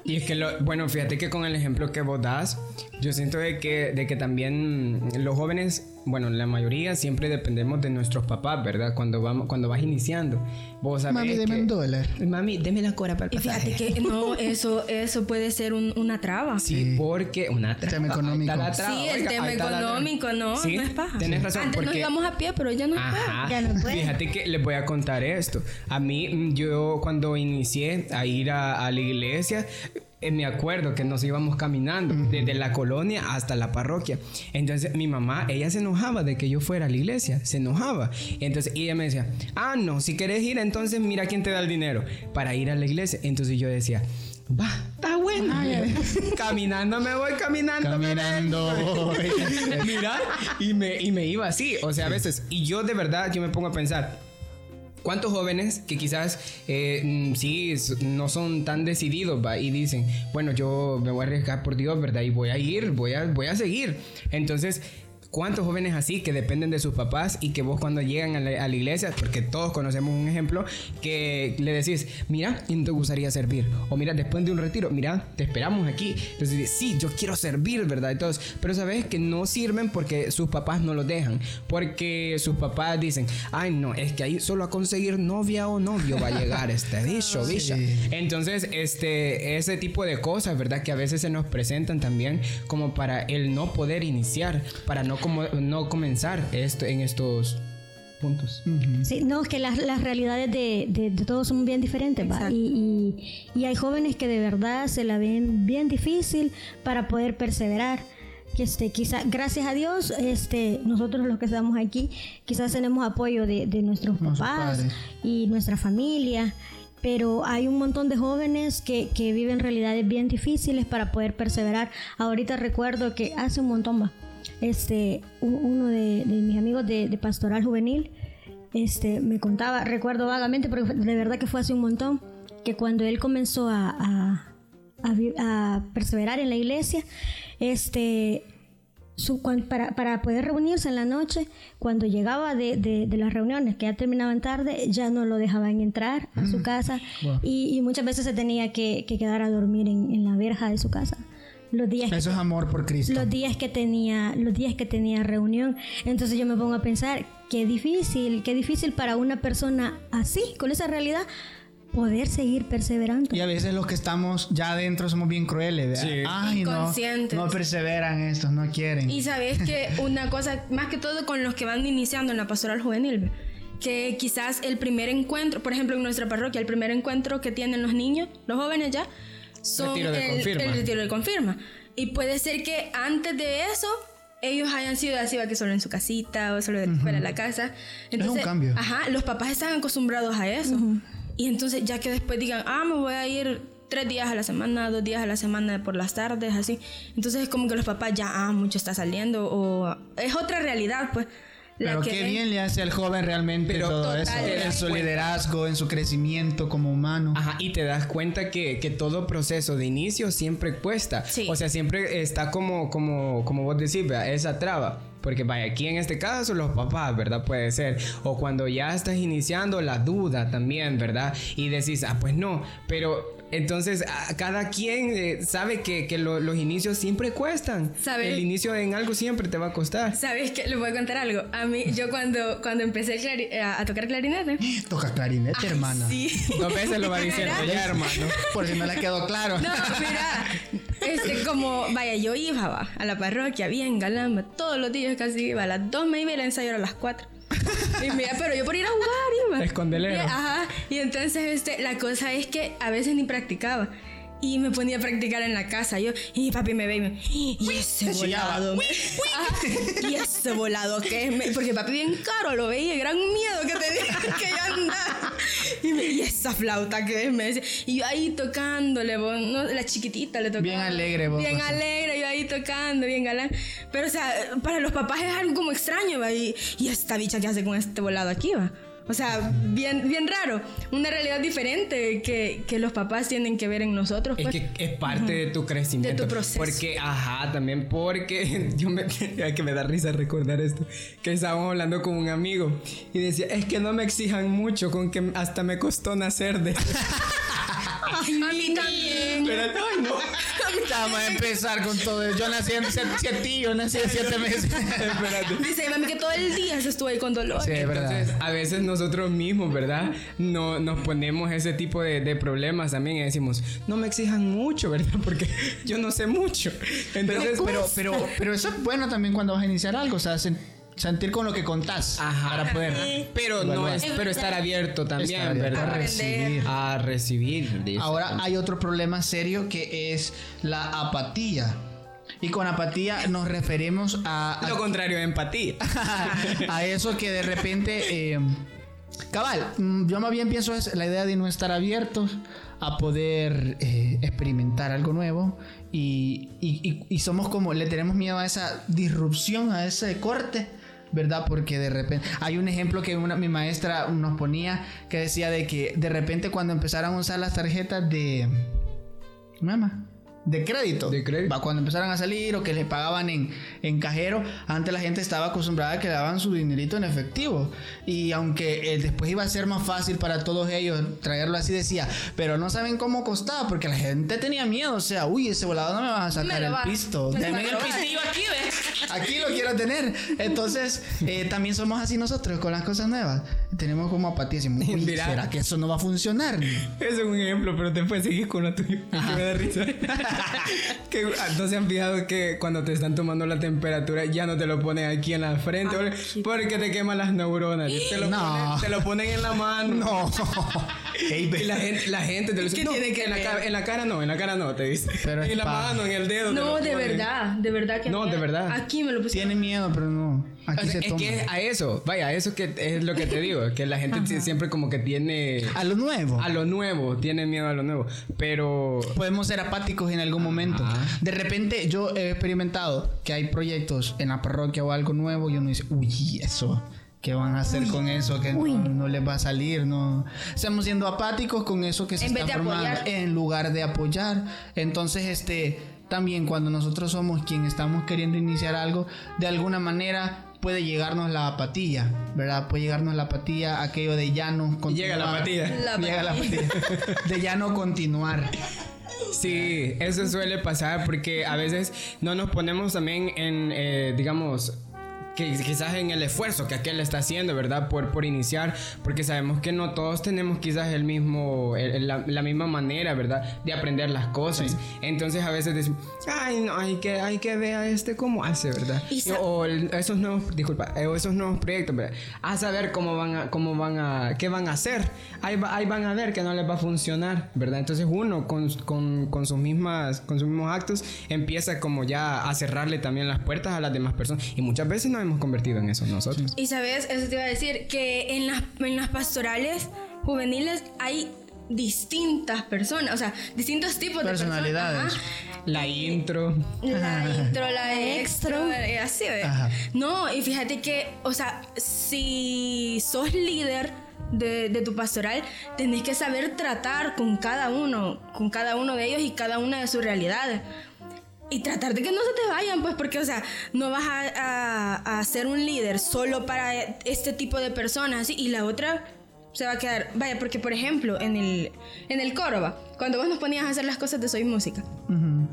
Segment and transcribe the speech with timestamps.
[0.08, 2.60] Y es que, lo, bueno, fíjate que con el ejemplo que vos das,
[3.02, 7.90] yo siento de que, de que también los jóvenes, bueno, la mayoría siempre dependemos de
[7.90, 8.94] nuestros papás, ¿verdad?
[8.94, 10.40] Cuando, vamos, cuando vas iniciando.
[10.84, 12.06] Vos sabés Mami, deme que- un dólar.
[12.24, 13.94] Mami, deme la cora para el Y fíjate pasaje.
[13.96, 16.60] que no, eso, eso puede ser un- una traba.
[16.60, 16.96] Sí, Sí.
[16.96, 17.96] porque una traba.
[17.98, 18.52] Tema económico.
[18.52, 21.18] Ahí está la traba, Sí, el oiga, tema económico, no, Sí, no es paja.
[21.18, 21.64] Tenés razón.
[21.64, 23.44] Antes nos íbamos a pie, pero ya no es paja.
[23.44, 23.50] Ajá.
[23.50, 23.96] Ya no puede.
[24.02, 25.64] Fíjate que les voy a contar esto.
[25.90, 29.66] A mí, mm, yo cuando inicié a ir a, a la iglesia,
[30.32, 34.20] me acuerdo que nos íbamos caminando desde la colonia hasta la parroquia.
[34.54, 38.12] Entonces mi mamá, ella se enojaba de que yo fuera a la iglesia, se enojaba.
[38.40, 41.60] Entonces y ella me decía, ah, no, si querés ir, entonces mira quién te da
[41.60, 42.04] el dinero
[42.34, 43.20] para ir a la iglesia.
[43.24, 44.04] Entonces yo decía,
[44.50, 45.54] va, está bueno.
[46.38, 47.98] caminando me voy, caminando.
[47.98, 49.14] me Caminando.
[49.86, 50.20] Mira,
[50.60, 52.44] y me, y me iba así, o sea, a veces.
[52.50, 54.20] Y yo de verdad, yo me pongo a pensar,
[55.06, 60.52] ¿cuántos jóvenes que quizás eh, mm, sí no son tan decididos va, y dicen, bueno,
[60.52, 62.22] yo me voy a arriesgar por Dios, ¿verdad?
[62.22, 63.96] Y voy a ir, voy a, voy a seguir.
[64.32, 64.82] Entonces...
[65.36, 68.64] ¿Cuántos jóvenes así que dependen de sus papás y que vos cuando llegan a la,
[68.64, 70.64] a la iglesia, porque todos conocemos un ejemplo,
[71.02, 73.66] que le decís, mira, ¿quién te gustaría servir?
[73.90, 76.16] O mira, después de un retiro, mira, te esperamos aquí.
[76.32, 78.12] Entonces sí, yo quiero servir, ¿verdad?
[78.12, 82.56] Y todos, pero sabes que no sirven porque sus papás no los dejan, porque sus
[82.56, 86.40] papás dicen, ay no, es que ahí solo a conseguir novia o novio va a
[86.40, 87.76] llegar este bicho, bicha.
[88.10, 90.82] Entonces, este, ese tipo de cosas, ¿verdad?
[90.82, 95.25] Que a veces se nos presentan también como para el no poder iniciar, para no,
[95.26, 97.58] como, no comenzar esto, en estos
[98.22, 98.64] puntos.
[99.04, 102.26] Sí, no, es que las, las realidades de, de- de todos son bien diferentes.
[102.50, 106.52] Y, y- y hay jóvenes que de verdad se la ven bien difícil
[106.84, 108.00] para poder perseverar.
[108.56, 112.10] Que este, quizá, gracias a Dios, este, nosotros los que estamos aquí,
[112.46, 114.94] quizás tenemos apoyo de, de nuestros papás padres.
[115.24, 116.54] y nuestra familia,
[117.02, 121.92] pero hay un montón de jóvenes que, que viven realidades bien difíciles para poder perseverar.
[122.18, 124.12] Ahorita recuerdo que hace un montón más,
[124.62, 128.12] este, uno de, de mis amigos de, de Pastoral Juvenil,
[128.74, 132.22] este, me contaba, recuerdo vagamente, porque de verdad que fue hace un montón,
[132.64, 134.52] que cuando él comenzó a, a-
[135.04, 137.04] a vi- a perseverar en la iglesia,
[137.60, 138.44] este,
[139.16, 141.48] su- para, para poder reunirse en la noche,
[141.80, 145.80] cuando llegaba de, de- de las reuniones que ya terminaban tarde, ya no lo dejaban
[145.80, 147.00] entrar a su casa
[147.44, 150.70] y, y muchas veces se tenía que, que quedar a dormir en, en la verja
[150.70, 151.18] de su casa.
[151.72, 153.14] Los días que Eso es amor por Cristo.
[153.14, 157.26] los días que tenía los días que tenía reunión entonces yo me pongo a pensar
[157.50, 161.24] qué difícil qué difícil para una persona así con esa realidad
[161.92, 166.04] poder seguir perseverando Y a veces los que estamos ya adentro somos bien crueles, ¿verdad?
[166.04, 166.24] Sí.
[166.28, 167.40] Ay, no, Inconscientes.
[167.40, 169.10] no perseveran estos, no quieren.
[169.10, 172.48] Y sabes que una cosa, más que todo con los que van iniciando en la
[172.48, 173.32] pastoral juvenil, ve,
[173.80, 177.82] que quizás el primer encuentro, por ejemplo en nuestra parroquia, el primer encuentro que tienen
[177.82, 179.06] los niños, los jóvenes ya,
[179.66, 180.64] son Retiro de el, confirma.
[180.64, 181.58] el retiro de confirma.
[181.96, 183.88] Y puede ser que antes de eso
[184.42, 187.24] ellos hayan sido así, va que solo en su casita o solo de fuera de
[187.24, 187.72] la casa.
[188.12, 188.74] Entonces, cambio.
[188.78, 190.78] Ajá, los papás están acostumbrados a eso.
[191.38, 194.44] Y entonces ya que después digan, ah, me voy a ir tres días a la
[194.44, 196.80] semana, dos días a la semana por las tardes, así.
[197.16, 201.10] Entonces es como que los papás ya, ah, mucho está saliendo o es otra realidad,
[201.14, 201.28] pues.
[201.78, 202.32] La Pero qué ven.
[202.32, 204.20] bien le hace al joven realmente Pero todo total,
[204.50, 204.66] eso.
[204.66, 204.98] En su cuenta.
[205.00, 207.34] liderazgo, en su crecimiento como humano.
[207.36, 211.26] Ajá, y te das cuenta que, que todo proceso de inicio siempre cuesta.
[211.26, 211.48] Sí.
[211.50, 214.32] O sea, siempre está como, como, como vos decís, ¿verdad?
[214.34, 215.02] esa traba.
[215.22, 217.44] Porque vaya, aquí en este caso los papás, ¿verdad?
[217.46, 217.98] Puede ser.
[218.24, 221.36] O cuando ya estás iniciando la duda también, ¿verdad?
[221.56, 222.62] Y decís, ah, pues no.
[222.88, 227.94] Pero entonces a- cada quien eh, sabe que, que lo- los inicios siempre cuestan.
[228.02, 228.34] ¿Sabe?
[228.34, 230.16] El inicio en algo siempre te va a costar.
[230.16, 230.68] ¿Sabes qué?
[230.68, 231.44] Les voy a contar algo.
[231.52, 234.58] A mí, yo cuando, cuando empecé clari- a, a tocar clarinete.
[234.90, 236.08] Toca clarinete, Ay, hermana.
[236.10, 236.30] Sí.
[236.60, 238.12] Dos veces lo va diciendo ya, hermano.
[238.54, 239.58] Por si no le quedó claro.
[239.60, 239.70] No,
[240.00, 240.46] mira,
[241.02, 245.46] este, como, vaya, yo iba va, a la parroquia, bien galamba, todos los días casi
[245.50, 247.28] iba, a las 2 me iba y el ensayo era a las 4.
[248.04, 249.10] Y mira, pero yo por ir a jugar
[249.48, 249.64] iba.
[249.64, 250.16] Escondelero.
[250.16, 253.90] Y, ajá, y entonces, este, la cosa es que a veces ni practicaba.
[254.46, 256.00] Y me ponía a practicar en la casa.
[256.00, 258.78] Yo, y papi me ve y me, y ese volado.
[260.10, 261.54] Y ese volado que es.
[261.54, 265.34] Porque papi bien caro lo veía, gran miedo que tenía que yo andaba.
[265.84, 267.64] Y, me- y esa flauta que es, me decía.
[267.88, 269.64] Y yo ahí tocándole, vos, ¿no?
[269.64, 270.62] la chiquitita le tocaba.
[270.64, 273.50] Bien alegre, vos, Bien alegre, yo ahí tocando, bien galán.
[273.92, 274.32] Pero, o sea,
[274.62, 276.32] para los papás es algo como extraño, va.
[276.32, 278.72] Y, y esta bicha que hace con este volado aquí, va.
[279.08, 280.62] O sea, bien, bien raro.
[280.92, 284.38] Una realidad diferente que, que los papás tienen que ver en nosotros.
[284.40, 284.56] Es pues.
[284.56, 286.24] que es parte de tu crecimiento.
[286.24, 286.58] De tu proceso.
[286.58, 289.06] Porque, ajá, también porque yo me,
[289.56, 290.86] que me da risa recordar esto.
[291.22, 292.72] Que estábamos hablando con un amigo
[293.14, 296.76] y decía, es que no me exijan mucho, con que hasta me costó nacer de.
[298.12, 299.46] Ay, a mí también.
[299.46, 300.16] Pero, ay, no.
[300.90, 302.24] Vamos a empezar con todo.
[302.24, 302.38] eso.
[302.38, 302.86] Yo nací en
[303.20, 304.66] siete, yo nací en siete meses.
[304.66, 305.56] Espérate.
[305.62, 307.62] Dice mi mami que todo el día se estuvo ahí con dolor.
[307.62, 308.12] Sí, es verdad.
[308.12, 310.12] Entonces, a veces nosotros mismos, ¿verdad?
[310.38, 314.90] No, nos ponemos ese tipo de, de problemas también y decimos, no me exijan mucho,
[314.90, 315.20] ¿verdad?
[315.24, 315.48] Porque
[315.86, 316.72] yo no sé mucho.
[317.14, 320.38] Entonces, pero, pero, pero eso es bueno también cuando vas a iniciar algo, o sea,
[320.96, 322.50] sentir con lo que contás Ajá.
[322.50, 323.30] para poder.
[323.34, 325.94] Pero no es, pero estar abierto también, Estar abierto ¿verdad?
[325.94, 326.64] a recibir.
[326.68, 327.84] A recibir.
[327.84, 328.00] dice.
[328.02, 331.76] Ahora hay otro problema serio que es la apatía.
[332.42, 335.76] Y con apatía nos referimos a, a- lo contrario de empatía.
[336.70, 338.40] a eso que de repente, eh,
[339.32, 342.38] cabal, mm, yo más bien pienso es la idea de no estar abiertos
[342.80, 345.58] a poder eh, experimentar algo nuevo
[345.92, 350.68] y, y- y- y somos como, le tenemos miedo a esa disrupción, a ese corte.
[351.16, 351.46] ¿Verdad?
[351.48, 355.66] Porque de repente hay un ejemplo que una, mi maestra nos ponía que decía de
[355.66, 358.50] que de repente cuando empezaron a usar las tarjetas de...
[359.58, 360.15] ¿Cómo se llama?
[360.46, 361.10] De crédito.
[361.10, 361.54] De crédito.
[361.56, 363.50] Va, Cuando empezaron a salir o que le pagaban en,
[363.82, 367.72] en cajero, antes la gente estaba acostumbrada a que le daban su dinerito en efectivo.
[368.06, 372.08] Y aunque eh, después iba a ser más fácil para todos ellos traerlo así, decía,
[372.36, 374.94] pero no saben cómo costaba, porque la gente tenía miedo.
[374.96, 377.32] O sea, uy, ese volado no me va a sacar el va- pisto.
[377.36, 377.44] el
[377.84, 378.76] pistillo aquí, ¿ves?
[379.12, 380.14] Aquí lo quiero tener.
[380.40, 383.44] Entonces, eh, también somos así nosotros con las cosas nuevas.
[383.78, 384.58] Tenemos como apatía.
[384.60, 385.06] Decimos, uy.
[385.06, 386.62] ¿será que eso no va a funcionar?
[386.64, 389.02] Ese es un ejemplo, pero después seguís con la tuya.
[389.12, 389.86] Que me da risa.
[391.10, 394.58] que ah, no se han fijado que cuando te están tomando la temperatura ya no
[394.58, 397.92] te lo ponen aquí en la frente porque- porque te queman las neuronas.
[398.10, 398.38] Te lo, No.
[398.40, 399.96] ponen, te lo ponen en la mano.
[399.96, 400.32] No.
[401.32, 402.76] Ey, Y la gente, la gente te lo dice.
[402.76, 404.76] ¿Qué "No, tiene que en, la cara, en la cara no, en la cara no,
[404.76, 405.10] te dice.
[405.24, 406.52] Pero en la pa- mano, en el dedo.
[406.52, 408.70] No, de verdad, de verdad que No, de verdad.
[408.72, 409.50] Aquí me lo pusieron.
[409.50, 410.46] Tiene miedo, pero no.
[410.68, 411.20] O Aquí sea, se es toma.
[411.20, 414.20] que a eso, vaya, a eso que es lo que te digo, que la gente
[414.22, 416.42] sie- siempre como que tiene A lo nuevo.
[416.42, 418.08] a lo nuevo, tiene miedo a lo nuevo,
[418.38, 420.84] pero Podemos ser apáticos en algún momento.
[421.22, 425.58] De repente yo he experimentado que hay proyectos en la parroquia o algo nuevo y
[425.58, 426.82] uno dice, uy, eso,
[427.22, 428.40] ¿qué van a hacer con eso?
[428.42, 430.26] Que no, no les va a salir, no.
[430.54, 433.08] Estamos siendo apáticos con eso que se En está formando apoyar.
[433.08, 434.46] en lugar de apoyar.
[434.76, 439.08] Entonces, este, también cuando nosotros somos quien estamos queriendo iniciar algo,
[439.40, 442.68] de alguna manera puede llegarnos la apatía, ¿verdad?
[442.68, 444.96] Puede llegarnos la apatía, aquello de ya no continuar.
[444.96, 445.80] llega la apatía.
[445.86, 446.62] La Llega la apatía.
[447.30, 448.50] De ya no continuar.
[449.32, 454.78] Sí, eso suele pasar porque a veces no nos ponemos también en, eh, digamos,
[455.36, 457.90] que quizás en el esfuerzo que aquel está haciendo, ¿verdad?
[457.90, 458.74] Por, por iniciar,
[459.04, 463.14] porque sabemos que no todos tenemos quizás el mismo, el- el- la, la misma manera,
[463.14, 463.60] ¿verdad?
[463.64, 464.78] De aprender las cosas.
[465.02, 468.72] Entonces a veces decimos, ay, no, hay que, hay que ver a este cómo hace,
[468.72, 469.04] ¿verdad?
[469.10, 472.14] Y o el- esos nuevos, disculpa, o esos nuevos proyectos, ¿verdad?
[472.42, 475.10] A saber cómo van a, cómo van a, qué van a hacer.
[475.42, 477.80] Ahí, va- ahí van a ver que no les va a funcionar, ¿verdad?
[477.80, 482.56] Entonces uno con, con, con sus mismas, con sus mismos actos empieza como ya a
[482.56, 484.46] cerrarle también las puertas a las demás personas.
[484.56, 486.54] Y muchas veces nos hemos convertido en eso nosotros.
[486.56, 489.88] Y sabes, eso te iba a decir, que en las, en las pastorales
[490.24, 491.30] juveniles hay
[491.70, 495.02] distintas personas, o sea, distintos tipos de Personalidades.
[495.14, 495.26] personas.
[495.66, 496.56] La intro.
[496.84, 498.88] La intro, la extra, Extra.
[498.88, 499.44] eh, así, ¿ve?
[499.44, 499.70] Ajá.
[499.94, 503.92] No, y fíjate que, o sea, si sos líder
[504.32, 505.42] de, de tu pastoral,
[505.76, 509.82] tenés que saber tratar con cada uno, con cada uno de ellos y cada una
[509.82, 510.62] de sus realidades.
[511.50, 514.96] Y tratar de que no se te vayan, pues, porque, o sea, no vas a,
[515.06, 516.74] a- a ser un líder solo para
[517.06, 519.06] este tipo de personas, así, y la otra
[519.54, 521.72] se va a quedar, vaya, porque, por ejemplo, en el,
[522.10, 524.84] en el coro, va, cuando vos nos ponías a hacer las cosas de Soy Música,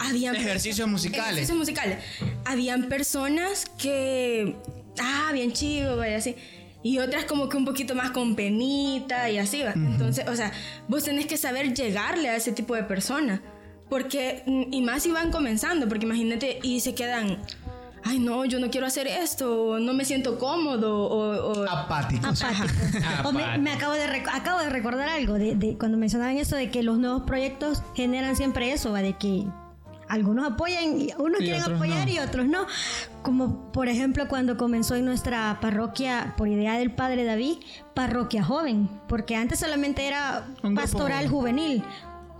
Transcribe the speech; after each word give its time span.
habían 0.00 0.34
Ejercicios 0.34 0.88
musicales. 0.88 1.26
Ejercicios 1.26 1.58
musicales. 1.58 1.98
Habían 2.46 2.88
personas 2.88 3.66
que, 3.78 4.56
ah, 4.98 5.30
bien 5.32 5.52
chido, 5.52 5.96
vaya, 5.98 6.16
así. 6.16 6.34
Y 6.82 6.98
otras 6.98 7.26
como 7.26 7.48
que 7.48 7.56
un 7.56 7.64
poquito 7.64 7.94
más 7.94 8.10
con 8.10 8.34
penita 8.34 9.30
y 9.30 9.38
así, 9.38 9.62
va. 9.62 9.72
Entonces, 9.74 10.26
o 10.26 10.34
sea, 10.34 10.50
vos 10.88 11.04
tenés 11.04 11.26
que 11.26 11.36
saber 11.36 11.72
llegarle 11.74 12.28
a 12.28 12.34
ese 12.34 12.50
tipo 12.50 12.74
de 12.74 12.82
personas. 12.82 13.40
Porque, 13.92 14.42
mm, 14.46 14.72
y 14.72 14.80
más 14.80 15.02
si 15.02 15.10
van 15.10 15.30
comenzando, 15.30 15.86
porque 15.86 16.06
imagínate, 16.06 16.58
y 16.62 16.80
se 16.80 16.94
quedan, 16.94 17.36
ay, 18.04 18.18
no, 18.20 18.46
yo 18.46 18.58
no 18.58 18.70
quiero 18.70 18.86
hacer 18.86 19.06
esto, 19.06 19.64
o 19.66 19.78
no 19.78 19.92
me 19.92 20.06
siento 20.06 20.38
cómodo, 20.38 20.96
o... 20.98 21.52
o- 21.60 21.68
Apáticos. 21.68 22.42
O 23.22 23.32
me, 23.32 23.58
me 23.58 23.70
acabo, 23.70 23.92
de 23.92 24.04
acabo 24.32 24.60
de 24.60 24.70
recordar 24.70 25.10
algo 25.10 25.34
de, 25.34 25.56
de 25.56 25.76
cuando 25.76 25.98
mencionaban 25.98 26.38
eso 26.38 26.56
de 26.56 26.70
que 26.70 26.82
los 26.82 26.96
nuevos 26.98 27.24
proyectos 27.24 27.82
generan 27.94 28.34
siempre 28.34 28.72
eso, 28.72 28.92
¿va? 28.92 29.02
de 29.02 29.12
que 29.18 29.44
algunos 30.08 30.50
apoyan, 30.50 30.98
y 30.98 31.10
unos 31.18 31.42
Y 31.42 31.44
quieren 31.44 31.62
apoyar 31.62 32.06
no. 32.06 32.12
y 32.14 32.18
otros 32.18 32.46
no. 32.46 32.66
Como 33.22 33.70
por 33.72 33.88
ejemplo 33.88 34.26
cuando 34.26 34.56
comenzó 34.56 34.94
en 34.94 35.04
nuestra 35.04 35.58
parroquia, 35.60 36.32
por 36.38 36.48
idea 36.48 36.78
del 36.78 36.92
padre 36.92 37.24
David, 37.24 37.58
parroquia 37.94 38.42
joven, 38.42 38.88
porque 39.06 39.36
antes 39.36 39.60
solamente 39.60 40.06
era 40.06 40.46
pastoral 40.74 41.28
juvenil. 41.28 41.82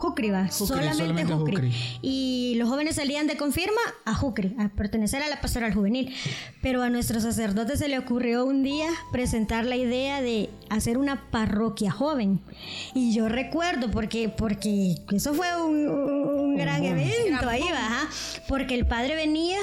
Jucri, 0.02 0.30
va. 0.30 0.48
Jucri, 0.48 0.66
solamente, 0.66 0.96
solamente 0.96 1.32
Jucri. 1.32 1.54
Jucri. 1.54 1.72
Y 2.02 2.54
los 2.56 2.68
jóvenes 2.68 2.96
salían 2.96 3.28
de 3.28 3.36
confirma 3.36 3.80
a 4.04 4.12
Jucri, 4.14 4.52
a 4.58 4.68
pertenecer 4.68 5.22
a 5.22 5.28
la 5.28 5.40
pastoral 5.40 5.72
juvenil. 5.72 6.12
Pero 6.60 6.82
a 6.82 6.90
nuestro 6.90 7.20
sacerdote 7.20 7.76
se 7.76 7.86
le 7.86 8.00
ocurrió 8.00 8.44
un 8.44 8.64
día 8.64 8.88
presentar 9.12 9.64
la 9.64 9.76
idea 9.76 10.20
de 10.20 10.50
hacer 10.70 10.98
una 10.98 11.30
parroquia 11.30 11.92
joven. 11.92 12.40
Y 12.94 13.14
yo 13.14 13.28
recuerdo, 13.28 13.92
porque, 13.92 14.28
porque 14.28 14.96
eso 15.12 15.34
fue 15.34 15.46
un, 15.62 15.88
un 15.88 16.56
gran 16.56 16.82
evento 16.82 17.48
ahí, 17.48 17.62
va, 17.62 18.08
porque 18.48 18.74
el 18.74 18.88
padre 18.88 19.14
venía 19.14 19.58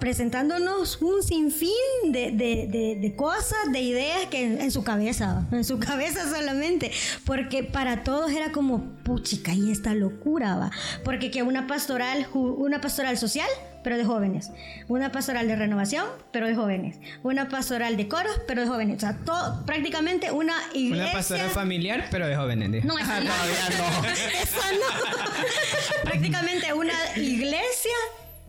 presentándonos 0.00 1.00
un 1.02 1.22
sinfín 1.22 1.70
de, 2.04 2.30
de- 2.32 2.66
de- 2.68 2.96
de 3.00 3.16
cosas, 3.16 3.58
de 3.72 3.80
ideas 3.80 4.26
que 4.30 4.42
en, 4.44 4.60
en 4.60 4.70
su 4.70 4.82
cabeza, 4.82 5.46
en 5.52 5.64
su 5.64 5.78
cabeza 5.88 6.28
solamente, 6.28 6.90
porque 7.24 7.64
para 7.64 8.02
todos 8.04 8.30
era 8.32 8.50
como, 8.52 8.82
puchica, 9.04 9.52
y 9.54 9.70
esta 9.70 9.94
locura, 9.94 10.56
va, 10.56 10.70
porque 11.04 11.30
que 11.30 11.42
una 11.42 11.66
pastoral, 11.66 12.26
una 12.34 12.80
pastoral 12.80 13.16
social, 13.18 13.48
pero 13.84 13.96
de 13.96 14.04
jóvenes, 14.04 14.50
una 14.88 15.12
pastoral 15.12 15.46
de 15.46 15.54
renovación, 15.56 16.04
pero 16.32 16.46
de 16.46 16.54
jóvenes, 16.54 16.96
una 17.22 17.48
pastoral 17.48 17.96
de 17.96 18.08
coros, 18.08 18.32
pero 18.46 18.62
de 18.62 18.66
jóvenes, 18.66 18.96
o 18.96 19.00
sea, 19.00 19.16
todo, 19.24 19.64
prácticamente 19.64 20.30
una 20.32 20.54
iglesia... 20.74 21.04
Una 21.04 21.12
pastoral 21.12 21.50
familiar, 21.50 22.06
pero 22.10 22.26
de 22.26 22.36
jóvenes. 22.36 22.84
No, 22.84 22.98
esa 22.98 23.20
no. 23.20 23.30
Esa 24.42 24.72
no. 24.72 26.02
Prácticamente 26.02 26.72
una 26.72 26.92
iglesia 27.16 27.37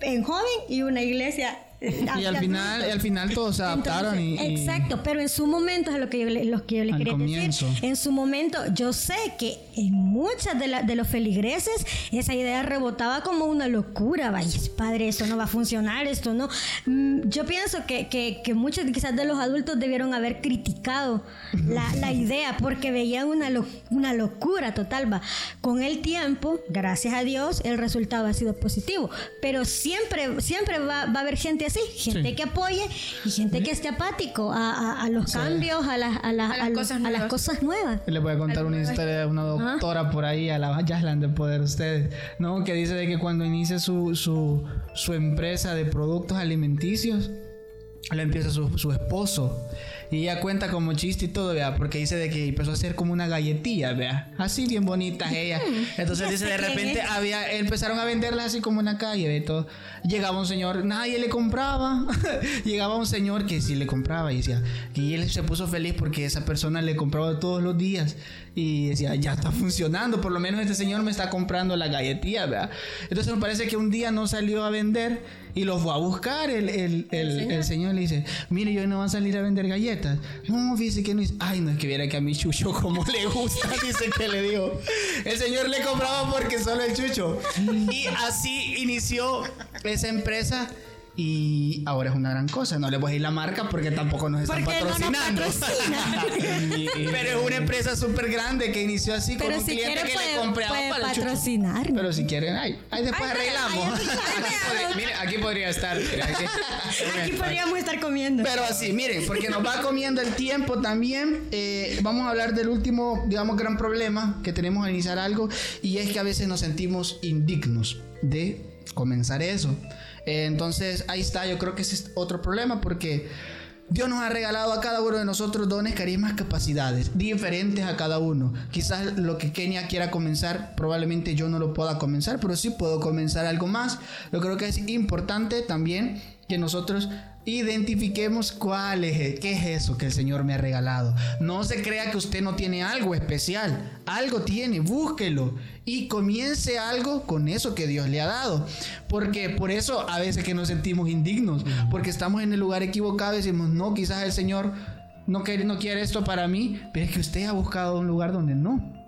en 0.02 0.24
joven 0.24 0.46
y 0.68 0.82
una 0.84 1.02
iglesia. 1.02 1.58
Y 2.20 2.26
al 2.26 2.38
final, 2.38 2.82
y 2.88 2.92
al 2.92 3.00
final 3.02 3.34
todos 3.34 3.56
se 3.58 3.64
adaptaron 3.64 4.20
y, 4.20 4.36
y- 4.36 4.56
Exacto, 4.56 5.02
pero 5.04 5.22
en 5.22 5.30
su 5.30 5.48
momento 5.48 5.92
es 5.92 5.98
lo 6.00 6.10
que 6.10 6.20
yo, 6.20 6.26
le- 6.26 6.46
lo 6.46 6.66
que 6.66 6.78
yo 6.78 6.84
les 6.84 6.96
quería 6.98 7.14
comienzo. 7.14 7.68
decir. 7.68 7.86
En 7.86 7.96
su 7.96 8.12
momento, 8.12 8.58
yo 8.74 8.92
sé 8.92 9.16
que 9.38 9.58
en 9.78 9.94
muchas 9.94 10.60
de, 10.60 10.68
la- 10.68 10.84
de 10.84 10.96
los 10.96 11.08
feligreses 11.08 11.86
esa 12.12 12.34
idea 12.34 12.64
rebotaba 12.64 13.22
como 13.24 13.46
una 13.46 13.68
locura. 13.68 14.30
Vaya, 14.32 14.60
padre, 14.78 15.08
esto 15.08 15.26
no 15.28 15.38
va 15.38 15.46
a 15.46 15.48
funcionar, 15.48 16.06
esto 16.08 16.34
no. 16.34 16.50
Mm, 16.86 17.30
Yo 17.30 17.46
pienso 17.46 17.86
que, 17.88 18.08
que, 18.10 18.42
que 18.44 18.54
muchos 18.54 18.84
quizás 18.92 19.16
de 19.16 19.24
los 19.26 19.40
adultos 19.40 19.80
debieron 19.80 20.14
haber 20.14 20.42
criticado 20.42 21.24
la, 21.54 21.96
la 21.96 22.12
idea 22.12 22.58
porque 22.58 22.92
veían 22.92 23.28
una, 23.28 23.50
lo- 23.50 23.66
una 23.90 24.14
locura 24.14 24.74
total. 24.74 25.12
Va. 25.12 25.22
Con 25.62 25.82
el 25.82 26.02
tiempo, 26.02 26.60
gracias 26.70 27.14
a 27.14 27.24
Dios, 27.24 27.62
el 27.64 27.78
resultado 27.78 28.26
ha 28.28 28.34
sido 28.34 28.56
positivo. 28.60 29.10
Pero 29.42 29.64
siempre, 29.64 30.42
siempre 30.42 30.80
va, 30.80 31.06
va 31.06 31.20
a 31.20 31.22
haber 31.22 31.38
gente 31.38 31.69
así, 31.70 31.80
gente 31.96 32.30
Sí. 32.30 32.36
que 32.36 32.44
apoye 32.44 32.84
y 33.26 33.30
gente 33.32 33.64
que 33.64 33.72
esté 33.72 33.88
apático 33.88 34.52
a, 34.52 34.72
a- 34.74 35.04
a 35.04 35.10
los 35.10 35.32
cambios, 35.32 35.88
a, 35.88 35.98
las- 35.98 36.18
a, 36.24 36.34
las- 36.34 36.52
A 36.52 36.58
las 36.58 36.70
los- 36.70 36.78
cosas 36.80 36.98
a 36.98 37.00
las 37.02 37.12
nuevas. 37.12 37.30
cosas 37.30 37.64
nuevas. 37.64 38.02
Les 38.06 38.22
voy 38.22 38.34
a 38.34 38.38
contar 38.38 38.66
una 38.66 38.82
historia 38.82 39.20
de 39.20 39.26
una 39.26 39.44
doctora 39.44 40.12
por 40.12 40.26
ahí, 40.26 40.50
a 40.50 40.60
la 40.60 40.80
Yaslan 40.86 41.20
de 41.20 41.30
Poder 41.30 41.62
ustedes, 41.62 42.14
¿no? 42.40 42.64
Que 42.64 42.74
dice 42.74 42.94
de 42.94 43.08
que 43.08 43.18
cuando 43.18 43.46
inicia 43.46 43.80
su, 43.80 44.16
su, 44.16 44.64
su 44.94 45.14
empresa 45.14 45.74
de 45.76 45.86
productos 45.86 46.38
alimenticios, 46.38 47.32
lo 48.12 48.22
empieza 48.22 48.50
su, 48.50 48.78
su 48.78 48.92
esposo. 48.92 49.56
Y 50.12 50.24
ella 50.24 50.40
cuenta 50.40 50.70
como 50.70 50.94
chiste 50.94 51.26
y 51.26 51.28
todo, 51.28 51.54
vea, 51.54 51.76
porque 51.76 52.00
dice 52.00 52.16
de 52.16 52.30
que 52.30 52.48
empezó 52.48 52.72
a 52.72 52.74
hacer 52.74 52.96
como 52.96 53.14
una 53.14 53.28
galletilla, 53.28 53.94
vea, 53.94 54.32
así 54.40 54.66
bien 54.66 54.84
bonitas 54.84 55.32
ella. 55.32 55.62
Entonces 55.98 56.26
ya 56.26 56.32
dice, 56.32 56.46
de 56.46 56.58
repente 56.58 57.02
había, 57.02 57.52
empezaron 57.52 58.00
a 58.00 58.06
venderlas 58.06 58.48
así 58.48 58.60
como 58.60 58.80
en 58.82 58.88
la 58.88 58.98
calle, 58.98 59.28
ve 59.28 59.42
todo. 59.42 59.68
Llegaba 60.04 60.40
un 60.40 60.48
señor, 60.48 60.84
nadie 60.84 61.20
le 61.20 61.30
compraba. 61.30 62.08
Llegaba 62.66 62.96
un 62.96 63.06
señor 63.06 63.46
que 63.46 63.62
sí 63.62 63.76
le 63.76 63.86
compraba 63.86 64.34
y 64.34 64.38
decía, 64.38 64.64
y 64.96 65.14
él 65.14 65.30
se 65.30 65.44
puso 65.44 65.68
feliz 65.68 65.94
porque 65.96 66.26
esa 66.26 66.44
persona 66.44 66.82
le 66.82 66.96
compraba 66.96 67.40
todos 67.40 67.62
los 67.62 67.78
días. 67.78 68.16
Y 68.56 68.90
decía, 68.90 69.14
ya 69.16 69.34
está 69.34 69.52
funcionando, 69.52 70.22
por 70.22 70.32
lo 70.32 70.40
menos 70.40 70.60
este 70.60 70.74
señor 70.74 71.04
me 71.04 71.12
está 71.12 71.30
comprando 71.30 71.76
la 71.78 71.88
galletilla, 71.88 72.48
¿verdad? 72.48 72.72
Entonces 73.04 73.34
me 73.34 73.40
parece 73.40 73.68
que 73.68 73.78
un 73.78 73.92
día 73.92 74.12
no 74.12 74.28
salió 74.28 74.64
a 74.66 74.72
vender 74.72 75.24
y 75.56 75.64
los 75.64 75.82
fue 75.82 75.94
a 75.94 75.98
buscar 75.98 76.50
el, 76.50 76.70
el, 76.70 77.08
el, 77.12 77.52
el 77.52 77.64
señor 77.64 77.96
le 77.96 78.02
dice, 78.02 78.26
mire, 78.50 78.74
yo 78.74 78.86
no 78.88 79.00
van 79.00 79.08
a 79.08 79.10
salir 79.10 79.38
a 79.38 79.42
vender 79.42 79.68
galletas. 79.68 80.18
No, 80.48 80.76
fíjese 80.78 81.04
que 81.04 81.14
no 81.14 81.22
dice, 81.22 81.34
ay, 81.40 81.60
no 81.62 81.72
es 81.72 81.78
que 81.78 81.88
viera 81.88 82.08
que 82.08 82.18
a 82.18 82.22
mi 82.22 82.36
chucho 82.36 82.72
como 82.82 83.04
le 83.06 83.26
gusta, 83.26 83.70
dice 83.84 84.10
que 84.16 84.28
le 84.28 84.42
digo. 84.42 84.80
El 85.26 85.38
señor 85.38 85.70
le 85.70 85.82
compraba 85.82 86.32
porque 86.32 86.60
solo 86.60 86.84
el 86.84 86.94
chucho. 86.94 87.40
Y 87.92 88.06
así 88.08 88.76
inició 88.78 89.44
esa 89.84 90.08
empresa. 90.10 90.70
Y 91.22 91.84
ahora 91.86 92.12
es 92.12 92.16
una 92.16 92.30
gran 92.30 92.48
cosa. 92.48 92.80
No 92.80 92.90
le 92.90 92.96
voy 92.96 93.10
a 93.10 93.12
decir 93.12 93.22
la 93.22 93.32
marca 93.32 93.68
porque 93.68 93.92
tampoco 93.92 94.30
nos 94.30 94.44
están 94.44 94.64
Porque 94.64 94.80
no 94.80 94.86
nos 94.86 95.00
patrocinando. 95.00 95.42
patrocinan. 95.42 96.26
Pero 97.12 97.40
es 97.42 97.46
una 97.46 97.56
empresa 97.58 97.96
súper 97.98 98.32
grande 98.32 98.72
que 98.72 98.82
inició 98.84 99.16
así 99.16 99.36
con 99.36 99.48
Pero 99.48 99.60
un 99.60 99.66
si 99.66 99.72
cliente 99.72 99.94
quiere 99.96 100.08
que 100.10 100.16
puede- 100.16 100.32
le 100.36 100.40
compraba 100.40 100.76
para 100.90 101.08
patrocinarnos. 101.08 101.94
Pero 101.94 102.14
si 102.14 102.24
quieren, 102.24 102.56
ay, 102.56 102.80
ahí 102.90 103.04
después 103.04 103.30
Ay, 103.30 103.38
arreglamos. 103.38 104.00
ay, 104.00 104.08
ay, 104.08 104.94
Mire, 104.96 105.14
aquí 105.16 105.38
podría 105.40 105.68
estar. 105.70 105.98
mire, 105.98 106.24
aquí. 106.24 106.44
Aquí 107.22 107.32
podríamos 107.34 107.78
estar 107.78 108.00
comiendo. 108.00 108.44
Pero 108.44 108.64
así, 108.64 108.94
miren, 108.94 109.26
porque 109.28 109.50
nos 109.50 109.66
va 109.66 109.82
comiendo 109.82 110.22
el 110.22 110.34
tiempo 110.36 110.80
también. 110.80 111.48
eh, 111.52 112.00
vamos 112.02 112.26
a 112.28 112.30
hablar 112.30 112.54
del 112.54 112.70
último, 112.70 113.26
digamos, 113.28 113.58
gran 113.58 113.78
problema 113.78 114.40
que 114.44 114.54
tenemos 114.54 114.86
al 114.86 114.92
iniciar 114.94 115.20
algo. 115.20 115.50
Y 115.82 115.98
es 115.98 116.12
que 116.12 116.20
a 116.20 116.24
veces 116.24 116.48
nos 116.48 116.62
sentimos 116.62 117.20
indignos 117.22 118.00
de 118.22 118.62
comenzar 118.94 119.42
eso. 119.42 119.76
Eh, 120.26 120.46
entonces, 120.46 121.06
ahí 121.08 121.22
está, 121.22 121.46
yo 121.46 121.58
creo 121.58 121.76
que 121.76 121.82
ese 121.82 121.96
es 121.96 122.12
otro 122.16 122.42
problema 122.42 122.82
porque 122.82 123.30
Dios 123.92 124.08
nos 124.08 124.20
ha 124.20 124.30
regalado 124.30 124.72
a 124.72 124.82
cada 124.82 125.02
uno 125.02 125.18
de 125.18 125.26
nosotros 125.26 125.68
dones, 125.68 125.96
carismas, 125.96 126.34
capacidades 126.34 127.18
diferentes 127.18 127.84
a 127.86 127.98
cada 127.98 128.20
uno. 128.20 128.54
Quizás 128.70 129.18
lo 129.18 129.40
que 129.40 129.52
Kenia 129.52 129.88
quiera 129.88 130.12
comenzar, 130.12 130.76
probablemente 130.76 131.34
yo 131.34 131.50
no 131.50 131.58
lo 131.58 131.74
pueda 131.74 131.98
comenzar, 131.98 132.40
pero 132.40 132.56
sí 132.56 132.70
puedo 132.70 133.00
comenzar 133.00 133.48
algo 133.48 133.66
más. 133.66 133.98
Yo 134.32 134.42
creo 134.42 134.58
que 134.58 134.68
es 134.68 134.78
importante 134.78 135.64
también 135.64 136.22
que 136.48 136.60
nosotros 136.60 137.10
identifiquemos 137.58 138.52
cuál 138.52 139.04
es, 139.04 139.40
qué 139.40 139.54
es 139.54 139.66
eso 139.66 139.98
que 139.98 140.08
el 140.08 140.12
Señor 140.12 140.44
me 140.44 140.54
ha 140.54 140.58
regalado. 140.58 141.16
No 141.40 141.64
se 141.64 141.82
crea 141.82 142.12
que 142.12 142.18
usted 142.18 142.42
no 142.42 142.56
tiene 142.56 142.84
algo 142.84 143.16
especial, 143.16 144.00
algo 144.06 144.42
tiene, 144.42 144.80
búsquelo 144.80 145.56
y 145.86 146.08
comience 146.08 146.80
algo 146.80 147.24
con 147.24 147.48
eso 147.48 147.76
que 147.76 147.88
Dios 147.88 148.10
le 148.10 148.22
ha 148.22 148.28
dado. 148.28 148.66
Porque 149.08 149.50
por 149.50 149.72
eso 149.72 150.10
a 150.10 150.20
veces 150.20 150.44
que 150.44 150.54
nos 150.54 150.68
sentimos 150.68 151.10
indignos, 151.10 151.66
porque 151.90 152.10
estamos 152.10 152.42
en 152.42 152.54
el 152.54 152.60
lugar 152.60 152.84
equivocado 152.84 153.34
y 153.34 153.38
decimos, 153.38 153.70
no, 153.70 153.94
quizás 153.94 154.24
el 154.24 154.32
Señor 154.32 154.74
no 155.28 155.44
quiere, 155.44 155.64
no 155.64 155.78
quiere 155.78 156.02
esto 156.02 156.24
para 156.24 156.48
mí, 156.48 156.82
pero 156.94 157.06
es 157.06 157.12
que 157.12 157.20
usted 157.20 157.46
ha 157.46 157.52
buscado 157.52 158.00
un 158.00 158.08
lugar 158.08 158.34
donde 158.34 158.56
no. 158.56 158.99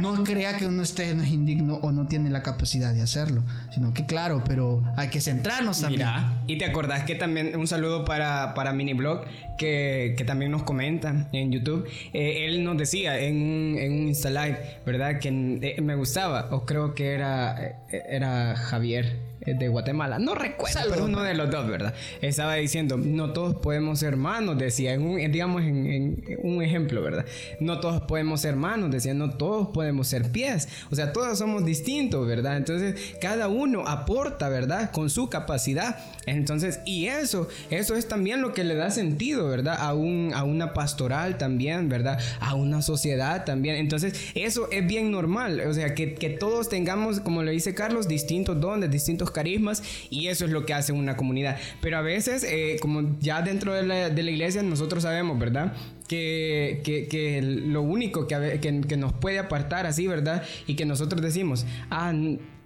No 0.00 0.24
crea 0.24 0.56
que 0.56 0.66
uno 0.66 0.82
esté 0.82 1.14
no 1.14 1.22
es 1.22 1.30
indigno 1.30 1.76
o 1.76 1.92
no 1.92 2.06
tiene 2.06 2.30
la 2.30 2.42
capacidad 2.42 2.92
de 2.92 3.02
hacerlo, 3.02 3.42
sino 3.72 3.92
que 3.92 4.06
claro, 4.06 4.42
pero 4.46 4.82
hay 4.96 5.08
que 5.08 5.20
centrarnos 5.20 5.80
también. 5.80 6.00
Mira, 6.00 6.42
y 6.46 6.58
te 6.58 6.64
acordás 6.64 7.04
que 7.04 7.14
también 7.14 7.56
un 7.56 7.66
saludo 7.66 8.04
para, 8.04 8.54
para 8.54 8.72
Miniblog, 8.72 9.24
que, 9.58 10.14
que 10.16 10.24
también 10.24 10.50
nos 10.50 10.62
comenta 10.62 11.28
en 11.32 11.52
YouTube. 11.52 11.88
Eh, 12.12 12.46
él 12.46 12.64
nos 12.64 12.76
decía 12.76 13.18
en 13.20 13.36
un, 13.36 13.78
en 13.78 13.92
un 13.92 14.08
Insta 14.08 14.30
Live, 14.30 14.80
¿verdad? 14.84 15.18
Que 15.18 15.28
eh, 15.28 15.80
me 15.80 15.94
gustaba, 15.94 16.48
o 16.50 16.64
creo 16.64 16.94
que 16.94 17.12
era, 17.12 17.76
eh, 17.90 18.02
era 18.08 18.56
Javier 18.56 19.35
de 19.46 19.68
Guatemala, 19.68 20.18
no 20.18 20.34
recuerdo, 20.34 20.80
pero 20.90 21.04
uno 21.04 21.22
de 21.22 21.34
los 21.34 21.50
dos, 21.50 21.68
¿verdad? 21.68 21.94
Estaba 22.20 22.54
diciendo, 22.54 22.96
no 22.96 23.32
todos 23.32 23.56
podemos 23.56 24.00
ser 24.00 24.16
hermanos, 24.16 24.58
decía, 24.58 24.94
en 24.94 25.02
un, 25.02 25.16
digamos 25.30 25.62
en, 25.62 25.86
en 26.26 26.38
un 26.42 26.62
ejemplo, 26.62 27.02
¿verdad? 27.02 27.26
No 27.60 27.80
todos 27.80 28.02
podemos 28.02 28.40
ser 28.40 28.56
manos, 28.56 28.90
decía, 28.90 29.14
no 29.14 29.30
todos 29.30 29.68
podemos 29.68 30.08
ser 30.08 30.30
pies, 30.32 30.68
o 30.90 30.96
sea, 30.96 31.12
todos 31.12 31.38
somos 31.38 31.64
distintos, 31.64 32.26
¿verdad? 32.26 32.56
Entonces, 32.56 33.14
cada 33.20 33.48
uno 33.48 33.86
aporta, 33.86 34.48
¿verdad? 34.48 34.90
Con 34.90 35.10
su 35.10 35.28
capacidad. 35.28 35.98
Entonces, 36.26 36.80
y 36.84 37.06
eso, 37.06 37.48
eso 37.70 37.94
es 37.94 38.08
también 38.08 38.40
lo 38.40 38.52
que 38.52 38.64
le 38.64 38.74
da 38.74 38.90
sentido, 38.90 39.48
¿verdad? 39.48 39.76
A, 39.78 39.94
un, 39.94 40.32
a 40.34 40.44
una 40.44 40.72
pastoral 40.72 41.38
también, 41.38 41.88
¿verdad? 41.88 42.18
A 42.40 42.54
una 42.54 42.82
sociedad 42.82 43.44
también. 43.44 43.76
Entonces, 43.76 44.14
eso 44.34 44.68
es 44.72 44.86
bien 44.86 45.10
normal, 45.10 45.60
o 45.66 45.74
sea, 45.74 45.94
que, 45.94 46.14
que 46.14 46.30
todos 46.30 46.68
tengamos, 46.68 47.20
como 47.20 47.42
le 47.42 47.52
dice 47.52 47.74
Carlos, 47.74 48.08
distintos 48.08 48.60
dones, 48.60 48.90
distintos 48.90 49.30
carismas, 49.36 49.82
y 50.08 50.28
eso 50.28 50.46
es 50.46 50.50
lo 50.50 50.64
que 50.64 50.72
hace 50.72 50.92
una 50.92 51.16
comunidad. 51.16 51.58
Pero 51.82 51.98
a 51.98 52.00
veces, 52.00 52.42
eh, 52.42 52.78
como 52.80 53.18
ya 53.20 53.42
dentro 53.42 53.74
de 53.74 53.82
la, 53.82 54.08
iglesia, 54.08 54.62
nosotros 54.62 55.02
sabemos, 55.02 55.38
¿verdad? 55.38 55.74
Que, 56.08 56.80
que, 56.84 57.06
que 57.06 57.42
lo 57.42 57.82
único 57.82 58.26
que, 58.26 58.58
que, 58.60 58.96
nos 58.96 59.12
puede 59.12 59.38
apartar 59.38 59.84
así, 59.86 60.06
¿verdad? 60.06 60.42
Y 60.66 60.74
que 60.74 60.86
nosotros 60.86 61.20
decimos, 61.20 61.66
ah, 61.90 62.12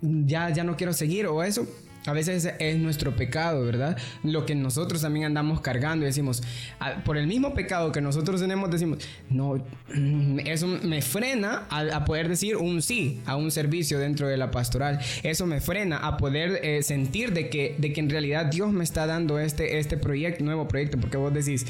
ya, 0.01 0.51
ya 0.51 0.63
no 0.63 0.77
quiero 0.77 0.93
seguir 0.93 1.27
o 1.27 1.43
eso. 1.43 1.67
A 2.07 2.13
veces 2.13 2.51
es 2.59 2.79
nuestro 2.79 3.15
pecado, 3.15 3.65
¿verdad? 3.65 3.97
Lo 4.23 4.47
que 4.47 4.55
nosotros 4.55 5.03
también 5.03 5.27
andamos 5.27 5.61
cargando 5.61 6.05
y 6.05 6.07
decimos, 6.07 6.43
por 7.05 7.19
el 7.19 7.27
mismo 7.27 7.53
pecado 7.53 7.93
que 7.93 8.01
nosotros 8.01 8.41
tenemos, 8.41 8.71
decimos, 8.71 8.99
no, 9.29 9.63
mm, 9.95 10.41
eso 10.47 10.67
me 10.67 11.03
frena 11.03 11.67
a, 11.69 12.05
poder 12.07 12.29
decir 12.29 12.57
un 12.57 12.81
sí 12.81 13.21
a 13.27 13.37
un 13.37 13.51
servicio 13.51 13.99
dentro 13.99 14.29
de 14.29 14.39
la 14.39 14.51
pastoral. 14.51 14.99
Eso 15.23 15.45
me 15.47 15.61
frena 15.61 15.99
a 15.99 16.17
poder 16.17 16.61
eh, 16.63 16.83
sentir 16.83 17.35
de 17.35 17.51
que, 17.51 17.77
de 17.79 17.93
que 17.93 18.01
en 18.01 18.09
realidad 18.09 18.47
Dios 18.47 18.73
me 18.73 18.83
está 18.83 19.07
dando 19.07 19.39
este, 19.39 19.79
este 19.79 19.99
proyecto, 19.99 20.43
nuevo 20.43 20.69
proyecto, 20.69 20.99
porque 20.99 21.19
vos 21.19 21.35
decís, 21.35 21.67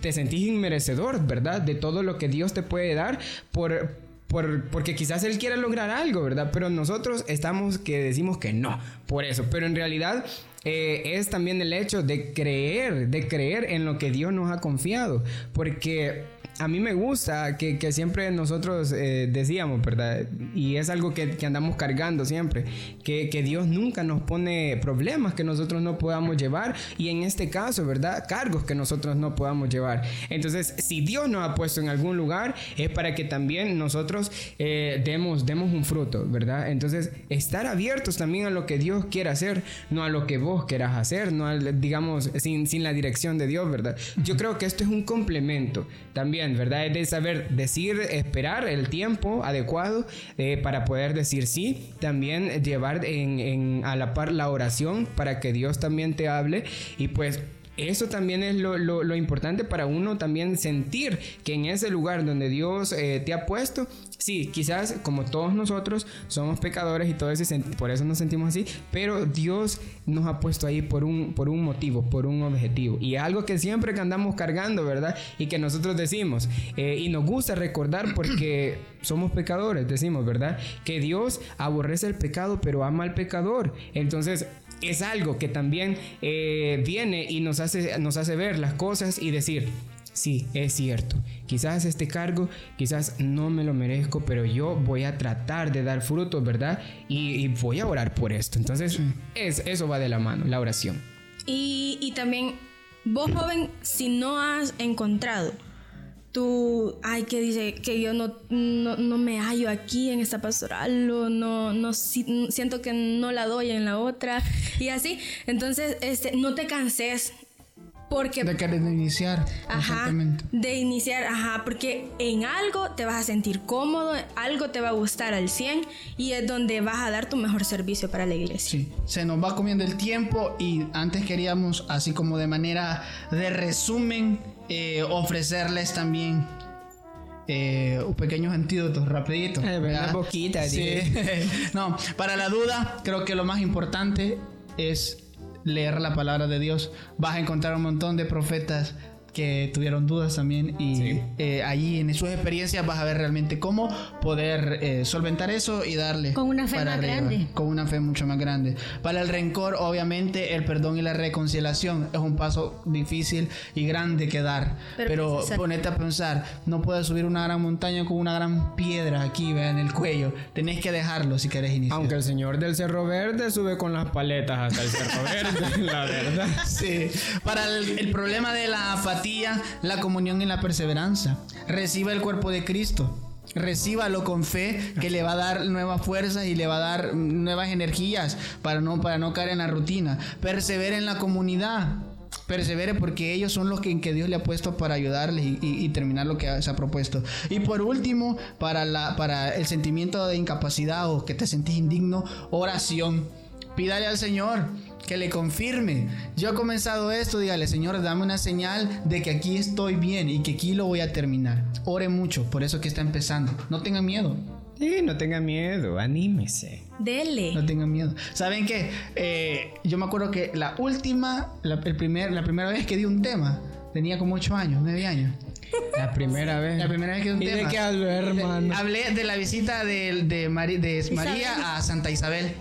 te 0.00 0.12
sentís 0.12 0.46
inmerecedor, 0.46 1.26
¿verdad? 1.26 1.60
De 1.60 1.74
todo 1.74 2.02
lo 2.02 2.16
que 2.16 2.28
Dios 2.28 2.54
te 2.54 2.62
puede 2.62 2.94
dar 2.94 3.18
por 3.52 4.05
por, 4.26 4.68
porque 4.70 4.94
quizás 4.94 5.22
él 5.24 5.38
quiere 5.38 5.56
lograr 5.56 5.90
algo, 5.90 6.22
¿verdad? 6.22 6.50
Pero 6.52 6.68
nosotros 6.70 7.24
estamos 7.28 7.78
que 7.78 7.98
decimos 7.98 8.38
que 8.38 8.52
no, 8.52 8.78
por 9.06 9.24
eso. 9.24 9.46
Pero 9.50 9.66
en 9.66 9.76
realidad 9.76 10.24
eh, 10.64 11.14
es 11.14 11.30
también 11.30 11.62
el 11.62 11.72
hecho 11.72 12.02
de 12.02 12.32
creer, 12.32 13.08
de 13.08 13.28
creer 13.28 13.66
en 13.70 13.84
lo 13.84 13.98
que 13.98 14.10
Dios 14.10 14.32
nos 14.32 14.50
ha 14.50 14.60
confiado. 14.60 15.22
Porque 15.52 16.24
a 16.58 16.68
mí 16.68 16.80
me 16.80 16.94
gusta 16.94 17.56
que, 17.56 17.78
que 17.78 17.92
siempre 17.92 18.30
nosotros 18.30 18.92
eh, 18.92 19.28
decíamos, 19.30 19.82
¿verdad? 19.82 20.26
Y 20.54 20.76
es 20.76 20.88
algo 20.88 21.12
que, 21.12 21.30
que 21.30 21.46
andamos 21.46 21.76
cargando 21.76 22.24
siempre, 22.24 22.64
que, 23.04 23.28
que 23.28 23.42
Dios 23.42 23.66
nunca 23.66 24.02
nos 24.02 24.22
pone 24.22 24.78
problemas 24.80 25.34
que 25.34 25.44
nosotros 25.44 25.82
no 25.82 25.98
podamos 25.98 26.36
llevar 26.36 26.74
y 26.98 27.08
en 27.08 27.22
este 27.22 27.50
caso, 27.50 27.86
¿verdad? 27.86 28.24
Cargos 28.28 28.64
que 28.64 28.74
nosotros 28.74 29.16
no 29.16 29.34
podamos 29.34 29.68
llevar. 29.68 30.02
Entonces, 30.30 30.74
si 30.78 31.00
Dios 31.00 31.28
nos 31.28 31.48
ha 31.48 31.54
puesto 31.54 31.80
en 31.80 31.88
algún 31.88 32.16
lugar, 32.16 32.54
es 32.76 32.88
para 32.90 33.14
que 33.14 33.24
también 33.24 33.78
nosotros 33.78 34.30
eh, 34.58 35.02
demos, 35.04 35.46
demos 35.46 35.72
un 35.72 35.84
fruto, 35.84 36.26
¿verdad? 36.28 36.70
Entonces, 36.70 37.12
estar 37.28 37.66
abiertos 37.66 38.16
también 38.16 38.46
a 38.46 38.50
lo 38.50 38.66
que 38.66 38.78
Dios 38.78 39.06
quiera 39.10 39.32
hacer, 39.32 39.62
no 39.90 40.04
a 40.04 40.08
lo 40.08 40.26
que 40.26 40.38
vos 40.38 40.64
quieras 40.64 40.96
hacer, 40.96 41.32
no 41.32 41.46
al, 41.46 41.80
digamos, 41.80 42.30
sin, 42.36 42.66
sin 42.66 42.82
la 42.82 42.92
dirección 42.92 43.38
de 43.38 43.46
Dios, 43.46 43.70
¿verdad? 43.70 43.96
Yo 44.22 44.36
creo 44.36 44.58
que 44.58 44.66
esto 44.66 44.84
es 44.84 44.90
un 44.90 45.02
complemento 45.02 45.86
también, 46.12 46.45
¿verdad? 46.54 46.86
Es 46.86 46.92
de 46.94 47.06
saber 47.06 47.48
decir, 47.48 47.98
esperar 48.10 48.68
el 48.68 48.88
tiempo 48.88 49.42
adecuado 49.44 50.06
eh, 50.38 50.58
para 50.62 50.84
poder 50.84 51.14
decir 51.14 51.46
sí, 51.46 51.90
también 52.00 52.62
llevar 52.62 53.04
en, 53.04 53.40
en- 53.40 53.82
a 53.84 53.96
la 53.96 54.14
par 54.14 54.30
la 54.30 54.50
oración 54.50 55.06
para 55.16 55.40
que 55.40 55.52
Dios 55.52 55.80
también 55.80 56.14
te 56.14 56.28
hable 56.28 56.64
y 56.98 57.08
pues 57.08 57.40
eso 57.76 58.06
también 58.06 58.42
es 58.42 58.56
lo, 58.56 59.16
importante 59.16 59.64
para 59.64 59.86
uno 59.86 60.18
también 60.18 60.56
sentir 60.56 61.18
que 61.44 61.54
en 61.54 61.66
ese 61.66 61.90
lugar 61.90 62.24
donde 62.24 62.48
Dios 62.48 62.92
eh, 62.92 63.22
te 63.24 63.32
ha 63.32 63.46
puesto, 63.46 63.86
sí, 64.18 64.50
quizás 64.52 64.96
como 65.02 65.24
todos 65.24 65.54
nosotros 65.54 66.06
somos 66.28 66.60
pecadores 66.60 67.08
y 67.08 67.14
todo 67.14 67.30
eso, 67.30 67.44
por 67.78 67.90
eso 67.90 68.04
nos 68.04 68.18
sentimos 68.18 68.48
así, 68.48 68.66
pero 68.90 69.26
Dios 69.26 69.80
nos 70.06 70.26
ha 70.26 70.40
puesto 70.40 70.66
ahí 70.66 70.82
por 70.82 71.04
un, 71.04 71.32
por 71.34 71.48
un 71.48 71.62
motivo, 71.62 72.08
por 72.08 72.26
un 72.26 72.42
objetivo. 72.42 72.98
Y 73.00 73.16
algo 73.16 73.44
que 73.44 73.58
siempre 73.58 73.94
que 73.94 74.00
andamos 74.00 74.34
cargando, 74.34 74.84
¿verdad? 74.84 75.16
Y 75.38 75.46
que 75.46 75.58
nosotros 75.58 75.96
decimos, 75.96 76.48
eh, 76.76 76.96
y 76.98 77.08
nos 77.08 77.24
gusta 77.24 77.54
recordar 77.54 78.14
porque 78.14 78.78
somos 79.02 79.32
pecadores, 79.32 79.86
decimos, 79.86 80.24
¿verdad? 80.24 80.58
Que 80.84 81.00
Dios 81.00 81.40
aborrece 81.58 82.06
el 82.06 82.14
pecado, 82.14 82.60
pero 82.60 82.84
ama 82.84 83.04
al 83.04 83.14
pecador. 83.14 83.74
Entonces, 83.94 84.46
es 84.82 85.02
algo 85.02 85.38
que 85.38 85.48
también 85.48 85.96
eh, 86.22 86.82
viene 86.86 87.26
y 87.28 87.40
nos 87.40 87.60
hace, 87.60 87.98
nos 87.98 88.16
hace 88.16 88.36
ver 88.36 88.58
las 88.58 88.74
cosas 88.74 89.18
y 89.20 89.30
decir, 89.30 89.68
sí, 90.12 90.46
es 90.54 90.72
cierto, 90.72 91.16
quizás 91.46 91.84
este 91.84 92.08
cargo, 92.08 92.48
quizás 92.76 93.16
no 93.18 93.50
me 93.50 93.64
lo 93.64 93.74
merezco, 93.74 94.24
pero 94.24 94.44
yo 94.44 94.76
voy 94.76 95.04
a 95.04 95.18
tratar 95.18 95.72
de 95.72 95.82
dar 95.82 96.02
frutos, 96.02 96.44
¿verdad? 96.44 96.82
Y, 97.08 97.44
y 97.44 97.48
voy 97.48 97.80
a 97.80 97.86
orar 97.86 98.14
por 98.14 98.32
esto. 98.32 98.58
Entonces, 98.58 99.00
es, 99.34 99.62
eso 99.66 99.88
va 99.88 99.98
de 99.98 100.08
la 100.08 100.18
mano, 100.18 100.44
la 100.46 100.60
oración. 100.60 101.00
Y, 101.46 101.98
y 102.00 102.12
también, 102.12 102.54
vos 103.04 103.30
joven, 103.30 103.70
si 103.82 104.08
no 104.08 104.40
has 104.40 104.74
encontrado 104.78 105.52
tú, 106.36 106.98
ay, 107.02 107.22
que 107.22 107.40
dice 107.40 107.72
que 107.76 107.98
yo 107.98 108.12
no, 108.12 108.34
no, 108.50 108.98
no 108.98 109.16
me 109.16 109.40
hallo 109.40 109.70
aquí 109.70 110.10
en 110.10 110.20
esta 110.20 110.42
pastoral, 110.42 111.10
o 111.10 111.30
no, 111.30 111.72
no 111.72 111.94
si- 111.94 112.48
siento 112.50 112.82
que 112.82 112.92
no 112.92 113.32
la 113.32 113.46
doy 113.46 113.70
en 113.70 113.86
la 113.86 113.98
otra, 113.98 114.42
y 114.78 114.90
así. 114.90 115.18
Entonces, 115.46 115.96
este, 116.02 116.36
no 116.36 116.54
te 116.54 116.66
canses, 116.66 117.32
porque 118.10 118.44
De 118.44 118.54
querer 118.56 118.82
iniciar 118.82 119.44
Ajá, 119.66 120.12
de 120.52 120.74
iniciar, 120.76 121.24
ajá, 121.24 121.62
porque 121.64 122.06
en 122.18 122.44
algo 122.44 122.90
te 122.90 123.04
vas 123.06 123.16
a 123.16 123.22
sentir 123.24 123.60
cómodo, 123.62 124.12
algo 124.36 124.68
te 124.70 124.80
va 124.82 124.90
a 124.90 124.92
gustar 124.92 125.32
al 125.34 125.48
100 125.48 125.80
y 126.18 126.32
es 126.32 126.46
donde 126.46 126.82
vas 126.82 126.98
a 126.98 127.10
dar 127.10 127.28
tu 127.30 127.36
mejor 127.36 127.64
servicio 127.64 128.08
para 128.10 128.24
la 128.26 128.34
iglesia. 128.34 128.70
Sí, 128.78 128.92
se 129.06 129.24
nos 129.24 129.42
va 129.42 129.56
comiendo 129.56 129.82
el 129.84 129.96
tiempo 129.96 130.54
y 130.58 130.84
antes 130.92 131.24
queríamos, 131.24 131.84
así 131.88 132.12
como 132.12 132.36
de 132.38 132.46
manera 132.46 133.02
de 133.32 133.48
resumen, 133.50 134.38
eh, 134.68 135.02
ofrecerles 135.02 135.92
también 135.94 136.46
eh, 137.48 138.02
un 138.06 138.14
pequeños 138.14 138.52
antídotos 138.52 139.08
rapiditos. 139.08 139.62
Eh, 139.64 139.78
¿verdad? 139.78 140.04
una 140.04 140.12
boquita, 140.12 140.64
Sí. 140.64 140.78
dije. 140.78 141.46
no, 141.74 141.96
para 142.16 142.36
la 142.36 142.48
duda, 142.48 142.98
creo 143.04 143.24
que 143.24 143.34
lo 143.34 143.44
más 143.44 143.60
importante 143.60 144.38
es 144.76 145.18
leer 145.64 146.00
la 146.00 146.14
palabra 146.14 146.46
de 146.46 146.58
Dios. 146.58 146.92
Vas 147.18 147.36
a 147.36 147.38
encontrar 147.40 147.74
un 147.76 147.82
montón 147.82 148.16
de 148.16 148.24
profetas 148.24 148.94
que 149.36 149.70
tuvieron 149.74 150.06
dudas 150.06 150.34
también 150.36 150.74
y 150.80 150.96
Sí. 150.96 151.20
eh, 151.36 151.62
allí 151.62 152.00
en 152.00 152.14
sus 152.14 152.30
experiencias 152.30 152.86
vas 152.86 152.98
a 152.98 153.04
ver 153.04 153.18
realmente 153.18 153.58
cómo 153.58 153.90
poder 154.22 154.78
eh, 154.80 155.04
solventar 155.04 155.50
eso 155.50 155.84
y 155.84 155.94
darle 155.94 156.32
Con 156.32 156.48
una 156.48 156.66
fe 156.66 156.76
para 156.76 156.92
más 156.92 156.98
arriba, 157.00 157.14
grande. 157.16 157.46
con 157.52 157.66
una 157.66 157.86
fe 157.86 158.00
mucho 158.00 158.26
más 158.26 158.38
grande. 158.38 158.76
Para 159.02 159.20
el 159.20 159.28
rencor, 159.28 159.76
obviamente, 159.78 160.54
el 160.54 160.64
perdón 160.64 160.96
y 160.96 161.02
la 161.02 161.12
reconciliación 161.12 162.08
es 162.14 162.18
un 162.18 162.34
paso 162.36 162.80
difícil 162.86 163.48
y 163.74 163.86
grande 163.86 164.26
que 164.28 164.40
dar. 164.40 164.76
Pero 164.96 165.42
Pero, 165.46 165.56
ponete 165.56 165.88
a 165.88 165.96
pensar, 165.96 166.44
no 166.64 166.80
puedes 166.80 167.06
subir 167.06 167.26
una 167.26 167.44
gran 167.44 167.60
montaña 167.60 168.06
con 168.06 168.16
una 168.16 168.32
gran 168.34 168.74
piedra 168.74 169.22
aquí, 169.22 169.52
vea, 169.52 169.68
en 169.70 169.78
el 169.78 169.92
cuello. 169.92 170.32
Tenés 170.54 170.80
que 170.80 170.92
dejarlo 170.92 171.38
si 171.38 171.50
querés 171.50 171.72
iniciar. 171.74 171.98
Aunque 171.98 172.14
el 172.14 172.22
señor 172.22 172.58
del 172.58 172.74
Cerro 172.74 173.04
Verde 173.04 173.50
sube 173.50 173.76
con 173.76 173.92
las 173.92 174.06
paletas 174.10 174.72
hasta 174.72 174.82
el 174.82 174.88
Cerro 174.88 175.22
Verde, 175.24 175.82
la 175.92 176.04
verdad. 176.06 176.48
Sí. 176.66 177.10
Para 177.44 177.66
el, 177.66 177.98
el 177.98 178.10
problema 178.10 178.54
de 178.54 178.68
la 178.68 178.94
apatía, 178.94 179.25
la 179.82 180.00
comunión 180.00 180.40
y 180.42 180.46
la 180.46 180.60
perseverancia. 180.60 181.38
Reciba 181.68 182.12
el 182.12 182.20
cuerpo 182.20 182.50
de 182.50 182.64
Cristo. 182.64 183.18
Recíbalo 183.54 184.24
con 184.24 184.44
fe 184.44 184.92
que 185.00 185.08
le 185.08 185.22
va 185.22 185.32
a 185.32 185.36
dar 185.36 185.64
nuevas 185.66 186.02
fuerzas 186.02 186.44
y 186.46 186.54
le 186.54 186.66
va 186.66 186.76
a 186.76 186.80
dar 186.80 187.14
nuevas 187.14 187.68
energías 187.68 188.36
para 188.60 188.80
no, 188.80 189.00
para 189.00 189.18
no 189.18 189.32
caer 189.32 189.50
en 189.50 189.58
la 189.58 189.66
rutina. 189.66 190.18
Persevere 190.40 190.96
en 190.96 191.06
la 191.06 191.18
comunidad. 191.18 191.96
Persevere 192.46 192.94
porque 192.94 193.32
ellos 193.32 193.52
son 193.52 193.70
los 193.70 193.80
que, 193.80 193.90
en 193.90 194.00
que 194.00 194.12
Dios 194.12 194.28
le 194.28 194.36
ha 194.36 194.42
puesto 194.42 194.76
para 194.76 194.94
ayudarles 194.94 195.44
y, 195.44 195.58
y- 195.62 195.84
y 195.84 195.88
terminar 195.88 196.26
lo 196.26 196.36
que 196.38 196.60
se 196.60 196.68
ha 196.70 196.76
propuesto. 196.76 197.22
Y 197.48 197.60
por 197.60 197.80
último, 197.82 198.36
para, 198.58 198.84
la, 198.84 199.16
para 199.16 199.54
el 199.54 199.66
sentimiento 199.66 200.26
de 200.26 200.36
incapacidad 200.36 201.10
o 201.10 201.24
que 201.24 201.34
te 201.34 201.46
sentís 201.46 201.76
indigno, 201.76 202.24
oración. 202.50 203.26
Pídale 203.74 204.06
al 204.06 204.16
Señor 204.18 204.66
que 205.06 205.16
le 205.16 205.28
confirme. 205.30 206.08
Yo 206.36 206.50
he 206.50 206.54
comenzado 206.54 207.10
esto, 207.12 207.38
dígale, 207.38 207.66
Señor, 207.66 208.00
dame 208.02 208.22
una 208.22 208.38
señal 208.38 209.02
de 209.04 209.22
que 209.22 209.30
aquí 209.30 209.56
estoy 209.56 209.94
bien 209.96 210.28
y 210.28 210.42
que 210.42 210.52
aquí 210.52 210.74
lo 210.74 210.86
voy 210.86 211.00
a 211.00 211.12
terminar. 211.12 211.64
Ore 211.84 212.08
mucho, 212.08 212.44
por 212.50 212.62
eso 212.62 212.80
que 212.80 212.88
está 212.88 213.00
empezando. 213.00 213.52
No 213.70 213.82
tengan 213.82 214.04
miedo. 214.04 214.36
Sí, 214.78 214.96
no 215.02 215.16
tenga 215.16 215.40
miedo, 215.40 215.98
anímese. 215.98 216.82
Dele. 216.98 217.54
No 217.54 217.64
tengan 217.64 217.90
miedo. 217.90 218.14
¿Saben 218.34 218.66
qué? 218.66 218.90
Eh, 219.14 219.72
yo 219.84 219.96
me 219.96 220.04
acuerdo 220.04 220.30
que 220.30 220.50
la 220.54 220.74
última, 220.78 221.52
la, 221.62 221.76
el 221.84 221.96
primer, 221.96 222.30
la 222.32 222.42
primera 222.44 222.68
vez 222.70 222.84
que 222.86 222.96
di 222.96 223.04
un 223.06 223.22
tema, 223.22 223.60
tenía 223.94 224.18
como 224.18 224.34
8 224.34 224.54
años, 224.54 224.80
9 224.82 225.06
años. 225.06 225.32
La 225.96 226.12
primera 226.12 226.60
vez. 226.60 226.78
La 226.78 226.88
primera 226.88 227.14
vez 227.14 227.22
que 227.22 227.30
di 227.30 227.36
un 227.36 227.42
¿Y 227.42 227.46
tema. 227.46 227.56
de 227.56 227.68
qué 227.74 227.78
hablo, 227.78 228.06
hermano? 228.10 228.68
De- 228.68 228.74
hablé 228.74 229.10
de 229.12 229.24
la 229.24 229.36
visita 229.36 229.84
de, 229.84 230.24
de, 230.24 230.48
Mari- 230.50 230.76
de 230.78 231.08
María 231.14 231.76
a 231.76 231.82
Santa 231.82 232.10
Isabel. 232.10 232.52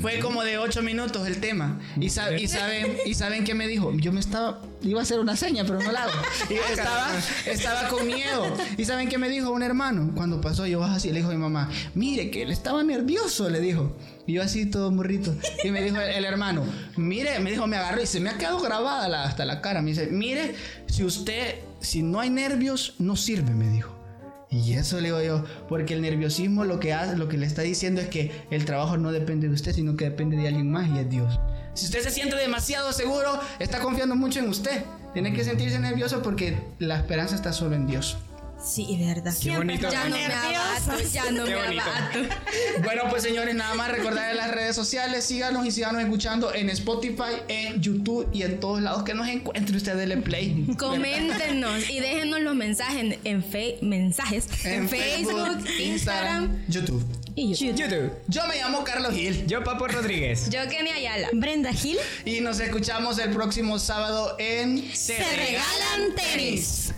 Fue 0.00 0.18
como 0.20 0.44
de 0.44 0.58
8 0.58 0.82
minutos 0.82 1.26
el 1.26 1.40
tema. 1.40 1.80
Y, 2.00 2.10
sa- 2.10 2.36
y 2.36 2.46
saben, 2.48 2.96
y 3.04 3.14
saben 3.14 3.44
qué 3.44 3.54
me 3.54 3.66
dijo. 3.66 3.92
Yo 3.96 4.12
me 4.12 4.20
estaba. 4.20 4.62
Iba 4.82 5.00
a 5.00 5.02
hacer 5.02 5.18
una 5.20 5.36
seña, 5.36 5.64
pero 5.64 5.80
no 5.80 5.90
la 5.92 6.04
hago. 6.04 6.12
Y 6.50 6.54
estaba, 6.54 7.08
estaba 7.46 7.88
con 7.88 8.06
miedo. 8.06 8.44
¿Y 8.76 8.84
saben 8.84 9.08
qué 9.08 9.18
me 9.18 9.28
dijo 9.28 9.50
un 9.50 9.62
hermano? 9.62 10.12
Cuando 10.14 10.40
pasó, 10.40 10.66
yo 10.66 10.82
así, 10.84 11.08
le 11.10 11.18
dijo 11.18 11.30
a 11.30 11.32
mi 11.32 11.38
mamá: 11.38 11.68
Mire, 11.94 12.30
que 12.30 12.42
él 12.42 12.50
estaba 12.50 12.82
nervioso, 12.82 13.48
le 13.50 13.60
dijo. 13.60 13.96
Y 14.26 14.34
yo 14.34 14.42
así, 14.42 14.66
todo 14.66 14.90
morrito. 14.92 15.34
Y 15.64 15.70
me 15.70 15.82
dijo 15.82 15.96
el, 16.00 16.10
el 16.10 16.24
hermano: 16.24 16.64
Mire, 16.96 17.38
me 17.40 17.50
dijo, 17.50 17.66
me 17.66 17.76
agarró 17.76 18.02
y 18.02 18.06
se 18.06 18.20
me 18.20 18.30
ha 18.30 18.38
quedado 18.38 18.60
grabada 18.60 19.08
la- 19.08 19.24
hasta 19.24 19.44
la 19.44 19.60
cara. 19.60 19.82
Me 19.82 19.90
dice: 19.90 20.06
Mire, 20.08 20.54
si 20.86 21.02
usted, 21.04 21.56
si 21.80 22.02
no 22.02 22.20
hay 22.20 22.30
nervios, 22.30 22.94
no 22.98 23.16
sirve, 23.16 23.52
me 23.52 23.68
dijo. 23.68 23.96
Y 24.52 24.74
eso 24.74 24.98
le 25.00 25.04
digo 25.04 25.22
yo, 25.22 25.44
porque 25.66 25.94
el 25.94 26.02
nerviosismo 26.02 26.64
lo 26.64 26.78
que 26.78 26.92
hace, 26.92 27.16
lo 27.16 27.26
que 27.26 27.38
le 27.38 27.46
está 27.46 27.62
diciendo 27.62 28.02
es 28.02 28.08
que 28.08 28.30
el 28.50 28.66
trabajo 28.66 28.98
no 28.98 29.10
depende 29.10 29.48
de 29.48 29.54
usted, 29.54 29.72
sino 29.72 29.96
que 29.96 30.04
depende 30.04 30.36
de 30.36 30.46
alguien 30.46 30.70
más 30.70 30.90
y 30.90 30.98
es 30.98 31.08
Dios. 31.08 31.40
Si 31.72 31.86
usted 31.86 32.02
se 32.02 32.10
siente 32.10 32.36
demasiado 32.36 32.92
seguro, 32.92 33.40
está 33.58 33.80
confiando 33.80 34.14
mucho 34.14 34.40
en 34.40 34.50
usted. 34.50 34.84
Tiene 35.14 35.32
que 35.32 35.42
sentirse 35.42 35.78
nervioso 35.78 36.22
porque 36.22 36.58
la 36.78 36.96
esperanza 36.96 37.34
está 37.34 37.54
solo 37.54 37.76
en 37.76 37.86
Dios. 37.86 38.18
Sí, 38.64 38.96
verdad. 39.00 39.34
Qué 39.42 39.56
bonito. 39.56 39.90
Ya 39.90 40.04
no 40.08 40.16
me 40.16 40.24
abato, 40.26 41.00
ya 41.12 41.30
no 41.30 41.44
Qué 41.44 41.50
me 41.50 41.62
bonito. 41.64 41.82
abato. 41.82 42.18
Bueno, 42.84 43.02
pues 43.10 43.22
señores, 43.22 43.54
nada 43.54 43.74
más 43.74 43.90
recordar 43.90 44.30
en 44.30 44.36
las 44.36 44.50
redes 44.50 44.74
sociales, 44.76 45.24
síganos 45.24 45.66
y 45.66 45.70
síganos 45.70 46.02
escuchando 46.02 46.54
en 46.54 46.70
Spotify, 46.70 47.42
en 47.48 47.80
YouTube 47.80 48.28
y 48.32 48.42
en 48.42 48.60
todos 48.60 48.80
lados 48.82 49.02
que 49.04 49.14
nos 49.14 49.28
encuentre 49.28 49.76
usted 49.76 49.94
dele 49.96 50.16
play. 50.18 50.66
Coméntenos 50.78 51.88
y 51.90 52.00
déjenos 52.00 52.40
los 52.40 52.54
mensajes 52.54 52.96
en, 52.98 53.18
en 53.24 53.44
fe- 53.44 53.78
mensajes 53.82 54.46
en, 54.64 54.88
Facebook, 54.88 55.58
Instagram 55.78 56.64
YouTube. 56.68 57.04
y 57.34 57.54
YouTube. 57.54 57.76
YouTube. 57.78 58.12
Yo 58.28 58.46
me 58.46 58.56
llamo 58.56 58.84
Carlos 58.84 59.12
Gil 59.14 59.46
Yo, 59.46 59.62
Papo 59.64 59.86
Rodríguez. 59.88 60.50
Yo, 60.50 60.60
Kenny 60.68 60.90
Ayala. 60.90 61.28
Brenda 61.32 61.72
Gil. 61.72 61.98
y 62.24 62.40
nos 62.40 62.60
escuchamos 62.60 63.18
el 63.18 63.30
próximo 63.30 63.78
sábado 63.78 64.36
en 64.38 64.94
Se 64.94 65.18
regalan 65.18 66.14
tenis. 66.16 66.91